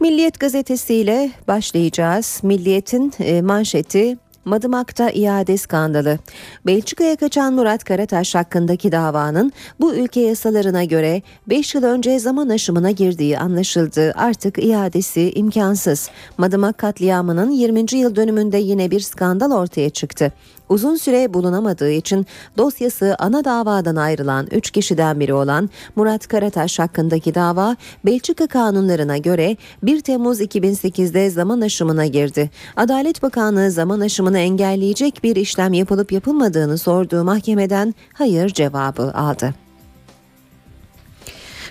Milliyet 0.00 0.40
gazetesiyle 0.40 1.30
başlayacağız. 1.48 2.40
Milliyet'in 2.42 3.12
e, 3.18 3.42
manşeti 3.42 4.18
Madımak'ta 4.44 5.10
iade 5.10 5.56
skandalı. 5.56 6.18
Belçika'ya 6.66 7.16
kaçan 7.16 7.54
Murat 7.54 7.84
Karataş 7.84 8.34
hakkındaki 8.34 8.92
davanın 8.92 9.52
bu 9.80 9.94
ülke 9.94 10.20
yasalarına 10.20 10.84
göre 10.84 11.22
5 11.48 11.74
yıl 11.74 11.82
önce 11.82 12.18
zaman 12.18 12.48
aşımına 12.48 12.90
girdiği 12.90 13.38
anlaşıldı. 13.38 14.12
Artık 14.16 14.64
iadesi 14.64 15.32
imkansız. 15.34 16.10
Madımak 16.38 16.78
katliamının 16.78 17.50
20. 17.50 17.98
yıl 17.98 18.16
dönümünde 18.16 18.58
yine 18.58 18.90
bir 18.90 19.00
skandal 19.00 19.50
ortaya 19.52 19.90
çıktı. 19.90 20.32
Uzun 20.72 20.96
süre 20.96 21.34
bulunamadığı 21.34 21.90
için 21.90 22.26
dosyası 22.58 23.16
ana 23.18 23.44
davadan 23.44 23.96
ayrılan 23.96 24.46
3 24.50 24.70
kişiden 24.70 25.20
biri 25.20 25.34
olan 25.34 25.70
Murat 25.96 26.28
Karataş 26.28 26.78
hakkındaki 26.78 27.34
dava 27.34 27.76
Belçika 28.04 28.46
kanunlarına 28.46 29.18
göre 29.18 29.56
1 29.82 30.00
Temmuz 30.00 30.40
2008'de 30.40 31.30
zaman 31.30 31.60
aşımına 31.60 32.06
girdi. 32.06 32.50
Adalet 32.76 33.22
Bakanlığı 33.22 33.70
zaman 33.70 34.00
aşımını 34.00 34.38
engelleyecek 34.38 35.24
bir 35.24 35.36
işlem 35.36 35.72
yapılıp 35.72 36.12
yapılmadığını 36.12 36.78
sorduğu 36.78 37.24
mahkemeden 37.24 37.94
hayır 38.12 38.48
cevabı 38.48 39.12
aldı. 39.14 39.54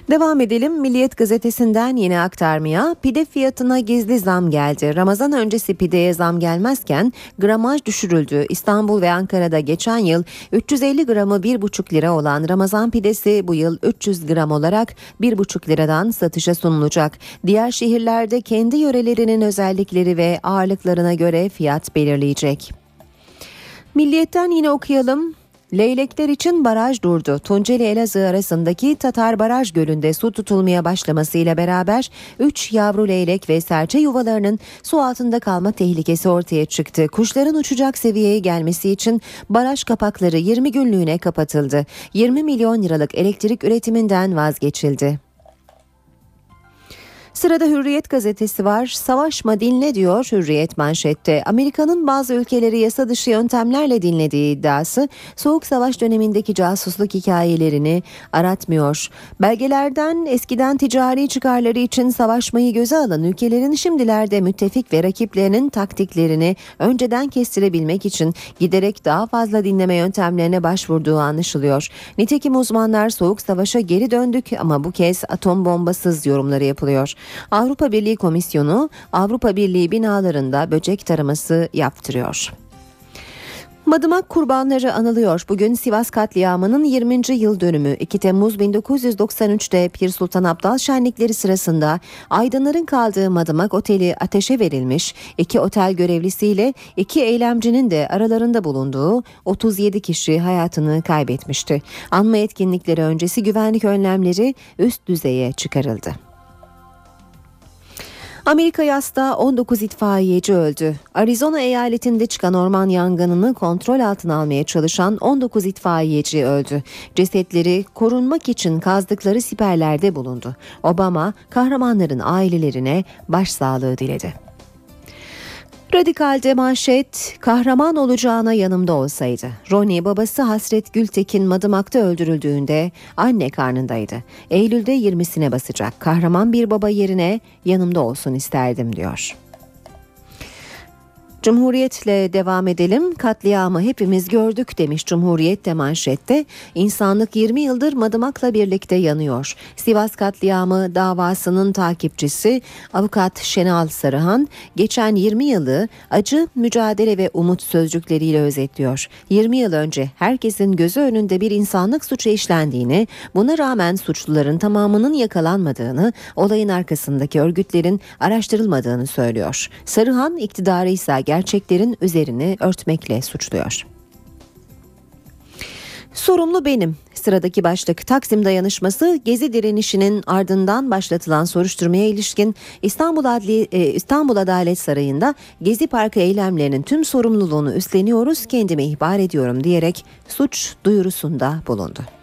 Devam 0.10 0.42
edelim 0.42 0.82
Milliyet 0.82 1.18
gazetesinden 1.18 1.96
yine 1.96 2.20
aktarmaya 2.20 2.96
pide 3.02 3.26
fiyatına 3.26 3.80
gizli 3.80 4.20
zam 4.20 4.50
geldi. 4.50 4.96
Ramazan 4.96 5.32
öncesi 5.32 5.74
pideye 5.76 6.14
zam 6.14 6.40
gelmezken 6.40 7.14
gramaj 7.40 7.86
düşürüldü. 7.86 8.46
İstanbul 8.50 9.02
ve 9.02 9.12
Ankara'da 9.12 9.60
geçen 9.60 9.98
yıl 9.98 10.24
350 10.52 11.06
gramı 11.06 11.36
1,5 11.36 11.94
lira 11.94 12.14
olan 12.14 12.50
Ramazan 12.50 12.92
pidesi 12.92 13.48
bu 13.48 13.56
yıl 13.56 13.78
300 13.84 14.26
gram 14.26 14.52
olarak 14.52 14.96
1,5 15.22 15.70
liradan 15.70 16.12
satışa 16.12 16.56
sunulacak. 16.56 17.18
Diğer 17.48 17.72
şehirlerde 17.72 18.42
kendi 18.42 18.78
yörelerinin 18.78 19.42
özellikleri 19.42 20.18
ve 20.18 20.40
ağırlıklarına 20.44 21.14
göre 21.14 21.50
fiyat 21.50 21.96
belirleyecek. 21.96 22.72
Milliyetten 23.96 24.52
yine 24.52 24.72
okuyalım. 24.72 25.41
Leylekler 25.74 26.30
için 26.30 26.66
baraj 26.66 27.02
durdu. 27.02 27.40
Tunceli 27.40 27.84
Elazığ 27.84 28.28
arasındaki 28.28 28.96
Tatar 28.96 29.40
Baraj 29.40 29.72
Gölü'nde 29.72 30.14
su 30.14 30.32
tutulmaya 30.32 30.86
başlamasıyla 30.86 31.58
beraber 31.58 32.10
3 32.40 32.74
yavru 32.74 33.08
leylek 33.08 33.50
ve 33.50 33.62
serçe 33.62 34.00
yuvalarının 34.00 34.60
su 34.84 35.02
altında 35.02 35.40
kalma 35.40 35.72
tehlikesi 35.72 36.30
ortaya 36.30 36.66
çıktı. 36.66 37.08
Kuşların 37.08 37.56
uçacak 37.56 37.98
seviyeye 37.98 38.40
gelmesi 38.40 38.90
için 38.90 39.22
baraj 39.50 39.84
kapakları 39.84 40.38
20 40.38 40.72
günlüğüne 40.72 41.18
kapatıldı. 41.18 41.86
20 42.14 42.44
milyon 42.44 42.84
liralık 42.84 43.16
elektrik 43.16 43.64
üretiminden 43.64 44.36
vazgeçildi. 44.36 45.31
Sırada 47.42 47.66
Hürriyet 47.66 48.10
gazetesi 48.10 48.66
var. 48.66 48.86
Savaşma 48.86 49.60
dinle 49.60 49.96
diyor 49.96 50.28
Hürriyet 50.32 50.78
manşette. 50.78 51.44
Amerika'nın 51.46 52.08
bazı 52.08 52.34
ülkeleri 52.34 52.80
yasa 52.80 53.10
dışı 53.10 53.30
yöntemlerle 53.30 54.02
dinlediği 54.02 54.56
iddiası 54.56 55.10
Soğuk 55.36 55.66
Savaş 55.66 56.02
dönemindeki 56.02 56.54
casusluk 56.54 57.14
hikayelerini 57.14 58.04
aratmıyor. 58.34 59.08
Belgelerden 59.42 60.26
eskiden 60.26 60.78
ticari 60.78 61.28
çıkarları 61.28 61.80
için 61.80 62.10
savaşmayı 62.10 62.74
göze 62.74 62.98
alan 62.98 63.24
ülkelerin 63.24 63.76
şimdilerde 63.76 64.42
müttefik 64.42 64.94
ve 64.94 65.04
rakiplerinin 65.04 65.70
taktiklerini 65.70 66.56
önceden 66.80 67.28
kestirebilmek 67.28 68.06
için 68.06 68.34
giderek 68.60 69.06
daha 69.06 69.28
fazla 69.28 69.64
dinleme 69.64 69.96
yöntemlerine 69.96 70.64
başvurduğu 70.64 71.18
anlaşılıyor. 71.18 71.88
Nitekim 72.18 72.56
uzmanlar 72.56 73.10
Soğuk 73.10 73.42
Savaş'a 73.42 73.80
geri 73.80 74.12
döndük 74.12 74.46
ama 74.60 74.84
bu 74.84 74.92
kez 74.92 75.24
atom 75.30 75.66
bombasız 75.66 76.26
yorumları 76.26 76.64
yapılıyor. 76.64 77.16
Avrupa 77.52 77.92
Birliği 77.92 78.16
Komisyonu 78.16 78.90
Avrupa 79.14 79.56
Birliği 79.56 79.92
binalarında 79.92 80.72
böcek 80.72 81.06
taraması 81.06 81.70
yaptırıyor. 81.74 82.52
Madımak 83.86 84.30
kurbanları 84.30 84.94
anılıyor. 84.94 85.46
Bugün 85.50 85.74
Sivas 85.74 86.10
katliamının 86.10 86.84
20. 86.84 87.22
yıl 87.36 87.60
dönümü 87.60 87.96
2 88.00 88.18
Temmuz 88.18 88.56
1993'te 88.56 89.90
Pir 89.90 90.10
Sultan 90.10 90.44
Abdal 90.44 90.78
şenlikleri 90.78 91.34
sırasında 91.34 92.00
aydınların 92.30 92.86
kaldığı 92.86 93.32
Madımak 93.32 93.74
Oteli 93.74 94.16
ateşe 94.20 94.60
verilmiş. 94.60 95.16
İki 95.38 95.60
otel 95.60 95.94
görevlisiyle 95.94 96.74
iki 96.98 97.22
eylemcinin 97.22 97.92
de 97.92 98.08
aralarında 98.08 98.64
bulunduğu 98.64 99.24
37 99.46 100.02
kişi 100.02 100.40
hayatını 100.40 101.02
kaybetmişti. 101.02 101.82
Anma 102.12 102.38
etkinlikleri 102.38 103.02
öncesi 103.02 103.44
güvenlik 103.44 103.84
önlemleri 103.84 104.56
üst 104.80 105.08
düzeye 105.08 105.52
çıkarıldı. 105.52 106.31
Amerika 108.46 108.84
yasta 108.84 109.38
19 109.38 109.82
itfaiyeci 109.82 110.54
öldü. 110.54 110.96
Arizona 111.14 111.60
eyaletinde 111.60 112.26
çıkan 112.26 112.54
orman 112.54 112.90
yangınını 112.90 113.54
kontrol 113.54 114.00
altına 114.00 114.36
almaya 114.36 114.64
çalışan 114.64 115.18
19 115.18 115.66
itfaiyeci 115.66 116.46
öldü. 116.46 116.84
Cesetleri 117.16 117.86
korunmak 117.96 118.50
için 118.50 118.80
kazdıkları 118.80 119.42
siperlerde 119.42 120.16
bulundu. 120.16 120.56
Obama 120.84 121.34
kahramanların 121.50 122.22
ailelerine 122.24 123.04
başsağlığı 123.30 123.98
diledi. 123.98 124.34
Radikal'de 125.94 126.54
manşet 126.54 127.36
kahraman 127.40 127.96
olacağına 127.96 128.54
yanımda 128.54 128.94
olsaydı. 128.94 129.50
Ronnie 129.72 130.06
babası 130.06 130.42
Hasret 130.42 130.94
Gültekin 130.94 131.46
Madımak'ta 131.46 132.00
öldürüldüğünde 132.00 132.92
anne 133.18 133.50
karnındaydı. 133.50 134.24
Eylül'de 134.50 134.96
20'sine 134.96 135.52
basacak. 135.52 136.00
Kahraman 136.00 136.54
bir 136.54 136.70
baba 136.70 136.90
yerine 136.90 137.40
yanımda 137.66 138.02
olsun 138.02 138.34
isterdim 138.34 138.96
diyor. 138.96 139.36
Cumhuriyetle 141.42 142.34
devam 142.34 142.68
edelim. 142.68 143.16
Katliamı 143.16 143.82
hepimiz 143.82 144.28
gördük 144.28 144.78
demiş 144.78 145.06
Cumhuriyet 145.06 145.66
de 145.66 145.74
manşette. 145.74 146.46
İnsanlık 146.76 147.36
20 147.36 147.62
yıldır 147.62 147.94
Madımak'la 147.94 148.54
birlikte 148.54 148.96
yanıyor. 148.96 149.56
Sivas 149.76 150.16
katliamı 150.16 150.96
davasının 150.96 151.74
takipçisi 151.74 152.62
avukat 152.94 153.40
Şenal 153.40 153.88
Sarıhan 153.88 154.48
geçen 154.76 155.16
20 155.16 155.46
yılı 155.46 155.88
acı, 156.12 156.48
mücadele 156.56 157.18
ve 157.18 157.30
umut 157.34 157.62
sözcükleriyle 157.62 158.42
özetliyor. 158.42 159.08
20 159.30 159.58
yıl 159.58 159.74
önce 159.74 160.10
herkesin 160.16 160.72
gözü 160.72 161.00
önünde 161.00 161.42
bir 161.42 161.52
insanlık 161.52 162.06
suçu 162.06 162.30
işlendiğini, 162.30 163.08
buna 163.36 163.58
rağmen 163.58 163.96
suçluların 163.96 164.58
tamamının 164.58 165.14
yakalanmadığını, 165.14 166.14
olayın 166.36 166.70
arkasındaki 166.70 167.42
örgütlerin 167.42 168.02
araştırılmadığını 168.20 169.08
söylüyor. 169.08 169.68
Sarıhan 169.86 170.38
iktidarı 170.38 170.90
ise 170.90 171.12
gerçeklerin 171.32 171.98
üzerini 172.02 172.58
örtmekle 172.60 173.22
suçluyor. 173.22 173.86
Sorumlu 176.14 176.66
benim. 176.66 176.96
Sıradaki 177.14 177.64
başlık 177.64 178.08
Taksim 178.08 178.46
dayanışması 178.46 179.20
Gezi 179.26 179.54
direnişinin 179.54 180.24
ardından 180.28 180.92
başlatılan 180.92 181.46
soruşturmaya 181.46 182.08
ilişkin 182.08 182.56
İstanbul 182.82 183.26
Adli 183.26 183.68
e, 183.72 183.80
İstanbul 183.80 184.36
Adalet 184.36 184.80
Sarayı'nda 184.80 185.36
Gezi 185.62 185.88
Parkı 185.88 186.20
eylemlerinin 186.20 186.82
tüm 186.82 187.06
sorumluluğunu 187.06 187.74
üstleniyoruz, 187.74 188.46
kendime 188.46 188.84
ihbar 188.84 189.20
ediyorum 189.20 189.64
diyerek 189.64 190.06
suç 190.28 190.74
duyurusunda 190.84 191.64
bulundu. 191.68 192.21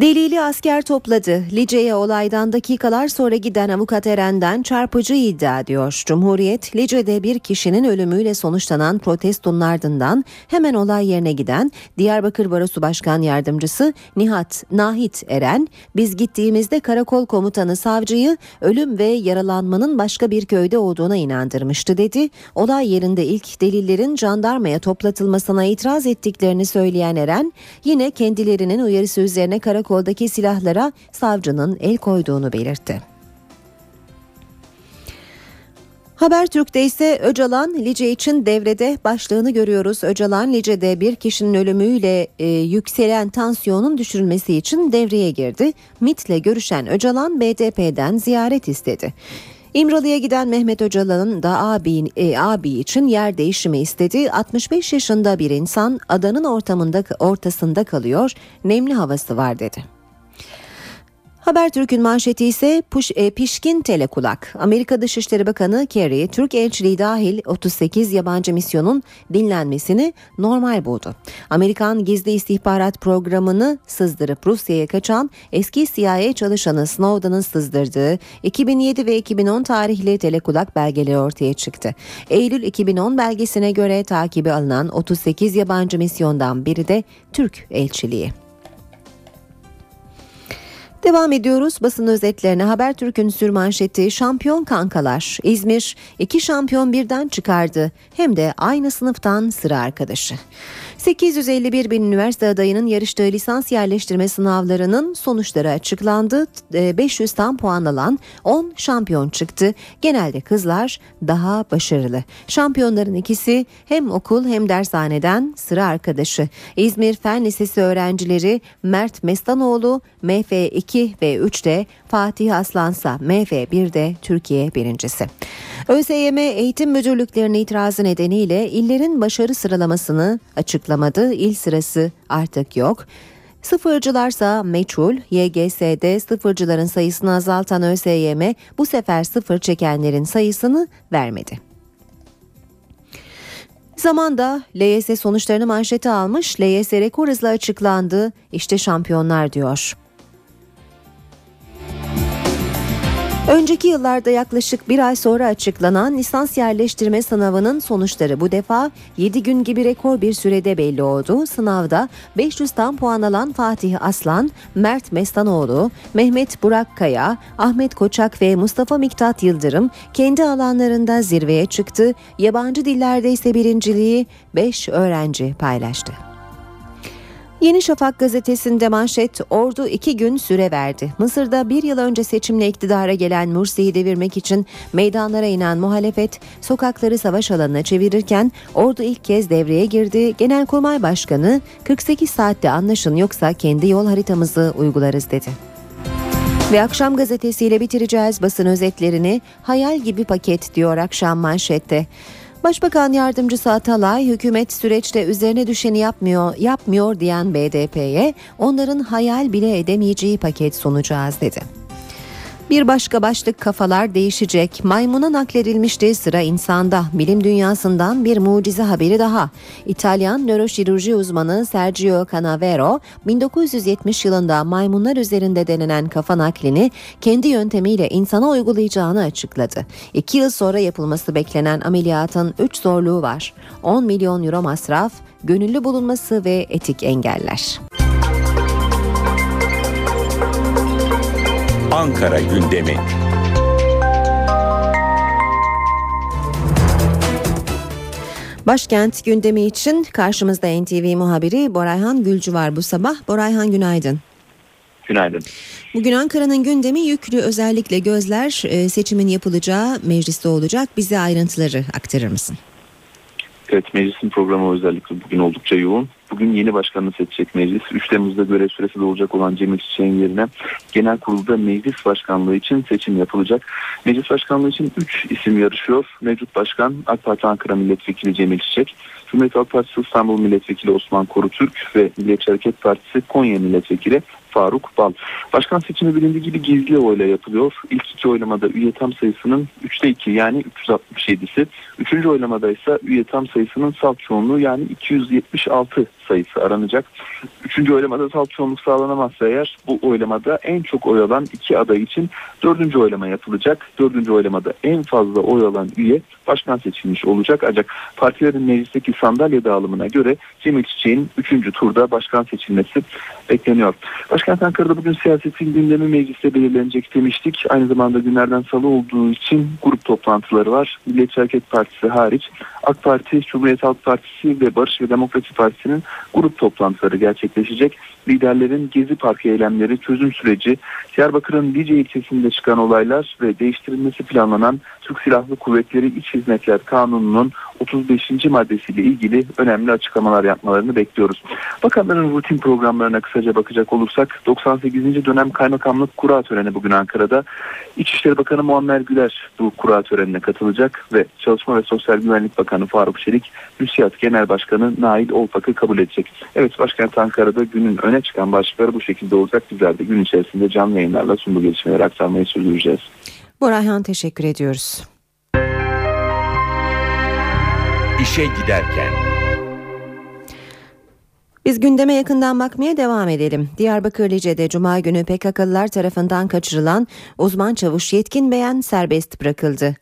Delili 0.00 0.40
asker 0.40 0.82
topladı. 0.82 1.44
Lice'ye 1.52 1.94
olaydan 1.94 2.52
dakikalar 2.52 3.08
sonra 3.08 3.36
giden 3.36 3.68
avukat 3.68 4.06
Eren'den 4.06 4.62
çarpıcı 4.62 5.14
iddia 5.14 5.66
diyor. 5.66 6.02
Cumhuriyet, 6.06 6.76
Lice'de 6.76 7.22
bir 7.22 7.38
kişinin 7.38 7.84
ölümüyle 7.84 8.34
sonuçlanan 8.34 8.98
protestonun 8.98 9.60
ardından 9.60 10.24
hemen 10.48 10.74
olay 10.74 11.08
yerine 11.08 11.32
giden 11.32 11.72
Diyarbakır 11.98 12.50
Barosu 12.50 12.82
Başkan 12.82 13.22
Yardımcısı 13.22 13.94
Nihat 14.16 14.64
Nahit 14.72 15.22
Eren, 15.28 15.68
biz 15.96 16.16
gittiğimizde 16.16 16.80
karakol 16.80 17.26
komutanı 17.26 17.76
savcıyı 17.76 18.36
ölüm 18.60 18.98
ve 18.98 19.04
yaralanmanın 19.04 19.98
başka 19.98 20.30
bir 20.30 20.46
köyde 20.46 20.78
olduğuna 20.78 21.16
inandırmıştı 21.16 21.96
dedi. 21.96 22.28
Olay 22.54 22.92
yerinde 22.92 23.24
ilk 23.24 23.60
delillerin 23.60 24.16
jandarmaya 24.16 24.78
toplatılmasına 24.78 25.64
itiraz 25.64 26.06
ettiklerini 26.06 26.66
söyleyen 26.66 27.16
Eren, 27.16 27.52
yine 27.84 28.10
kendilerinin 28.10 28.78
uyarısı 28.78 29.20
üzerine 29.20 29.58
karakol 29.58 29.89
karakoldaki 29.90 30.28
silahlara 30.28 30.92
savcının 31.12 31.76
el 31.80 31.96
koyduğunu 31.96 32.52
belirtti. 32.52 33.00
Habertürk'te 36.16 36.84
ise 36.84 37.18
Öcalan 37.22 37.74
Lice 37.74 38.10
için 38.10 38.46
devrede 38.46 38.98
başlığını 39.04 39.50
görüyoruz. 39.50 40.04
Öcalan 40.04 40.52
Lice'de 40.52 41.00
bir 41.00 41.16
kişinin 41.16 41.54
ölümüyle 41.54 42.28
e, 42.38 42.46
yükselen 42.46 43.28
tansiyonun 43.28 43.98
düşürülmesi 43.98 44.56
için 44.56 44.92
devreye 44.92 45.30
girdi. 45.30 45.72
MIT'le 46.00 46.42
görüşen 46.42 46.86
Öcalan 46.86 47.40
BDP'den 47.40 48.16
ziyaret 48.16 48.68
istedi. 48.68 49.14
İmralı'ya 49.74 50.18
giden 50.18 50.48
Mehmet 50.48 50.82
Öcalan'ın 50.82 51.42
da 51.42 51.58
abi, 51.58 52.04
e, 52.16 52.38
abi 52.38 52.70
için 52.70 53.06
yer 53.06 53.38
değişimi 53.38 53.78
istedi. 53.78 54.30
65 54.30 54.92
yaşında 54.92 55.38
bir 55.38 55.50
insan 55.50 56.00
adanın 56.08 56.44
ortamında 56.44 57.04
ortasında 57.18 57.84
kalıyor. 57.84 58.32
Nemli 58.64 58.94
havası 58.94 59.36
var 59.36 59.58
dedi. 59.58 59.99
Habertürk'ün 61.40 62.02
manşeti 62.02 62.46
ise 62.46 62.82
puş, 62.90 63.10
e, 63.14 63.30
pişkin 63.30 63.80
telekulak. 63.80 64.54
Amerika 64.58 65.00
Dışişleri 65.00 65.46
Bakanı 65.46 65.86
Kerry, 65.86 66.28
Türk 66.28 66.54
elçiliği 66.54 66.98
dahil 66.98 67.40
38 67.46 68.12
yabancı 68.12 68.54
misyonun 68.54 69.02
dinlenmesini 69.32 70.14
normal 70.38 70.84
buldu. 70.84 71.14
Amerikan 71.50 72.04
gizli 72.04 72.32
istihbarat 72.32 73.00
programını 73.00 73.78
sızdırıp 73.86 74.46
Rusya'ya 74.46 74.86
kaçan 74.86 75.30
eski 75.52 75.86
CIA 75.94 76.32
çalışanı 76.32 76.86
Snowden'ın 76.86 77.40
sızdırdığı 77.40 78.18
2007 78.42 79.06
ve 79.06 79.16
2010 79.16 79.62
tarihli 79.62 80.18
telekulak 80.18 80.76
belgeleri 80.76 81.18
ortaya 81.18 81.54
çıktı. 81.54 81.94
Eylül 82.30 82.62
2010 82.62 83.18
belgesine 83.18 83.70
göre 83.70 84.04
takibi 84.04 84.52
alınan 84.52 84.88
38 84.88 85.56
yabancı 85.56 85.98
misyondan 85.98 86.66
biri 86.66 86.88
de 86.88 87.04
Türk 87.32 87.66
elçiliği. 87.70 88.49
Devam 91.04 91.32
ediyoruz 91.32 91.78
basın 91.82 92.06
özetlerine. 92.06 92.62
Habertürk'ün 92.64 93.28
sürmanşeti 93.28 94.10
şampiyon 94.10 94.64
kankalar. 94.64 95.38
İzmir 95.42 95.96
iki 96.18 96.40
şampiyon 96.40 96.92
birden 96.92 97.28
çıkardı. 97.28 97.92
Hem 98.16 98.36
de 98.36 98.54
aynı 98.58 98.90
sınıftan 98.90 99.50
sıra 99.50 99.78
arkadaşı. 99.78 100.34
851 101.00 101.90
bin 101.90 102.02
üniversite 102.02 102.48
adayının 102.48 102.86
yarıştığı 102.86 103.22
lisans 103.22 103.72
yerleştirme 103.72 104.28
sınavlarının 104.28 105.14
sonuçları 105.14 105.70
açıklandı. 105.70 106.46
500 106.72 107.32
tam 107.32 107.56
puan 107.56 107.84
alan 107.84 108.18
10 108.44 108.72
şampiyon 108.76 109.28
çıktı. 109.28 109.74
Genelde 110.00 110.40
kızlar 110.40 111.00
daha 111.26 111.64
başarılı. 111.70 112.24
Şampiyonların 112.48 113.14
ikisi 113.14 113.66
hem 113.86 114.10
okul 114.10 114.44
hem 114.44 114.68
dershaneden 114.68 115.54
sıra 115.56 115.86
arkadaşı. 115.86 116.48
İzmir 116.76 117.16
Fen 117.16 117.44
Lisesi 117.44 117.80
öğrencileri 117.80 118.60
Mert 118.82 119.22
Mestanoğlu 119.22 120.00
MF2 120.24 121.10
ve 121.22 121.36
3'te 121.36 121.86
Fatih 122.08 122.56
Aslansa 122.56 123.18
MF1'de 123.22 124.14
Türkiye 124.22 124.74
birincisi. 124.74 125.26
ÖSYM 125.88 126.38
eğitim 126.38 126.90
müdürlüklerinin 126.90 127.58
itirazı 127.58 128.04
nedeniyle 128.04 128.70
illerin 128.70 129.20
başarı 129.20 129.54
sıralamasını 129.54 130.40
açıklamadı. 130.90 131.32
İl 131.32 131.54
sırası 131.54 132.10
artık 132.28 132.76
yok. 132.76 133.06
Sıfırcılarsa 133.62 134.62
meçhul, 134.62 135.16
YGS'de 135.30 136.20
sıfırcıların 136.20 136.86
sayısını 136.86 137.34
azaltan 137.34 137.82
ÖSYM 137.82 138.54
bu 138.78 138.86
sefer 138.86 139.24
sıfır 139.24 139.58
çekenlerin 139.58 140.24
sayısını 140.24 140.88
vermedi. 141.12 141.60
Zamanda 143.96 144.62
LYS 144.76 145.20
sonuçlarını 145.20 145.66
manşete 145.66 146.10
almış, 146.10 146.60
LYS 146.60 146.92
rekor 146.92 147.28
hızla 147.28 147.48
açıklandı, 147.48 148.32
İşte 148.52 148.78
şampiyonlar 148.78 149.52
diyor. 149.52 149.96
Önceki 153.50 153.88
yıllarda 153.88 154.30
yaklaşık 154.30 154.88
bir 154.88 154.98
ay 154.98 155.16
sonra 155.16 155.46
açıklanan 155.46 156.18
lisans 156.18 156.58
yerleştirme 156.58 157.22
sınavının 157.22 157.78
sonuçları 157.78 158.40
bu 158.40 158.52
defa 158.52 158.90
7 159.16 159.42
gün 159.42 159.64
gibi 159.64 159.84
rekor 159.84 160.20
bir 160.20 160.32
sürede 160.32 160.78
belli 160.78 161.02
oldu. 161.02 161.46
Sınavda 161.46 162.08
500'ten 162.36 162.96
puan 162.96 163.22
alan 163.22 163.52
Fatih 163.52 164.02
Aslan, 164.02 164.50
Mert 164.74 165.12
Mestanoğlu, 165.12 165.90
Mehmet 166.14 166.62
Burak 166.62 166.96
Kaya, 166.96 167.36
Ahmet 167.58 167.94
Koçak 167.94 168.42
ve 168.42 168.56
Mustafa 168.56 168.98
Miktat 168.98 169.42
Yıldırım 169.42 169.90
kendi 170.14 170.44
alanlarında 170.44 171.22
zirveye 171.22 171.66
çıktı. 171.66 172.14
Yabancı 172.38 172.84
dillerde 172.84 173.30
ise 173.30 173.54
birinciliği 173.54 174.26
5 174.54 174.88
öğrenci 174.88 175.54
paylaştı. 175.58 176.29
Yeni 177.60 177.82
Şafak 177.82 178.18
gazetesinde 178.18 178.88
manşet 178.88 179.40
ordu 179.50 179.86
iki 179.86 180.16
gün 180.16 180.36
süre 180.36 180.70
verdi. 180.70 181.12
Mısır'da 181.18 181.68
bir 181.68 181.82
yıl 181.82 181.98
önce 181.98 182.24
seçimle 182.24 182.68
iktidara 182.68 183.14
gelen 183.14 183.48
Mursi'yi 183.48 183.94
devirmek 183.94 184.36
için 184.36 184.66
meydanlara 184.92 185.46
inen 185.46 185.78
muhalefet 185.78 186.40
sokakları 186.60 187.18
savaş 187.18 187.50
alanına 187.50 187.82
çevirirken 187.82 188.52
ordu 188.74 189.02
ilk 189.02 189.24
kez 189.24 189.50
devreye 189.50 189.86
girdi. 189.86 190.34
Genelkurmay 190.38 191.02
Başkanı 191.02 191.60
48 191.84 192.30
saatte 192.30 192.70
anlaşın 192.70 193.16
yoksa 193.16 193.52
kendi 193.52 193.88
yol 193.88 194.06
haritamızı 194.06 194.74
uygularız 194.78 195.30
dedi. 195.30 195.50
Ve 196.72 196.82
akşam 196.82 197.16
gazetesiyle 197.16 197.80
bitireceğiz 197.80 198.42
basın 198.42 198.66
özetlerini. 198.66 199.40
Hayal 199.62 199.98
gibi 199.98 200.24
paket 200.24 200.74
diyor 200.74 200.96
akşam 200.96 201.38
manşette. 201.38 202.06
Başbakan 202.64 203.12
yardımcısı 203.12 203.70
Atalay 203.70 204.26
hükümet 204.26 204.72
süreçte 204.72 205.24
üzerine 205.24 205.66
düşeni 205.66 205.98
yapmıyor, 205.98 206.56
yapmıyor 206.56 207.20
diyen 207.20 207.54
BDP'ye 207.54 208.34
onların 208.58 208.98
hayal 208.98 209.52
bile 209.52 209.78
edemeyeceği 209.78 210.38
paket 210.38 210.74
sunacağız 210.74 211.40
dedi. 211.40 211.79
Bir 212.70 212.88
başka 212.88 213.22
başlık 213.22 213.60
kafalar 213.60 214.14
değişecek. 214.14 214.84
Maymuna 214.84 215.32
nakledilmişti 215.32 216.14
sıra 216.14 216.40
insanda. 216.40 217.04
Bilim 217.12 217.44
dünyasından 217.44 218.24
bir 218.24 218.38
mucize 218.38 218.82
haberi 218.82 219.18
daha. 219.18 219.50
İtalyan 219.86 220.46
nöroşirurji 220.46 221.14
uzmanı 221.14 221.66
Sergio 221.66 222.26
Canavero 222.32 223.00
1970 223.26 224.24
yılında 224.24 224.64
maymunlar 224.64 225.16
üzerinde 225.16 225.66
denenen 225.66 226.08
kafa 226.08 226.38
naklini 226.38 226.90
kendi 227.20 227.48
yöntemiyle 227.48 228.08
insana 228.08 228.48
uygulayacağını 228.48 229.22
açıkladı. 229.22 229.86
İki 230.14 230.38
yıl 230.38 230.50
sonra 230.50 230.78
yapılması 230.78 231.34
beklenen 231.34 231.80
ameliyatın 231.80 232.54
3 232.58 232.76
zorluğu 232.76 233.22
var. 233.22 233.54
10 233.82 234.04
milyon 234.04 234.42
euro 234.42 234.62
masraf, 234.62 235.12
gönüllü 235.44 235.84
bulunması 235.84 236.44
ve 236.44 236.66
etik 236.70 237.02
engeller. 237.02 237.80
Ankara 241.92 242.40
gündemi. 242.40 242.96
Başkent 248.66 249.24
gündemi 249.24 249.62
için 249.62 250.02
karşımızda 250.12 250.82
NTV 250.82 251.16
muhabiri 251.16 251.74
Borayhan 251.74 252.24
Gülcü 252.24 252.52
var 252.52 252.76
bu 252.76 252.82
sabah. 252.82 253.14
Borayhan 253.28 253.70
günaydın. 253.70 254.20
Günaydın. 255.06 255.40
Bugün 255.94 256.12
Ankara'nın 256.12 256.62
gündemi 256.62 257.00
yüklü 257.00 257.38
özellikle 257.38 257.98
gözler 257.98 258.62
e, 258.66 258.88
seçimin 258.88 259.28
yapılacağı 259.28 259.98
mecliste 260.02 260.48
olacak. 260.48 260.88
Bize 260.96 261.18
ayrıntıları 261.18 261.84
aktarır 261.94 262.28
mısın? 262.28 262.56
Evet 263.68 263.94
meclisin 263.94 264.28
programı 264.28 264.74
özellikle 264.74 265.16
bugün 265.24 265.38
oldukça 265.38 265.76
yoğun. 265.76 266.08
Bugün 266.30 266.52
yeni 266.52 266.74
başkanını 266.74 267.12
seçecek 267.12 267.54
meclis. 267.54 267.82
3 267.92 268.08
Temmuz'da 268.08 268.42
görev 268.42 268.68
süresi 268.68 269.00
dolacak 269.00 269.34
olan 269.34 269.56
Cemil 269.56 269.78
Çiçek'in 269.78 270.20
yerine 270.20 270.46
genel 270.92 271.18
kurulda 271.18 271.56
meclis 271.56 272.06
başkanlığı 272.06 272.56
için 272.56 272.84
seçim 272.88 273.18
yapılacak. 273.18 273.66
Meclis 274.04 274.30
başkanlığı 274.30 274.68
için 274.68 274.92
3 274.96 275.26
isim 275.30 275.60
yarışıyor. 275.60 276.04
Mevcut 276.20 276.56
başkan 276.56 276.94
AK 277.06 277.22
Parti 277.22 277.46
Ankara 277.46 277.76
Milletvekili 277.76 278.34
Cemil 278.34 278.58
Çiçek, 278.58 278.96
Cumhuriyet 279.26 279.56
Halk 279.56 279.70
Partisi 279.70 280.00
İstanbul 280.00 280.40
Milletvekili 280.40 280.90
Osman 280.90 281.26
Korutürk 281.26 281.92
ve 281.96 282.10
Milliyetçi 282.16 282.50
Hareket 282.50 282.80
Partisi 282.80 283.20
Konya 283.20 283.58
Milletvekili 283.58 284.22
Faruk 284.50 284.98
Bal. 284.98 285.12
Başkan 285.52 285.78
seçimi 285.78 286.16
bilindiği 286.16 286.42
gibi 286.42 286.62
gizli 286.62 286.98
oyla 286.98 287.24
yapılıyor. 287.26 287.72
İlk 287.90 288.10
iki 288.10 288.28
oylamada 288.28 288.68
üye 288.68 288.92
tam 288.92 289.12
sayısının 289.12 289.68
3'te 289.84 290.08
2 290.08 290.30
yani 290.30 290.64
367'si. 290.86 291.66
Üçüncü 291.98 292.28
oylamada 292.28 292.72
ise 292.72 292.98
üye 293.02 293.24
tam 293.24 293.46
sayısının 293.46 293.94
salt 294.00 294.18
çoğunluğu 294.18 294.60
yani 294.60 294.84
276 294.84 296.06
sayısı 296.28 296.64
aranacak. 296.64 297.04
Üçüncü 297.70 297.94
oylamada 297.94 298.28
salt 298.28 298.50
çoğunluk 298.50 298.80
sağlanamazsa 298.80 299.48
eğer 299.48 299.76
bu 299.86 299.98
oylamada 300.02 300.58
en 300.62 300.82
çok 300.82 301.06
oy 301.06 301.20
alan 301.20 301.46
iki 301.52 301.78
aday 301.78 302.02
için 302.02 302.30
dördüncü 302.62 302.98
oylama 302.98 303.28
yapılacak. 303.28 303.86
Dördüncü 303.98 304.32
oylamada 304.32 304.72
en 304.84 305.02
fazla 305.02 305.40
oy 305.40 305.66
alan 305.66 305.88
üye 305.96 306.20
başkan 306.46 306.76
seçilmiş 306.76 307.24
olacak. 307.24 307.64
Ancak 307.68 307.94
partilerin 308.16 308.62
meclisteki 308.62 309.12
sandalye 309.20 309.64
dağılımına 309.64 310.06
göre 310.06 310.36
Cemil 310.60 310.82
Çiçek'in 310.82 311.30
üçüncü 311.38 311.72
turda 311.72 312.10
başkan 312.10 312.42
seçilmesi 312.42 313.02
bekleniyor. 313.50 313.94
Başkent 314.30 314.62
Ankara'da 314.62 314.96
bugün 314.96 315.12
siyasetin 315.12 315.72
gündemi 315.72 316.08
mecliste 316.08 316.54
belirlenecek 316.54 317.14
demiştik. 317.14 317.64
Aynı 317.68 317.86
zamanda 317.86 318.18
günlerden 318.18 318.64
salı 318.70 318.86
olduğu 318.86 319.30
için 319.30 319.70
grup 319.82 320.04
toplantıları 320.04 320.72
var. 320.72 320.98
Milliyetçi 321.06 321.40
Hareket 321.40 321.70
Partisi 321.70 322.08
hariç 322.08 322.50
AK 322.82 323.02
Parti, 323.02 323.40
Cumhuriyet 323.40 323.82
Halk 323.82 324.04
Partisi 324.04 324.60
ve 324.60 324.74
Barış 324.76 325.00
ve 325.00 325.08
Demokrasi 325.08 325.54
Partisi'nin 325.54 326.02
grup 326.34 326.58
toplantıları 326.58 327.16
gerçekleşecek. 327.16 327.98
Liderlerin 328.28 328.90
Gezi 328.92 329.14
Parkı 329.14 329.48
eylemleri, 329.48 329.98
çözüm 329.98 330.32
süreci, 330.32 330.76
Diyarbakır'ın 331.16 331.74
Lice 331.74 331.94
ilçesinde 331.94 332.50
çıkan 332.50 332.78
olaylar 332.78 333.36
ve 333.40 333.58
değiştirilmesi 333.58 334.22
planlanan 334.22 334.80
Türk 335.00 335.20
Silahlı 335.20 335.56
Kuvvetleri 335.56 336.06
İç 336.06 336.34
Hizmetler 336.34 336.84
Kanunu'nun 336.84 337.52
35. 337.80 338.44
maddesiyle 338.44 339.02
ilgili 339.02 339.44
önemli 339.58 339.92
açıklamalar 339.92 340.44
yapmalarını 340.44 340.96
bekliyoruz. 340.96 341.42
Bakanların 341.82 342.30
rutin 342.30 342.58
programlarına 342.58 343.20
kısaca 343.20 343.54
bakacak 343.54 343.92
olursak 343.92 344.40
98. 344.46 345.24
dönem 345.24 345.50
kaymakamlık 345.50 346.16
kura 346.16 346.42
töreni 346.42 346.74
bugün 346.74 346.90
Ankara'da. 346.90 347.44
İçişleri 347.96 348.38
Bakanı 348.38 348.62
Muammer 348.62 349.00
Güler 349.00 349.50
bu 349.58 349.70
kura 349.70 350.02
törenine 350.02 350.40
katılacak 350.40 351.06
ve 351.12 351.24
Çalışma 351.38 351.76
ve 351.76 351.82
Sosyal 351.82 352.18
Güvenlik 352.18 352.58
Bakanı 352.58 352.86
Faruk 352.86 353.20
Çelik, 353.20 353.52
TÜSİAD 353.78 354.12
Genel 354.18 354.48
Başkanı 354.48 354.92
Nail 354.98 355.30
Olpak'ı 355.30 355.74
kabul 355.74 355.98
edecek. 355.98 356.32
Evet 356.56 356.78
başkent 356.78 357.18
Ankara'da 357.18 357.64
günün 357.64 357.98
öne 358.10 358.22
çıkan 358.22 358.52
başlıkları 358.52 358.94
bu 358.94 359.00
şekilde 359.00 359.36
olacak. 359.36 359.62
Bizler 359.70 359.98
de 359.98 360.04
gün 360.04 360.22
içerisinde 360.22 360.68
canlı 360.68 360.96
yayınlarla 360.96 361.36
sunduğu 361.36 361.62
gelişmeleri 361.62 362.04
aktarmayı 362.04 362.46
sürdüreceğiz. 362.46 363.00
Borayhan 363.60 364.02
teşekkür 364.02 364.44
ediyoruz. 364.44 365.02
İşe 368.22 368.44
giderken. 368.44 369.12
Biz 371.64 371.80
gündeme 371.80 372.14
yakından 372.14 372.60
bakmaya 372.60 372.96
devam 372.96 373.28
edelim. 373.28 373.70
Diyarbakır 373.78 374.30
Lice'de 374.30 374.68
Cuma 374.68 374.98
günü 375.00 375.24
PKK'lılar 375.24 375.88
tarafından 375.88 376.48
kaçırılan 376.48 377.06
uzman 377.38 377.74
çavuş 377.74 378.12
Yetkin 378.12 378.50
Beyen 378.50 378.80
serbest 378.80 379.40
bırakıldı. 379.40 379.96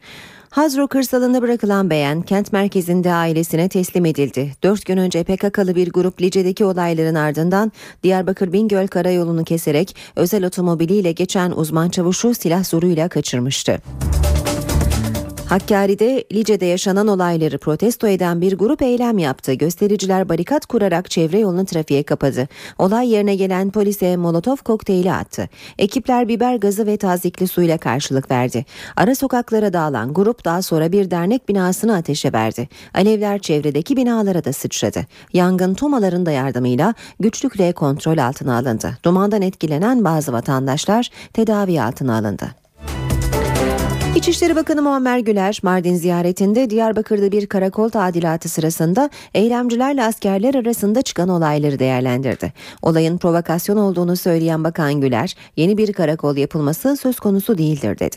Hazro 0.51 0.89
kırsalında 0.89 1.43
bırakılan 1.43 1.91
Beyen 1.91 2.23
kent 2.23 2.53
merkezinde 2.53 3.13
ailesine 3.13 3.69
teslim 3.69 4.05
edildi. 4.05 4.53
Dört 4.63 4.87
gün 4.87 4.97
önce 4.97 5.25
PKK'lı 5.25 5.75
bir 5.75 5.91
grup 5.91 6.21
Lice'deki 6.23 6.65
olayların 6.65 7.15
ardından 7.15 7.73
Diyarbakır 8.03 8.53
Bingöl 8.53 8.87
karayolunu 8.87 9.45
keserek 9.45 9.97
özel 10.17 10.45
otomobiliyle 10.45 11.13
geçen 11.13 11.51
uzman 11.51 11.89
çavuşu 11.89 12.35
silah 12.35 12.65
zoruyla 12.65 13.09
kaçırmıştı. 13.09 13.79
Hakkari'de 15.49 16.25
Lice'de 16.33 16.67
yaşanan 16.67 17.09
olayları 17.09 17.59
protesto 17.59 18.07
eden 18.07 18.41
bir 18.41 18.59
grup 18.59 18.83
eylem 18.83 19.19
yaptı. 19.19 19.53
Göstericiler 19.53 20.29
barikat 20.29 20.67
kurarak 20.67 21.11
çevre 21.11 21.39
yolunu 21.39 21.65
trafiğe 21.65 22.03
kapadı. 22.03 22.49
Olay 22.79 23.09
yerine 23.11 23.37
gelen 23.37 23.71
polise 23.71 24.17
molotof 24.17 24.63
kokteyli 24.63 25.13
attı. 25.13 25.49
Ekipler 25.79 26.29
biber 26.29 26.57
gazı 26.57 26.87
ve 26.87 26.97
tazikli 26.97 27.49
suyla 27.49 27.79
karşılık 27.79 28.31
verdi. 28.31 28.65
Ara 28.97 29.15
sokaklara 29.15 29.73
dağılan 29.73 30.15
grup 30.15 30.45
daha 30.45 30.63
sonra 30.63 30.93
bir 30.93 31.11
dernek 31.11 31.49
binasını 31.49 31.97
ateşe 31.97 32.33
verdi. 32.33 32.69
Alevler 32.95 33.39
çevredeki 33.39 33.97
binalara 33.97 34.45
da 34.45 34.53
sıçradı. 34.53 35.07
Yangın 35.33 35.75
tomaların 35.75 36.27
da 36.27 36.31
yardımıyla 36.31 36.95
güçlükle 37.21 37.73
kontrol 37.73 38.19
altına 38.19 38.57
alındı. 38.59 38.99
Dumandan 39.05 39.43
etkilenen 39.43 40.05
bazı 40.05 40.33
vatandaşlar 40.33 41.11
tedavi 41.33 41.83
altına 41.83 42.19
alındı. 42.19 42.68
İçişleri 44.19 44.57
Bakanı 44.57 44.83
Muammer 44.83 45.19
Güler 45.19 45.59
Mardin 45.63 45.95
ziyaretinde 45.95 46.71
Diyarbakır'da 46.71 47.33
bir 47.33 47.47
karakol 47.47 47.89
tadilatı 47.89 48.49
sırasında 48.49 49.11
eylemcilerle 49.35 50.05
askerler 50.05 50.55
arasında 50.55 51.03
çıkan 51.03 51.29
olayları 51.29 51.79
değerlendirdi. 51.79 52.53
Olayın 52.83 53.19
provokasyon 53.19 53.77
olduğunu 53.77 54.17
söyleyen 54.17 54.65
Bakan 54.65 55.01
Güler, 55.01 55.35
yeni 55.57 55.79
bir 55.79 55.93
karakol 55.93 56.37
yapılması 56.37 56.97
söz 56.97 57.21
konusu 57.21 57.59
değildir 57.59 57.99
dedi. 57.99 58.17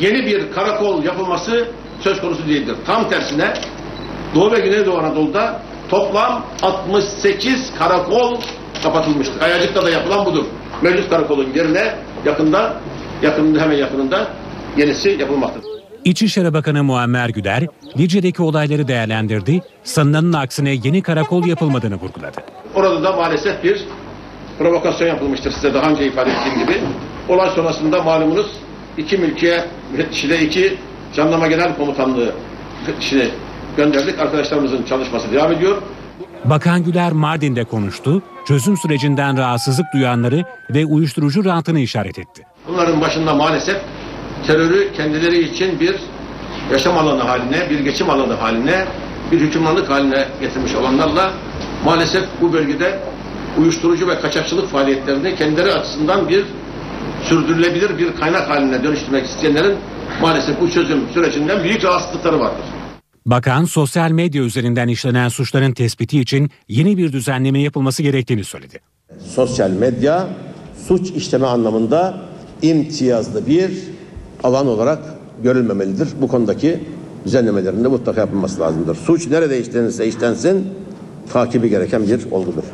Yeni 0.00 0.26
bir 0.26 0.52
karakol 0.52 1.04
yapılması 1.04 1.68
söz 2.00 2.20
konusu 2.20 2.48
değildir. 2.48 2.76
Tam 2.86 3.08
tersine 3.08 3.54
Doğu 4.34 4.52
ve 4.52 4.60
Güneydoğu 4.60 4.98
Anadolu'da 4.98 5.62
toplam 5.88 6.46
68 6.62 7.72
karakol 7.78 8.40
kapatılmıştır. 8.82 9.38
Kayacık'ta 9.38 9.82
da 9.82 9.90
yapılan 9.90 10.26
budur. 10.26 10.44
Mevcut 10.82 11.10
karakolun 11.10 11.52
yerine 11.54 11.94
yakında 12.24 12.76
yakınında 13.22 13.60
hemen 13.60 13.76
yakınında 13.76 14.41
yenisi 14.76 15.16
yapılmaktadır. 15.20 15.68
İçişleri 16.04 16.54
Bakanı 16.54 16.84
Muammer 16.84 17.28
Güler, 17.28 17.66
Lice'deki 17.98 18.42
olayları 18.42 18.88
değerlendirdi, 18.88 19.60
sanılanın 19.84 20.32
aksine 20.32 20.70
yeni 20.70 21.02
karakol 21.02 21.46
yapılmadığını 21.46 21.94
vurguladı. 21.94 22.36
Orada 22.74 23.02
da 23.02 23.12
maalesef 23.12 23.64
bir 23.64 23.84
provokasyon 24.58 25.08
yapılmıştır 25.08 25.52
size 25.52 25.74
daha 25.74 25.90
önce 25.90 26.06
ifade 26.06 26.30
ettiğim 26.30 26.58
gibi. 26.58 26.80
Olay 27.28 27.50
sonrasında 27.50 28.02
malumunuz 28.02 28.46
iki 28.98 29.16
mülkiye 29.18 29.64
müfettişiyle 29.92 30.40
iki 30.40 30.78
jandarma 31.16 31.46
genel 31.46 31.76
komutanlığı 31.76 32.34
müfettişini 32.80 33.28
gönderdik. 33.76 34.18
Arkadaşlarımızın 34.18 34.82
çalışması 34.82 35.32
devam 35.32 35.52
ediyor. 35.52 35.82
Bakan 36.44 36.84
Güler 36.84 37.12
Mardin'de 37.12 37.64
konuştu, 37.64 38.22
çözüm 38.48 38.76
sürecinden 38.76 39.38
rahatsızlık 39.38 39.86
duyanları 39.94 40.44
ve 40.70 40.84
uyuşturucu 40.86 41.44
rantını 41.44 41.80
işaret 41.80 42.18
etti. 42.18 42.42
Bunların 42.68 43.00
başında 43.00 43.34
maalesef 43.34 43.76
terörü 44.46 44.92
kendileri 44.96 45.38
için 45.38 45.80
bir 45.80 45.96
yaşam 46.72 46.98
alanı 46.98 47.22
haline, 47.22 47.70
bir 47.70 47.80
geçim 47.80 48.10
alanı 48.10 48.34
haline, 48.34 48.84
bir 49.32 49.40
hükümranlık 49.40 49.90
haline 49.90 50.28
getirmiş 50.40 50.74
olanlarla 50.74 51.32
maalesef 51.84 52.24
bu 52.40 52.52
bölgede 52.52 52.98
uyuşturucu 53.58 54.08
ve 54.08 54.20
kaçakçılık 54.20 54.68
faaliyetlerini 54.68 55.34
kendileri 55.36 55.72
açısından 55.72 56.28
bir 56.28 56.44
sürdürülebilir 57.22 57.98
bir 57.98 58.16
kaynak 58.16 58.50
haline 58.50 58.84
dönüştürmek 58.84 59.26
isteyenlerin 59.26 59.76
maalesef 60.22 60.60
bu 60.60 60.70
çözüm 60.70 61.08
sürecinden 61.14 61.64
büyük 61.64 61.84
rahatsızlıkları 61.84 62.40
vardır. 62.40 62.64
Bakan 63.26 63.64
sosyal 63.64 64.10
medya 64.10 64.42
üzerinden 64.42 64.88
işlenen 64.88 65.28
suçların 65.28 65.72
tespiti 65.72 66.20
için 66.20 66.50
yeni 66.68 66.96
bir 66.96 67.12
düzenleme 67.12 67.62
yapılması 67.62 68.02
gerektiğini 68.02 68.44
söyledi. 68.44 68.80
Sosyal 69.34 69.70
medya 69.70 70.26
suç 70.88 71.10
işleme 71.10 71.46
anlamında 71.46 72.20
imtiyazlı 72.62 73.46
bir 73.46 73.70
alan 74.44 74.66
olarak 74.66 74.98
görülmemelidir. 75.42 76.08
Bu 76.20 76.28
konudaki 76.28 76.80
düzenlemelerin 77.24 77.84
de 77.84 77.88
mutlaka 77.88 78.20
yapılması 78.20 78.60
lazımdır. 78.60 78.94
Suç 78.94 79.26
nerede 79.26 79.60
işlenirse 79.60 80.06
işlensin 80.06 80.66
takibi 81.32 81.70
gereken 81.70 82.02
bir 82.02 82.30
olgudur. 82.30 82.64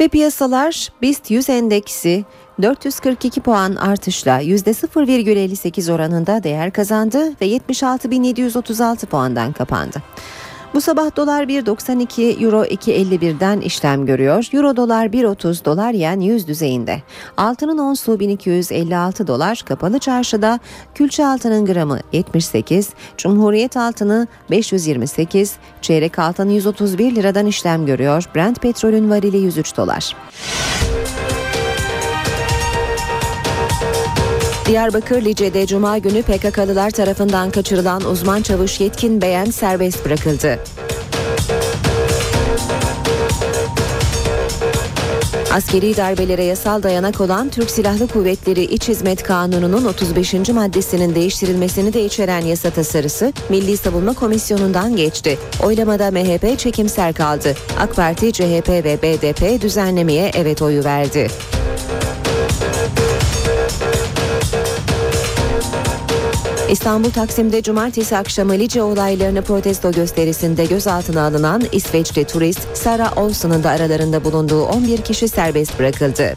Ve 0.00 0.08
piyasalar 0.08 0.88
BIST 1.02 1.30
100 1.30 1.48
endeksi 1.50 2.24
442 2.62 3.40
puan 3.40 3.74
artışla 3.74 4.42
%0,58 4.42 5.92
oranında 5.92 6.42
değer 6.42 6.72
kazandı 6.72 7.32
ve 7.40 7.46
76.736 7.46 9.06
puandan 9.06 9.52
kapandı. 9.52 10.02
Bu 10.78 10.82
sabah 10.82 11.16
dolar 11.16 11.44
1.92, 11.44 12.44
euro 12.44 12.64
2.51'den 12.64 13.60
işlem 13.60 14.06
görüyor. 14.06 14.48
Euro 14.52 14.76
dolar 14.76 15.06
1.30, 15.06 15.64
dolar 15.64 15.92
yen 15.92 16.20
100 16.20 16.48
düzeyinde. 16.48 17.02
Altının 17.36 17.78
onsu 17.78 18.20
1256 18.20 19.26
dolar, 19.26 19.62
kapalı 19.66 19.98
çarşıda 19.98 20.60
külçe 20.94 21.26
altının 21.26 21.66
gramı 21.66 21.98
78, 22.12 22.90
Cumhuriyet 23.16 23.76
altını 23.76 24.26
528, 24.50 25.56
çeyrek 25.82 26.18
altın 26.18 26.50
131 26.50 27.14
liradan 27.14 27.46
işlem 27.46 27.86
görüyor. 27.86 28.24
Brent 28.34 28.62
petrolün 28.62 29.10
varili 29.10 29.36
103 29.36 29.76
dolar. 29.76 30.16
Diyarbakır 34.68 35.24
Lice'de 35.24 35.66
Cuma 35.66 35.98
günü 35.98 36.22
PKK'lılar 36.22 36.90
tarafından 36.90 37.50
kaçırılan 37.50 38.04
uzman 38.04 38.42
çavuş 38.42 38.80
Yetkin 38.80 39.22
Beyen 39.22 39.44
serbest 39.44 40.04
bırakıldı. 40.04 40.58
Askeri 45.52 45.96
darbelere 45.96 46.44
yasal 46.44 46.82
dayanak 46.82 47.20
olan 47.20 47.48
Türk 47.48 47.70
Silahlı 47.70 48.08
Kuvvetleri 48.08 48.62
İç 48.62 48.88
Hizmet 48.88 49.22
Kanunu'nun 49.22 49.84
35. 49.84 50.34
maddesinin 50.34 51.14
değiştirilmesini 51.14 51.92
de 51.92 52.04
içeren 52.04 52.40
yasa 52.40 52.70
tasarısı 52.70 53.32
Milli 53.48 53.76
Savunma 53.76 54.14
Komisyonu'ndan 54.14 54.96
geçti. 54.96 55.38
Oylamada 55.62 56.10
MHP 56.10 56.58
çekimser 56.58 57.12
kaldı. 57.12 57.54
AK 57.80 57.96
Parti, 57.96 58.32
CHP 58.32 58.68
ve 58.68 58.98
BDP 59.02 59.62
düzenlemeye 59.62 60.30
evet 60.34 60.62
oyu 60.62 60.84
verdi. 60.84 61.28
İstanbul 66.70 67.10
Taksim'de 67.10 67.62
cumartesi 67.62 68.16
akşamı 68.16 68.52
Lice 68.52 68.82
olaylarını 68.82 69.42
protesto 69.42 69.92
gösterisinde 69.92 70.64
gözaltına 70.64 71.26
alınan 71.26 71.62
İsveçli 71.72 72.24
turist 72.24 72.76
Sara 72.76 73.12
Olsen'ın 73.16 73.62
da 73.62 73.70
aralarında 73.70 74.24
bulunduğu 74.24 74.62
11 74.64 74.98
kişi 74.98 75.28
serbest 75.28 75.78
bırakıldı. 75.78 76.34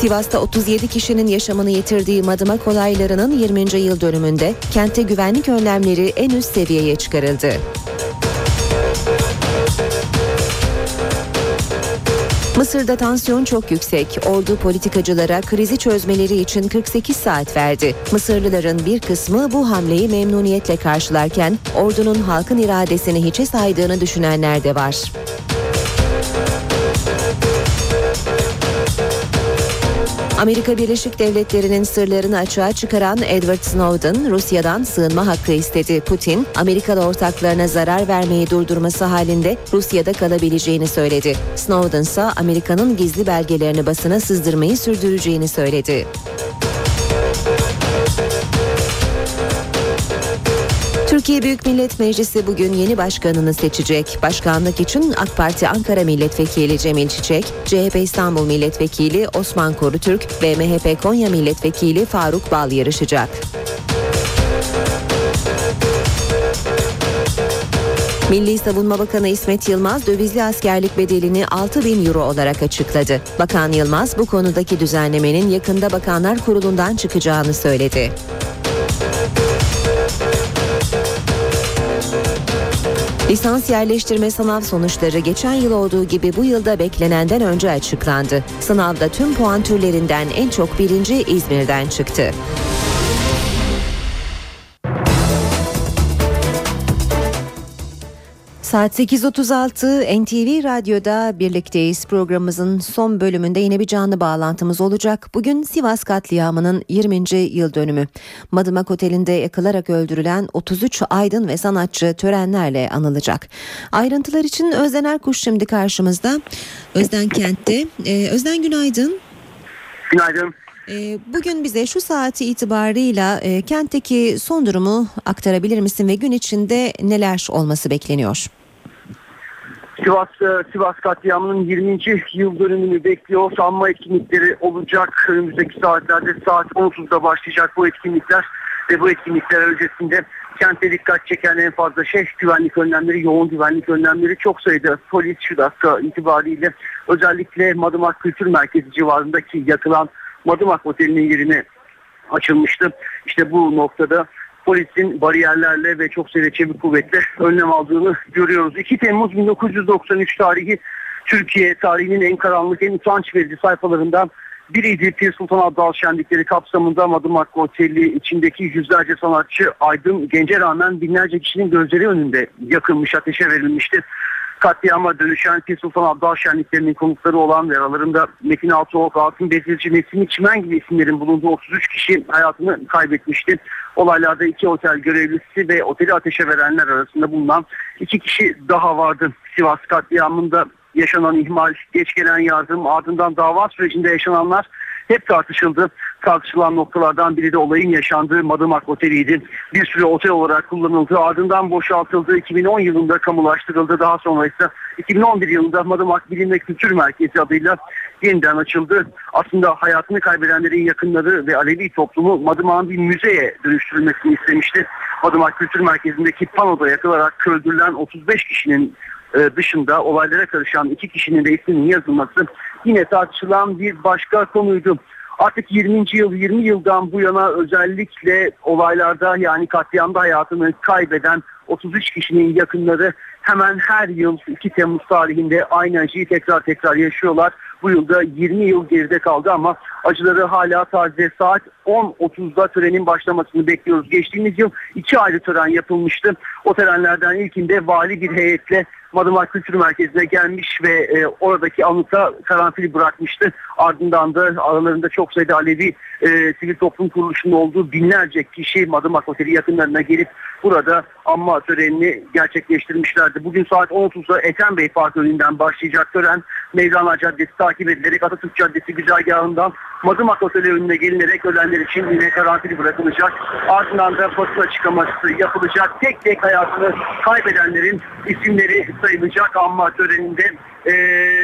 Sivas'ta 0.00 0.38
37 0.38 0.88
kişinin 0.88 1.26
yaşamını 1.26 1.70
yitirdiği 1.70 2.22
Madımak 2.22 2.68
olaylarının 2.68 3.38
20. 3.38 3.60
yıl 3.80 4.00
dönümünde 4.00 4.54
kentte 4.72 5.02
güvenlik 5.02 5.48
önlemleri 5.48 6.12
en 6.16 6.30
üst 6.30 6.54
seviyeye 6.54 6.96
çıkarıldı. 6.96 7.52
Mısır'da 12.56 12.96
tansiyon 12.96 13.44
çok 13.44 13.70
yüksek. 13.70 14.18
Ordu 14.26 14.56
politikacılara 14.56 15.40
krizi 15.40 15.76
çözmeleri 15.76 16.36
için 16.36 16.68
48 16.68 17.16
saat 17.16 17.56
verdi. 17.56 17.94
Mısırlıların 18.12 18.86
bir 18.86 19.00
kısmı 19.00 19.52
bu 19.52 19.70
hamleyi 19.70 20.08
memnuniyetle 20.08 20.76
karşılarken 20.76 21.58
ordunun 21.76 22.14
halkın 22.14 22.58
iradesini 22.58 23.24
hiçe 23.24 23.46
saydığını 23.46 24.00
düşünenler 24.00 24.64
de 24.64 24.74
var. 24.74 25.12
Amerika 30.38 30.78
Birleşik 30.78 31.18
Devletleri'nin 31.18 31.84
sırlarını 31.84 32.38
açığa 32.38 32.72
çıkaran 32.72 33.18
Edward 33.22 33.62
Snowden 33.62 34.30
Rusya'dan 34.30 34.82
sığınma 34.82 35.26
hakkı 35.26 35.52
istedi. 35.52 36.00
Putin, 36.00 36.46
Amerikalı 36.54 37.06
ortaklarına 37.06 37.68
zarar 37.68 38.08
vermeyi 38.08 38.50
durdurması 38.50 39.04
halinde 39.04 39.56
Rusya'da 39.72 40.12
kalabileceğini 40.12 40.88
söyledi. 40.88 41.36
Snowden 41.56 42.02
ise 42.02 42.22
Amerika'nın 42.22 42.96
gizli 42.96 43.26
belgelerini 43.26 43.86
basına 43.86 44.20
sızdırmayı 44.20 44.76
sürdüreceğini 44.76 45.48
söyledi. 45.48 46.06
Türkiye 51.26 51.42
Büyük 51.42 51.66
Millet 51.66 52.00
Meclisi 52.00 52.46
bugün 52.46 52.72
yeni 52.72 52.96
başkanını 52.96 53.54
seçecek. 53.54 54.18
Başkanlık 54.22 54.80
için 54.80 55.14
AK 55.16 55.36
Parti 55.36 55.68
Ankara 55.68 56.04
Milletvekili 56.04 56.78
Cemil 56.78 57.08
Çiçek, 57.08 57.44
CHP 57.64 57.96
İstanbul 57.96 58.46
Milletvekili 58.46 59.28
Osman 59.34 59.74
Korutürk 59.74 60.42
ve 60.42 60.56
MHP 60.56 61.02
Konya 61.02 61.30
Milletvekili 61.30 62.04
Faruk 62.04 62.52
Bal 62.52 62.72
yarışacak. 62.72 63.28
Milli 68.30 68.58
Savunma 68.58 68.98
Bakanı 68.98 69.28
İsmet 69.28 69.68
Yılmaz 69.68 70.06
dövizli 70.06 70.42
askerlik 70.42 70.98
bedelini 70.98 71.46
6 71.46 71.84
bin 71.84 72.06
euro 72.06 72.22
olarak 72.22 72.62
açıkladı. 72.62 73.22
Bakan 73.38 73.72
Yılmaz 73.72 74.18
bu 74.18 74.26
konudaki 74.26 74.80
düzenlemenin 74.80 75.50
yakında 75.50 75.92
Bakanlar 75.92 76.38
Kurulu'ndan 76.38 76.96
çıkacağını 76.96 77.54
söyledi. 77.54 78.12
Lisans 83.30 83.70
yerleştirme 83.70 84.30
sınav 84.30 84.60
sonuçları 84.60 85.18
geçen 85.18 85.54
yıl 85.54 85.72
olduğu 85.72 86.04
gibi 86.04 86.32
bu 86.36 86.44
yılda 86.44 86.78
beklenenden 86.78 87.40
önce 87.40 87.70
açıklandı. 87.70 88.44
Sınavda 88.60 89.08
tüm 89.08 89.34
puan 89.34 89.62
türlerinden 89.62 90.26
en 90.36 90.48
çok 90.48 90.78
birinci 90.78 91.14
İzmir'den 91.22 91.86
çıktı. 91.86 92.30
Saat 98.76 98.98
8.36 98.98 100.22
NTV 100.22 100.64
Radyo'da 100.64 101.38
birlikteyiz. 101.38 102.04
Programımızın 102.04 102.78
son 102.78 103.20
bölümünde 103.20 103.60
yine 103.60 103.80
bir 103.80 103.86
canlı 103.86 104.20
bağlantımız 104.20 104.80
olacak. 104.80 105.30
Bugün 105.34 105.62
Sivas 105.62 106.04
katliamının 106.04 106.84
20. 106.88 107.16
yıl 107.36 107.74
dönümü. 107.74 108.06
Madımak 108.50 108.90
Oteli'nde 108.90 109.32
yakılarak 109.32 109.90
öldürülen 109.90 110.48
33 110.52 111.02
aydın 111.10 111.48
ve 111.48 111.56
sanatçı 111.56 112.14
törenlerle 112.14 112.88
anılacak. 112.92 113.48
Ayrıntılar 113.92 114.44
için 114.44 114.72
Özden 114.72 115.04
Erkuş 115.04 115.40
şimdi 115.40 115.66
karşımızda. 115.66 116.40
Özden 116.94 117.28
Kent'te. 117.28 117.86
Ee, 118.06 118.28
Özden 118.28 118.62
günaydın. 118.62 119.18
Günaydın. 120.10 120.54
Ee, 120.88 121.18
Bugün 121.26 121.64
bize 121.64 121.86
şu 121.86 122.00
saati 122.00 122.44
itibarıyla 122.44 123.40
e, 123.40 123.62
kentteki 123.62 124.36
son 124.40 124.66
durumu 124.66 125.08
aktarabilir 125.26 125.80
misin 125.80 126.08
ve 126.08 126.14
gün 126.14 126.32
içinde 126.32 126.92
neler 127.02 127.46
olması 127.50 127.90
bekleniyor? 127.90 128.46
Sivas 130.04 130.28
e, 130.42 130.72
Sivas 130.72 130.96
katliamının 130.96 131.64
20. 131.64 131.98
yıl 132.32 132.58
dönümünü 132.58 133.04
bekliyor. 133.04 133.52
Sanma 133.56 133.90
etkinlikleri 133.90 134.56
olacak. 134.60 135.26
Önümüzdeki 135.28 135.80
saatlerde 135.80 136.34
saat 136.46 136.66
10.30'da 136.66 137.22
başlayacak 137.22 137.72
bu 137.76 137.88
etkinlikler 137.88 138.44
ve 138.90 139.00
bu 139.00 139.10
etkinlikler 139.10 139.60
öncesinde 139.60 140.24
Kentte 140.60 140.90
dikkat 140.90 141.26
çeken 141.26 141.58
en 141.58 141.70
fazla 141.70 142.04
şey 142.04 142.26
güvenlik 142.38 142.78
önlemleri, 142.78 143.24
yoğun 143.24 143.48
güvenlik 143.48 143.88
önlemleri 143.88 144.36
çok 144.36 144.60
sayıda 144.60 144.98
polis 145.10 145.36
şu 145.40 145.56
dakika 145.56 146.00
itibariyle 146.00 146.72
özellikle 147.08 147.74
Madımak 147.74 148.20
Kültür 148.20 148.46
Merkezi 148.46 148.92
civarındaki 148.92 149.64
yakılan 149.66 150.08
Madımak 150.44 150.86
Oteli'nin 150.86 151.30
yerine 151.30 151.64
açılmıştı. 152.30 152.92
İşte 153.26 153.50
bu 153.50 153.76
noktada 153.76 154.26
polisin 154.66 155.20
bariyerlerle 155.20 155.98
ve 155.98 156.08
çok 156.08 156.30
sayıda 156.30 156.50
çevik 156.50 156.82
kuvvetle 156.82 157.18
önlem 157.38 157.72
aldığını 157.72 158.16
görüyoruz. 158.32 158.78
2 158.78 158.98
Temmuz 158.98 159.36
1993 159.36 160.36
tarihi 160.36 160.78
Türkiye 161.26 161.74
tarihinin 161.74 162.20
en 162.20 162.36
karanlık, 162.36 162.82
en 162.82 162.92
utanç 162.92 163.34
verici 163.34 163.56
sayfalarından 163.62 164.30
biriydi. 164.70 165.10
Pir 165.10 165.32
Sultan 165.32 165.58
Abdal 165.58 165.92
şenlikleri 165.92 166.44
kapsamında 166.44 167.06
Madımak 167.06 167.56
Oteli 167.56 168.16
içindeki 168.16 168.64
yüzlerce 168.64 169.14
sanatçı 169.20 169.72
Aydın 169.80 170.28
Gence 170.28 170.60
rağmen 170.60 171.00
binlerce 171.00 171.38
kişinin 171.38 171.70
gözleri 171.70 172.08
önünde 172.08 172.46
yakılmış, 172.66 173.14
ateşe 173.14 173.50
verilmişti. 173.50 174.00
Katliama 174.60 175.18
dönüşen 175.18 175.60
Pir 175.60 175.76
Sultan 175.76 176.02
Abdal 176.04 176.34
şenliklerinin 176.34 176.94
konukları 176.94 177.36
olan 177.36 177.70
ve 177.70 177.78
aralarında 177.78 178.26
Metin 178.42 178.70
Altıok, 178.70 179.16
Altın 179.16 179.50
Bezirci, 179.50 179.92
Nesin 179.92 180.26
Çimen 180.26 180.62
gibi 180.62 180.78
isimlerin 180.78 181.20
bulunduğu 181.20 181.48
33 181.48 181.88
kişi 181.88 182.24
hayatını 182.28 182.86
kaybetmişti. 182.86 183.56
Olaylarda 183.96 184.44
iki 184.44 184.68
otel 184.68 184.98
görevlisi 184.98 185.68
ve 185.68 185.84
oteli 185.84 186.14
ateşe 186.14 186.46
verenler 186.46 186.88
arasında 186.88 187.32
bulunan 187.32 187.66
iki 188.00 188.18
kişi 188.18 188.56
daha 188.68 188.98
vardı. 188.98 189.32
Sivas 189.56 189.78
katliamında 189.88 190.66
yaşanan 190.94 191.36
ihmal, 191.36 191.74
geç 191.92 192.14
gelen 192.14 192.38
yardım, 192.38 192.86
ardından 192.86 193.36
dava 193.36 193.68
sürecinde 193.68 194.10
yaşananlar 194.10 194.66
hep 195.08 195.26
tartışıldı. 195.26 195.90
Tartışılan 196.22 196.76
noktalardan 196.76 197.36
biri 197.36 197.52
de 197.52 197.58
olayın 197.58 197.90
yaşandığı 197.90 198.44
Madımak 198.44 198.88
Oteli'ydi. 198.88 199.42
Bir 199.74 199.86
süre 199.86 200.04
otel 200.04 200.30
olarak 200.30 200.70
kullanıldı. 200.70 201.18
Ardından 201.18 201.70
boşaltıldı. 201.70 202.36
2010 202.36 202.80
yılında 202.80 203.18
kamulaştırıldı. 203.18 203.98
Daha 203.98 204.18
sonra 204.18 204.46
ise 204.46 204.68
2011 204.98 205.48
yılında 205.48 205.84
Madımak 205.84 206.30
Bilim 206.30 206.50
ve 206.50 206.58
Kültür 206.58 206.90
Merkezi 206.90 207.40
adıyla 207.40 207.76
yeniden 208.22 208.56
açıldı. 208.56 209.06
Aslında 209.32 209.74
hayatını 209.74 210.20
kaybedenlerin 210.20 210.84
yakınları 210.84 211.46
ve 211.46 211.56
Alevi 211.56 211.90
toplumu 211.90 212.38
Madımak'ın 212.38 212.90
bir 212.90 212.98
müzeye 212.98 213.56
dönüştürülmesini 213.64 214.34
istemişti. 214.34 214.86
Madımak 215.22 215.58
Kültür 215.58 215.80
Merkezi'ndeki 215.80 216.46
panoda 216.46 216.90
yakılarak 216.90 217.48
öldürülen 217.48 217.92
35 217.92 218.44
kişinin 218.44 218.94
e, 219.34 219.56
dışında 219.56 220.02
olaylara 220.02 220.46
karışan 220.46 220.88
iki 220.88 221.08
kişinin 221.08 221.44
de 221.44 221.52
isminin 221.52 221.86
yazılması 221.86 222.46
yine 222.86 223.04
tartışılan 223.04 223.78
bir 223.78 224.04
başka 224.04 224.44
konuydu. 224.44 224.98
Artık 225.38 225.72
20. 225.72 226.04
yıl 226.12 226.32
20 226.32 226.62
yıldan 226.62 227.12
bu 227.12 227.20
yana 227.20 227.48
özellikle 227.48 228.50
olaylarda 228.62 229.36
yani 229.36 229.66
katliamda 229.66 230.20
hayatını 230.20 230.72
kaybeden 230.80 231.42
33 231.66 232.10
kişinin 232.10 232.54
yakınları 232.54 233.12
hemen 233.40 233.78
her 233.78 234.08
yıl 234.08 234.38
2 234.48 234.70
Temmuz 234.70 235.02
tarihinde 235.08 235.64
aynı 235.64 236.00
acıyı 236.00 236.28
tekrar 236.28 236.60
tekrar 236.60 236.96
yaşıyorlar. 236.96 237.52
Bu 237.82 237.90
yılda 237.90 238.22
20 238.22 238.64
yıl 238.64 238.88
geride 238.88 239.18
kaldı 239.18 239.52
ama 239.52 239.76
acıları 240.04 240.44
hala 240.44 240.84
taze. 240.84 241.30
Saat 241.38 241.62
10.30'da 241.86 242.68
törenin 242.68 243.06
başlamasını 243.06 243.66
bekliyoruz. 243.66 244.10
Geçtiğimiz 244.10 244.58
yıl 244.58 244.70
iki 244.94 245.18
ayrı 245.18 245.40
tören 245.40 245.68
yapılmıştı. 245.68 246.34
O 246.64 246.74
törenlerden 246.74 247.34
ilkinde 247.34 247.86
vali 247.86 248.20
bir 248.20 248.36
heyetle 248.36 248.84
Madımak 249.12 249.52
Kültür 249.52 249.74
Merkezi'ne 249.74 250.24
gelmiş 250.24 250.78
ve 250.82 251.04
e, 251.04 251.26
oradaki 251.26 251.84
anıta 251.84 252.32
karanfil 252.44 252.94
bırakmıştı. 252.94 253.52
Ardından 253.78 254.34
da 254.34 254.40
aralarında 254.40 255.08
çok 255.08 255.32
sayıda 255.32 255.56
Alevi 255.56 255.94
e, 256.22 256.28
sivil 256.60 256.74
toplum 256.74 257.08
kuruluşunun 257.08 257.56
olduğu 257.56 257.92
binlerce 257.92 258.42
kişi 258.42 258.86
Madımak 258.86 259.28
Oteli 259.28 259.54
yakınlarına 259.54 260.00
gelip 260.00 260.28
burada 260.62 261.02
anma 261.24 261.60
törenini 261.60 262.24
gerçekleştirmişlerdi. 262.34 263.44
Bugün 263.44 263.66
saat 263.70 263.90
10.30'da 263.90 264.40
Ethem 264.40 264.76
Bey 264.76 264.88
Park 264.88 265.16
önünden 265.16 265.58
başlayacak 265.58 266.12
tören 266.12 266.42
Mevlana 266.74 267.16
Caddesi 267.18 267.52
takip 267.58 267.88
edilerek 267.88 268.22
Atatürk 268.22 268.56
Caddesi 268.56 268.94
güzergahından 268.94 269.72
Madımak 270.02 270.42
Oteli 270.42 270.72
önüne 270.72 270.96
gelinerek 270.96 271.44
ölenler 271.44 271.80
için 271.80 272.10
yine 272.10 272.30
karanfil 272.30 272.78
bırakılacak. 272.78 273.32
Ardından 273.68 274.18
da 274.18 274.36
basın 274.36 274.60
açıklaması 274.60 275.32
yapılacak. 275.38 276.00
Tek 276.00 276.20
tek 276.20 276.44
hayatını 276.44 276.94
kaybedenlerin 277.24 278.00
isimleri 278.26 278.88
sayılacak 279.02 279.56
anma 279.56 279.90
töreninde 279.90 280.52
e, 280.86 280.92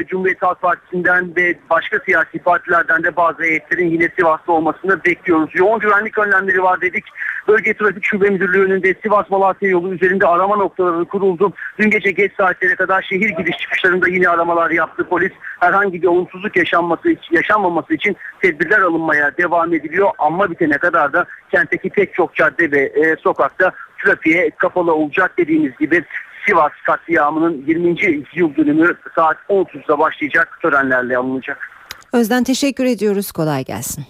Cumhuriyet 0.06 0.42
Halk 0.42 0.60
Partisi'nden 0.60 1.36
ve 1.36 1.54
başka 1.70 1.98
siyasi 1.98 2.38
partilerden 2.38 3.02
de 3.02 3.16
bazı 3.16 3.42
heyetlerin 3.42 3.90
yine 3.90 4.08
Sivas'ta 4.18 4.52
olmasını 4.52 5.04
bekliyoruz. 5.04 5.50
Yoğun 5.54 5.78
güvenlik 5.78 6.18
önlemleri 6.18 6.62
var 6.62 6.80
dedik. 6.80 7.04
Bölge 7.48 7.74
Trafik 7.74 8.04
Şube 8.04 8.30
Müdürlüğü 8.30 8.64
önünde 8.64 8.94
Sivas 9.02 9.30
Malatya 9.30 9.68
yolu 9.68 9.94
üzerinde 9.94 10.26
arama 10.26 10.56
noktaları 10.56 11.04
kuruldu. 11.04 11.52
Dün 11.78 11.90
gece 11.90 12.10
geç 12.10 12.32
saatlere 12.36 12.74
kadar 12.74 13.02
şehir 13.02 13.28
giriş 13.28 13.58
çıkışlarında 13.58 14.08
yine 14.08 14.28
aramalar 14.28 14.70
yaptı 14.70 15.08
polis. 15.08 15.32
Herhangi 15.60 16.02
bir 16.02 16.06
olumsuzluk 16.06 16.56
yaşanması 16.56 17.16
yaşanmaması 17.30 17.94
için 17.94 18.16
tedbirler 18.42 18.80
alınmaya 18.80 19.36
devam 19.36 19.74
ediliyor. 19.74 20.10
Ama 20.18 20.50
bitene 20.50 20.78
kadar 20.78 21.12
da 21.12 21.26
kentteki 21.50 21.90
pek 21.90 22.14
çok 22.14 22.34
cadde 22.34 22.70
ve 22.70 22.80
e, 22.80 23.16
sokakta 23.16 23.72
trafiğe 24.04 24.50
kapalı 24.50 24.94
olacak 24.94 25.32
dediğimiz 25.38 25.78
gibi 25.78 26.04
Sivas 26.46 26.72
katliamının 26.86 27.64
20. 27.66 27.96
yıl 28.34 28.56
dönümü 28.56 28.94
saat 29.14 29.36
10.30'da 29.48 29.98
başlayacak 29.98 30.58
törenlerle 30.62 31.16
alınacak. 31.16 31.68
Özden 32.12 32.44
teşekkür 32.44 32.84
ediyoruz. 32.84 33.32
Kolay 33.32 33.64
gelsin. 33.64 34.04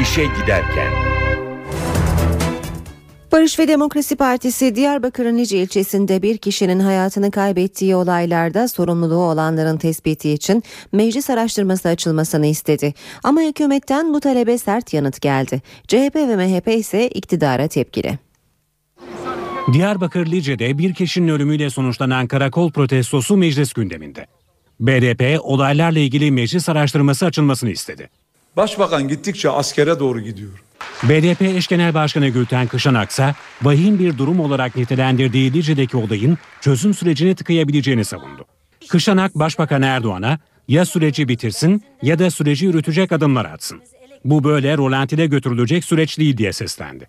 İşe 0.00 0.24
giderken. 0.24 1.09
Barış 3.32 3.58
ve 3.58 3.68
Demokrasi 3.68 4.16
Partisi 4.16 4.74
Diyarbakır'ın 4.74 5.36
Nice 5.36 5.62
ilçesinde 5.62 6.22
bir 6.22 6.38
kişinin 6.38 6.80
hayatını 6.80 7.30
kaybettiği 7.30 7.96
olaylarda 7.96 8.68
sorumluluğu 8.68 9.24
olanların 9.24 9.76
tespiti 9.76 10.30
için 10.30 10.62
meclis 10.92 11.30
araştırması 11.30 11.88
açılmasını 11.88 12.46
istedi. 12.46 12.94
Ama 13.22 13.40
hükümetten 13.40 14.14
bu 14.14 14.20
talebe 14.20 14.58
sert 14.58 14.92
yanıt 14.92 15.20
geldi. 15.20 15.62
CHP 15.88 16.16
ve 16.16 16.36
MHP 16.36 16.68
ise 16.68 17.08
iktidara 17.08 17.68
tepkili. 17.68 18.18
Diyarbakır 19.72 20.26
Lice'de 20.26 20.78
bir 20.78 20.94
kişinin 20.94 21.28
ölümüyle 21.28 21.70
sonuçlanan 21.70 22.26
karakol 22.26 22.72
protestosu 22.72 23.36
meclis 23.36 23.72
gündeminde. 23.72 24.26
BDP 24.80 25.40
olaylarla 25.42 25.98
ilgili 25.98 26.30
meclis 26.30 26.68
araştırması 26.68 27.26
açılmasını 27.26 27.70
istedi. 27.70 28.10
Başbakan 28.56 29.08
gittikçe 29.08 29.50
askere 29.50 29.98
doğru 29.98 30.20
gidiyor. 30.20 30.69
BDP 31.02 31.42
eş 31.42 31.66
genel 31.66 31.94
başkanı 31.94 32.28
Gülten 32.28 32.66
Kışanaksa 32.66 33.34
vahim 33.62 33.98
bir 33.98 34.18
durum 34.18 34.40
olarak 34.40 34.76
nitelendirdiği 34.76 35.52
Lice'deki 35.52 35.96
olayın 35.96 36.38
çözüm 36.60 36.94
sürecini 36.94 37.34
tıkayabileceğini 37.34 38.04
savundu. 38.04 38.44
Kışanak 38.88 39.34
Başbakan 39.34 39.82
Erdoğan'a 39.82 40.38
ya 40.68 40.84
süreci 40.84 41.28
bitirsin 41.28 41.82
ya 42.02 42.18
da 42.18 42.30
süreci 42.30 42.66
yürütecek 42.66 43.12
adımlar 43.12 43.44
atsın. 43.44 43.82
Bu 44.24 44.44
böyle 44.44 44.76
rolantide 44.76 45.26
götürülecek 45.26 45.84
süreç 45.84 46.18
değil 46.18 46.36
diye 46.36 46.52
seslendi. 46.52 47.06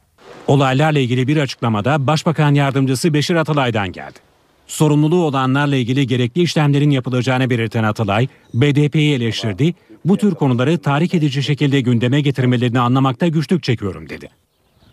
Olaylarla 0.48 1.00
ilgili 1.00 1.28
bir 1.28 1.38
açıklamada 1.38 2.08
Başbakan 2.08 2.54
Yardımcısı 2.54 3.14
Beşir 3.14 3.36
Atalay'dan 3.36 3.92
geldi. 3.92 4.20
Sorumluluğu 4.68 5.26
olanlarla 5.26 5.76
ilgili 5.76 6.08
gerekli 6.08 6.42
işlemlerin 6.42 6.90
yapılacağını 6.90 7.50
belirten 7.50 7.84
Atalay, 7.84 8.28
BDP'yi 8.54 9.14
eleştirdi, 9.14 9.74
bu 10.06 10.18
tür 10.18 10.36
konuları 10.36 10.78
tahrik 10.78 11.14
edici 11.14 11.44
şekilde 11.44 11.82
gündeme 11.82 12.22
getirmelerini 12.22 12.80
anlamakta 12.80 13.28
güçlük 13.28 13.64
çekiyorum 13.64 14.10
dedi. 14.10 14.30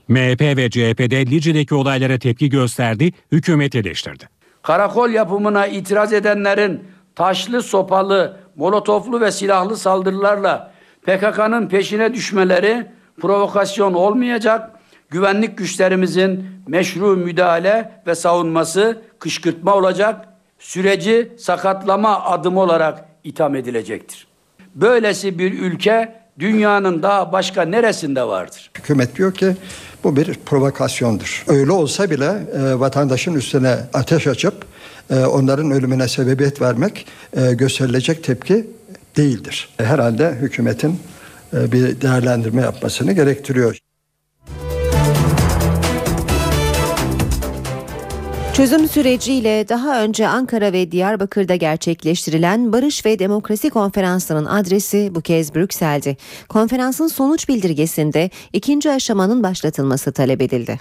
MHP 0.08 0.40
ve 0.40 0.70
CHP'de 0.70 1.26
Lice'deki 1.26 1.74
olaylara 1.74 2.18
tepki 2.18 2.50
gösterdi, 2.50 3.12
hükümet 3.32 3.74
eleştirdi. 3.74 4.28
Karakol 4.62 5.10
yapımına 5.10 5.66
itiraz 5.66 6.12
edenlerin 6.12 6.84
taşlı, 7.14 7.62
sopalı, 7.62 8.36
molotoflu 8.56 9.20
ve 9.20 9.30
silahlı 9.30 9.76
saldırılarla 9.76 10.72
PKK'nın 11.02 11.68
peşine 11.68 12.14
düşmeleri 12.14 12.86
provokasyon 13.20 13.94
olmayacak, 13.94 14.70
güvenlik 15.10 15.58
güçlerimizin 15.58 16.44
meşru 16.66 17.16
müdahale 17.16 18.02
ve 18.06 18.14
savunması 18.14 19.02
kışkırtma 19.18 19.74
olacak, 19.74 20.28
süreci 20.58 21.32
sakatlama 21.38 22.24
adımı 22.24 22.60
olarak 22.60 23.08
itham 23.24 23.56
edilecektir. 23.56 24.27
Böylesi 24.80 25.38
bir 25.38 25.60
ülke 25.60 26.12
dünyanın 26.38 27.02
daha 27.02 27.32
başka 27.32 27.62
neresinde 27.62 28.22
vardır? 28.22 28.70
Hükümet 28.78 29.16
diyor 29.16 29.34
ki 29.34 29.56
bu 30.04 30.16
bir 30.16 30.34
provokasyondur. 30.34 31.44
Öyle 31.48 31.72
olsa 31.72 32.10
bile 32.10 32.24
e, 32.24 32.80
vatandaşın 32.80 33.34
üstüne 33.34 33.76
ateş 33.94 34.26
açıp 34.26 34.54
e, 35.10 35.24
onların 35.24 35.70
ölümüne 35.70 36.08
sebebiyet 36.08 36.60
vermek 36.60 37.06
e, 37.36 37.54
gösterilecek 37.54 38.24
tepki 38.24 38.66
değildir. 39.16 39.68
Herhalde 39.76 40.34
hükümetin 40.40 41.00
e, 41.54 41.72
bir 41.72 42.00
değerlendirme 42.00 42.62
yapmasını 42.62 43.12
gerektiriyor. 43.12 43.78
Çözüm 48.58 48.88
süreciyle 48.88 49.68
daha 49.68 50.02
önce 50.02 50.28
Ankara 50.28 50.72
ve 50.72 50.92
Diyarbakır'da 50.92 51.56
gerçekleştirilen 51.56 52.72
Barış 52.72 53.06
ve 53.06 53.18
Demokrasi 53.18 53.70
Konferansı'nın 53.70 54.44
adresi 54.44 55.14
bu 55.14 55.20
kez 55.20 55.54
Brüksel'di. 55.54 56.16
Konferansın 56.48 57.06
sonuç 57.06 57.48
bildirgesinde 57.48 58.30
ikinci 58.52 58.90
aşamanın 58.90 59.42
başlatılması 59.42 60.12
talep 60.12 60.42
edildi. 60.42 60.78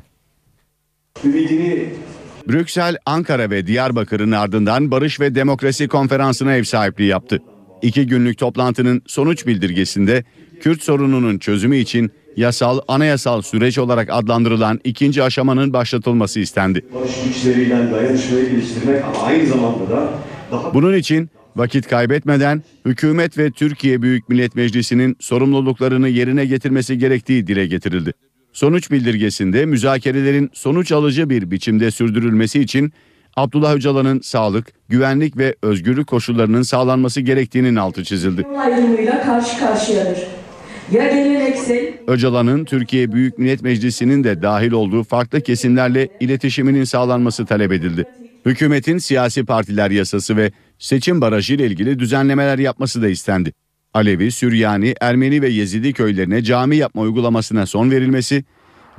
Brüksel, 2.48 2.98
Ankara 3.06 3.50
ve 3.50 3.68
Diyarbakır'ın 3.68 4.32
ardından 4.32 4.92
Barış 4.92 5.20
ve 5.20 5.36
Demokrasi 5.36 5.88
Konferansı'na 5.88 6.56
ev 6.56 6.64
sahipliği 6.64 7.08
yaptı. 7.08 7.42
İki 7.82 8.08
günlük 8.08 8.38
toplantının 8.38 9.02
sonuç 9.08 9.48
bildirgesinde 9.48 10.24
Kürt 10.62 10.84
sorununun 10.84 11.38
çözümü 11.38 11.78
için 11.78 12.12
yasal, 12.38 12.80
anayasal 12.88 13.42
süreç 13.42 13.78
olarak 13.78 14.10
adlandırılan 14.12 14.80
ikinci 14.84 15.24
aşamanın 15.24 15.74
başlatılması 15.74 16.40
istendi. 16.40 16.86
Barış 16.94 17.12
güçleriyle 17.28 17.92
dayanışmayı 17.92 18.50
geliştirmek 18.50 19.04
ama 19.04 19.24
aynı 19.24 19.46
zamanda 19.46 19.90
da 19.90 20.10
daha 20.52 20.74
Bunun 20.74 20.94
için 20.94 21.30
vakit 21.56 21.88
kaybetmeden 21.88 22.64
hükümet 22.86 23.38
ve 23.38 23.52
Türkiye 23.52 24.02
Büyük 24.02 24.30
Millet 24.30 24.56
Meclisi'nin 24.56 25.16
sorumluluklarını 25.20 26.10
yerine 26.10 26.46
getirmesi 26.46 26.98
gerektiği 26.98 27.48
dile 27.48 27.68
getirildi. 27.68 28.14
Sonuç 28.54 28.92
bildirgesinde 28.92 29.66
müzakerelerin 29.66 30.50
sonuç 30.54 30.92
alıcı 30.92 31.30
bir 31.30 31.52
biçimde 31.52 31.92
sürdürülmesi 31.92 32.60
için 32.60 32.94
Abdullah 33.36 33.76
Öcalan'ın 33.76 34.20
sağlık, 34.20 34.68
güvenlik 34.90 35.38
ve 35.38 35.56
özgürlük 35.62 36.08
koşullarının 36.08 36.62
sağlanması 36.62 37.22
gerektiğinin 37.22 37.76
altı 37.76 38.04
çizildi. 38.04 38.48
ayrımıyla 38.60 39.24
karşı 39.24 39.60
karşıyadır. 39.60 40.18
Ya 40.92 41.08
geleneksel 41.08 41.94
Öcalan'ın 42.08 42.66
Türkiye 42.66 43.12
Büyük 43.12 43.38
Millet 43.38 43.62
Meclisi'nin 43.62 44.24
de 44.24 44.42
dahil 44.42 44.72
olduğu 44.72 45.04
farklı 45.04 45.42
kesimlerle 45.42 46.08
iletişiminin 46.20 46.84
sağlanması 46.84 47.46
talep 47.46 47.72
edildi. 47.72 48.06
Hükümetin 48.46 48.98
siyasi 48.98 49.46
partiler 49.46 49.92
yasası 49.92 50.38
ve 50.38 50.52
seçim 50.80 51.22
barajı 51.22 51.54
ile 51.54 51.68
ilgili 51.68 52.00
düzenlemeler 52.00 52.58
yapması 52.58 53.02
da 53.02 53.10
istendi. 53.10 53.54
Alevi, 53.94 54.32
Süryani, 54.32 54.96
Ermeni 55.02 55.42
ve 55.42 55.50
Yezidi 55.50 55.94
köylerine 55.94 56.42
cami 56.42 56.76
yapma 56.76 57.02
uygulamasına 57.02 57.66
son 57.66 57.92
verilmesi, 57.92 58.44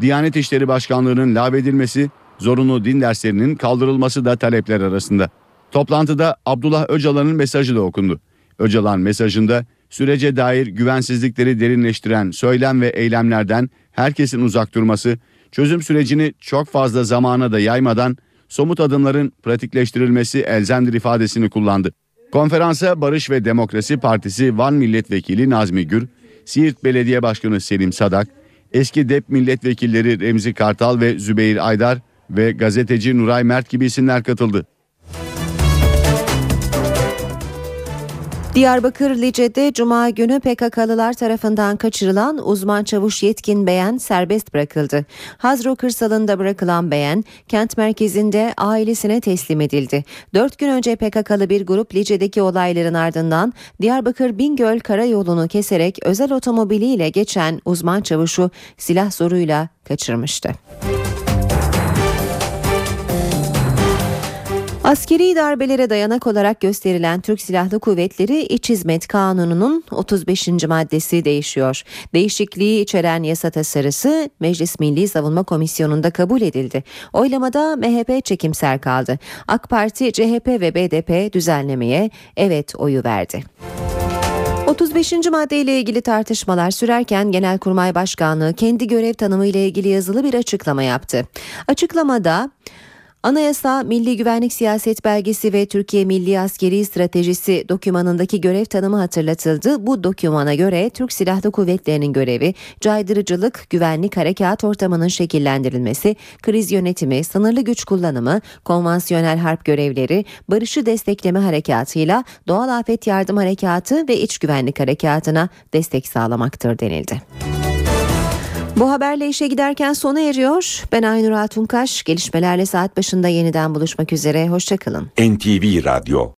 Diyanet 0.00 0.36
İşleri 0.36 0.68
Başkanlığı'nın 0.68 1.34
lağvedilmesi, 1.34 2.10
zorunlu 2.38 2.84
din 2.84 3.00
derslerinin 3.00 3.54
kaldırılması 3.54 4.24
da 4.24 4.36
talepler 4.36 4.80
arasında. 4.80 5.30
Toplantıda 5.70 6.36
Abdullah 6.46 6.86
Öcalan'ın 6.88 7.36
mesajı 7.36 7.76
da 7.76 7.80
okundu. 7.80 8.20
Öcalan 8.58 9.00
mesajında 9.00 9.66
sürece 9.90 10.36
dair 10.36 10.66
güvensizlikleri 10.66 11.60
derinleştiren 11.60 12.30
söylem 12.30 12.80
ve 12.80 12.88
eylemlerden 12.88 13.70
herkesin 13.92 14.40
uzak 14.40 14.74
durması, 14.74 15.18
çözüm 15.52 15.82
sürecini 15.82 16.34
çok 16.40 16.68
fazla 16.68 17.04
zamana 17.04 17.52
da 17.52 17.60
yaymadan 17.60 18.16
somut 18.48 18.80
adımların 18.80 19.32
pratikleştirilmesi 19.42 20.40
elzemdir 20.40 20.92
ifadesini 20.92 21.50
kullandı. 21.50 21.92
Konferansa 22.32 23.00
Barış 23.00 23.30
ve 23.30 23.44
Demokrasi 23.44 23.96
Partisi 23.96 24.58
Van 24.58 24.74
Milletvekili 24.74 25.50
Nazmi 25.50 25.86
Gür, 25.86 26.06
Siirt 26.44 26.84
Belediye 26.84 27.22
Başkanı 27.22 27.60
Selim 27.60 27.92
Sadak, 27.92 28.28
eski 28.72 29.08
DEP 29.08 29.28
milletvekilleri 29.28 30.20
Remzi 30.20 30.54
Kartal 30.54 31.00
ve 31.00 31.18
Zübeyir 31.18 31.68
Aydar 31.68 31.98
ve 32.30 32.52
gazeteci 32.52 33.18
Nuray 33.18 33.44
Mert 33.44 33.70
gibi 33.70 33.84
isimler 33.84 34.22
katıldı. 34.22 34.66
Diyarbakır 38.58 39.10
Lice'de 39.10 39.72
Cuma 39.72 40.10
günü 40.10 40.40
PKK'lılar 40.40 41.12
tarafından 41.12 41.76
kaçırılan 41.76 42.48
uzman 42.48 42.84
çavuş 42.84 43.22
Yetkin 43.22 43.66
Beyen 43.66 43.98
serbest 43.98 44.54
bırakıldı. 44.54 45.04
Hazro 45.36 45.76
kırsalında 45.76 46.38
bırakılan 46.38 46.90
Beyen, 46.90 47.24
kent 47.48 47.76
merkezinde 47.76 48.54
ailesine 48.56 49.20
teslim 49.20 49.60
edildi. 49.60 50.04
Dört 50.34 50.58
gün 50.58 50.68
önce 50.68 50.96
PKK'lı 50.96 51.50
bir 51.50 51.66
grup 51.66 51.94
Lice'deki 51.94 52.42
olayların 52.42 52.94
ardından 52.94 53.52
Diyarbakır 53.82 54.38
Bingöl 54.38 54.80
karayolunu 54.80 55.48
keserek 55.48 55.98
özel 56.02 56.32
otomobiliyle 56.32 57.08
geçen 57.08 57.60
uzman 57.64 58.00
çavuşu 58.00 58.50
silah 58.78 59.10
zoruyla 59.10 59.68
kaçırmıştı. 59.84 60.50
Askeri 64.88 65.36
darbelere 65.36 65.90
dayanak 65.90 66.26
olarak 66.26 66.60
gösterilen 66.60 67.20
Türk 67.20 67.40
Silahlı 67.40 67.80
Kuvvetleri 67.80 68.42
İç 68.42 68.68
Hizmet 68.68 69.06
Kanunu'nun 69.08 69.84
35. 69.90 70.48
maddesi 70.48 71.24
değişiyor. 71.24 71.82
Değişikliği 72.14 72.82
içeren 72.82 73.22
yasa 73.22 73.50
tasarısı 73.50 74.30
Meclis 74.40 74.80
Milli 74.80 75.08
Savunma 75.08 75.42
Komisyonu'nda 75.42 76.10
kabul 76.10 76.40
edildi. 76.40 76.84
Oylamada 77.12 77.76
MHP 77.76 78.24
çekimser 78.24 78.80
kaldı. 78.80 79.18
AK 79.48 79.68
Parti, 79.68 80.12
CHP 80.12 80.46
ve 80.46 80.74
BDP 80.74 81.32
düzenlemeye 81.32 82.10
evet 82.36 82.74
oyu 82.74 83.04
verdi. 83.04 83.44
35. 84.66 85.12
maddeyle 85.12 85.80
ilgili 85.80 86.00
tartışmalar 86.00 86.70
sürerken 86.70 87.32
Genelkurmay 87.32 87.94
Başkanlığı 87.94 88.54
kendi 88.54 88.86
görev 88.86 89.14
tanımı 89.14 89.46
ile 89.46 89.66
ilgili 89.66 89.88
yazılı 89.88 90.24
bir 90.24 90.34
açıklama 90.34 90.82
yaptı. 90.82 91.26
Açıklamada 91.66 92.50
Anayasa, 93.22 93.82
Milli 93.82 94.16
Güvenlik 94.16 94.52
Siyaset 94.52 95.04
Belgesi 95.04 95.52
ve 95.52 95.66
Türkiye 95.66 96.04
Milli 96.04 96.40
Askeri 96.40 96.84
Stratejisi 96.84 97.64
dokümanındaki 97.68 98.40
görev 98.40 98.64
tanımı 98.64 98.96
hatırlatıldı. 98.96 99.86
Bu 99.86 100.04
dokümana 100.04 100.54
göre 100.54 100.90
Türk 100.90 101.12
Silahlı 101.12 101.50
Kuvvetleri'nin 101.50 102.12
görevi 102.12 102.54
caydırıcılık, 102.80 103.70
güvenlik 103.70 104.16
harekat 104.16 104.64
ortamının 104.64 105.08
şekillendirilmesi, 105.08 106.16
kriz 106.42 106.72
yönetimi, 106.72 107.24
sınırlı 107.24 107.60
güç 107.60 107.84
kullanımı, 107.84 108.40
konvansiyonel 108.64 109.38
harp 109.38 109.64
görevleri, 109.64 110.24
barışı 110.48 110.86
destekleme 110.86 111.38
harekatıyla 111.38 112.24
doğal 112.48 112.68
afet 112.78 113.06
yardım 113.06 113.36
harekatı 113.36 114.08
ve 114.08 114.16
iç 114.20 114.38
güvenlik 114.38 114.80
harekatına 114.80 115.48
destek 115.72 116.06
sağlamaktır 116.08 116.78
denildi. 116.78 117.22
Bu 118.78 118.90
haberle 118.90 119.28
işe 119.28 119.46
giderken 119.46 119.92
sona 119.92 120.20
eriyor. 120.20 120.84
Ben 120.92 121.02
Aynur 121.02 121.30
Altunkaş. 121.30 122.02
Gelişmelerle 122.02 122.66
saat 122.66 122.96
başında 122.96 123.28
yeniden 123.28 123.74
buluşmak 123.74 124.12
üzere. 124.12 124.48
Hoşçakalın. 124.48 125.06
NTV 125.18 125.84
Radyo 125.84 126.26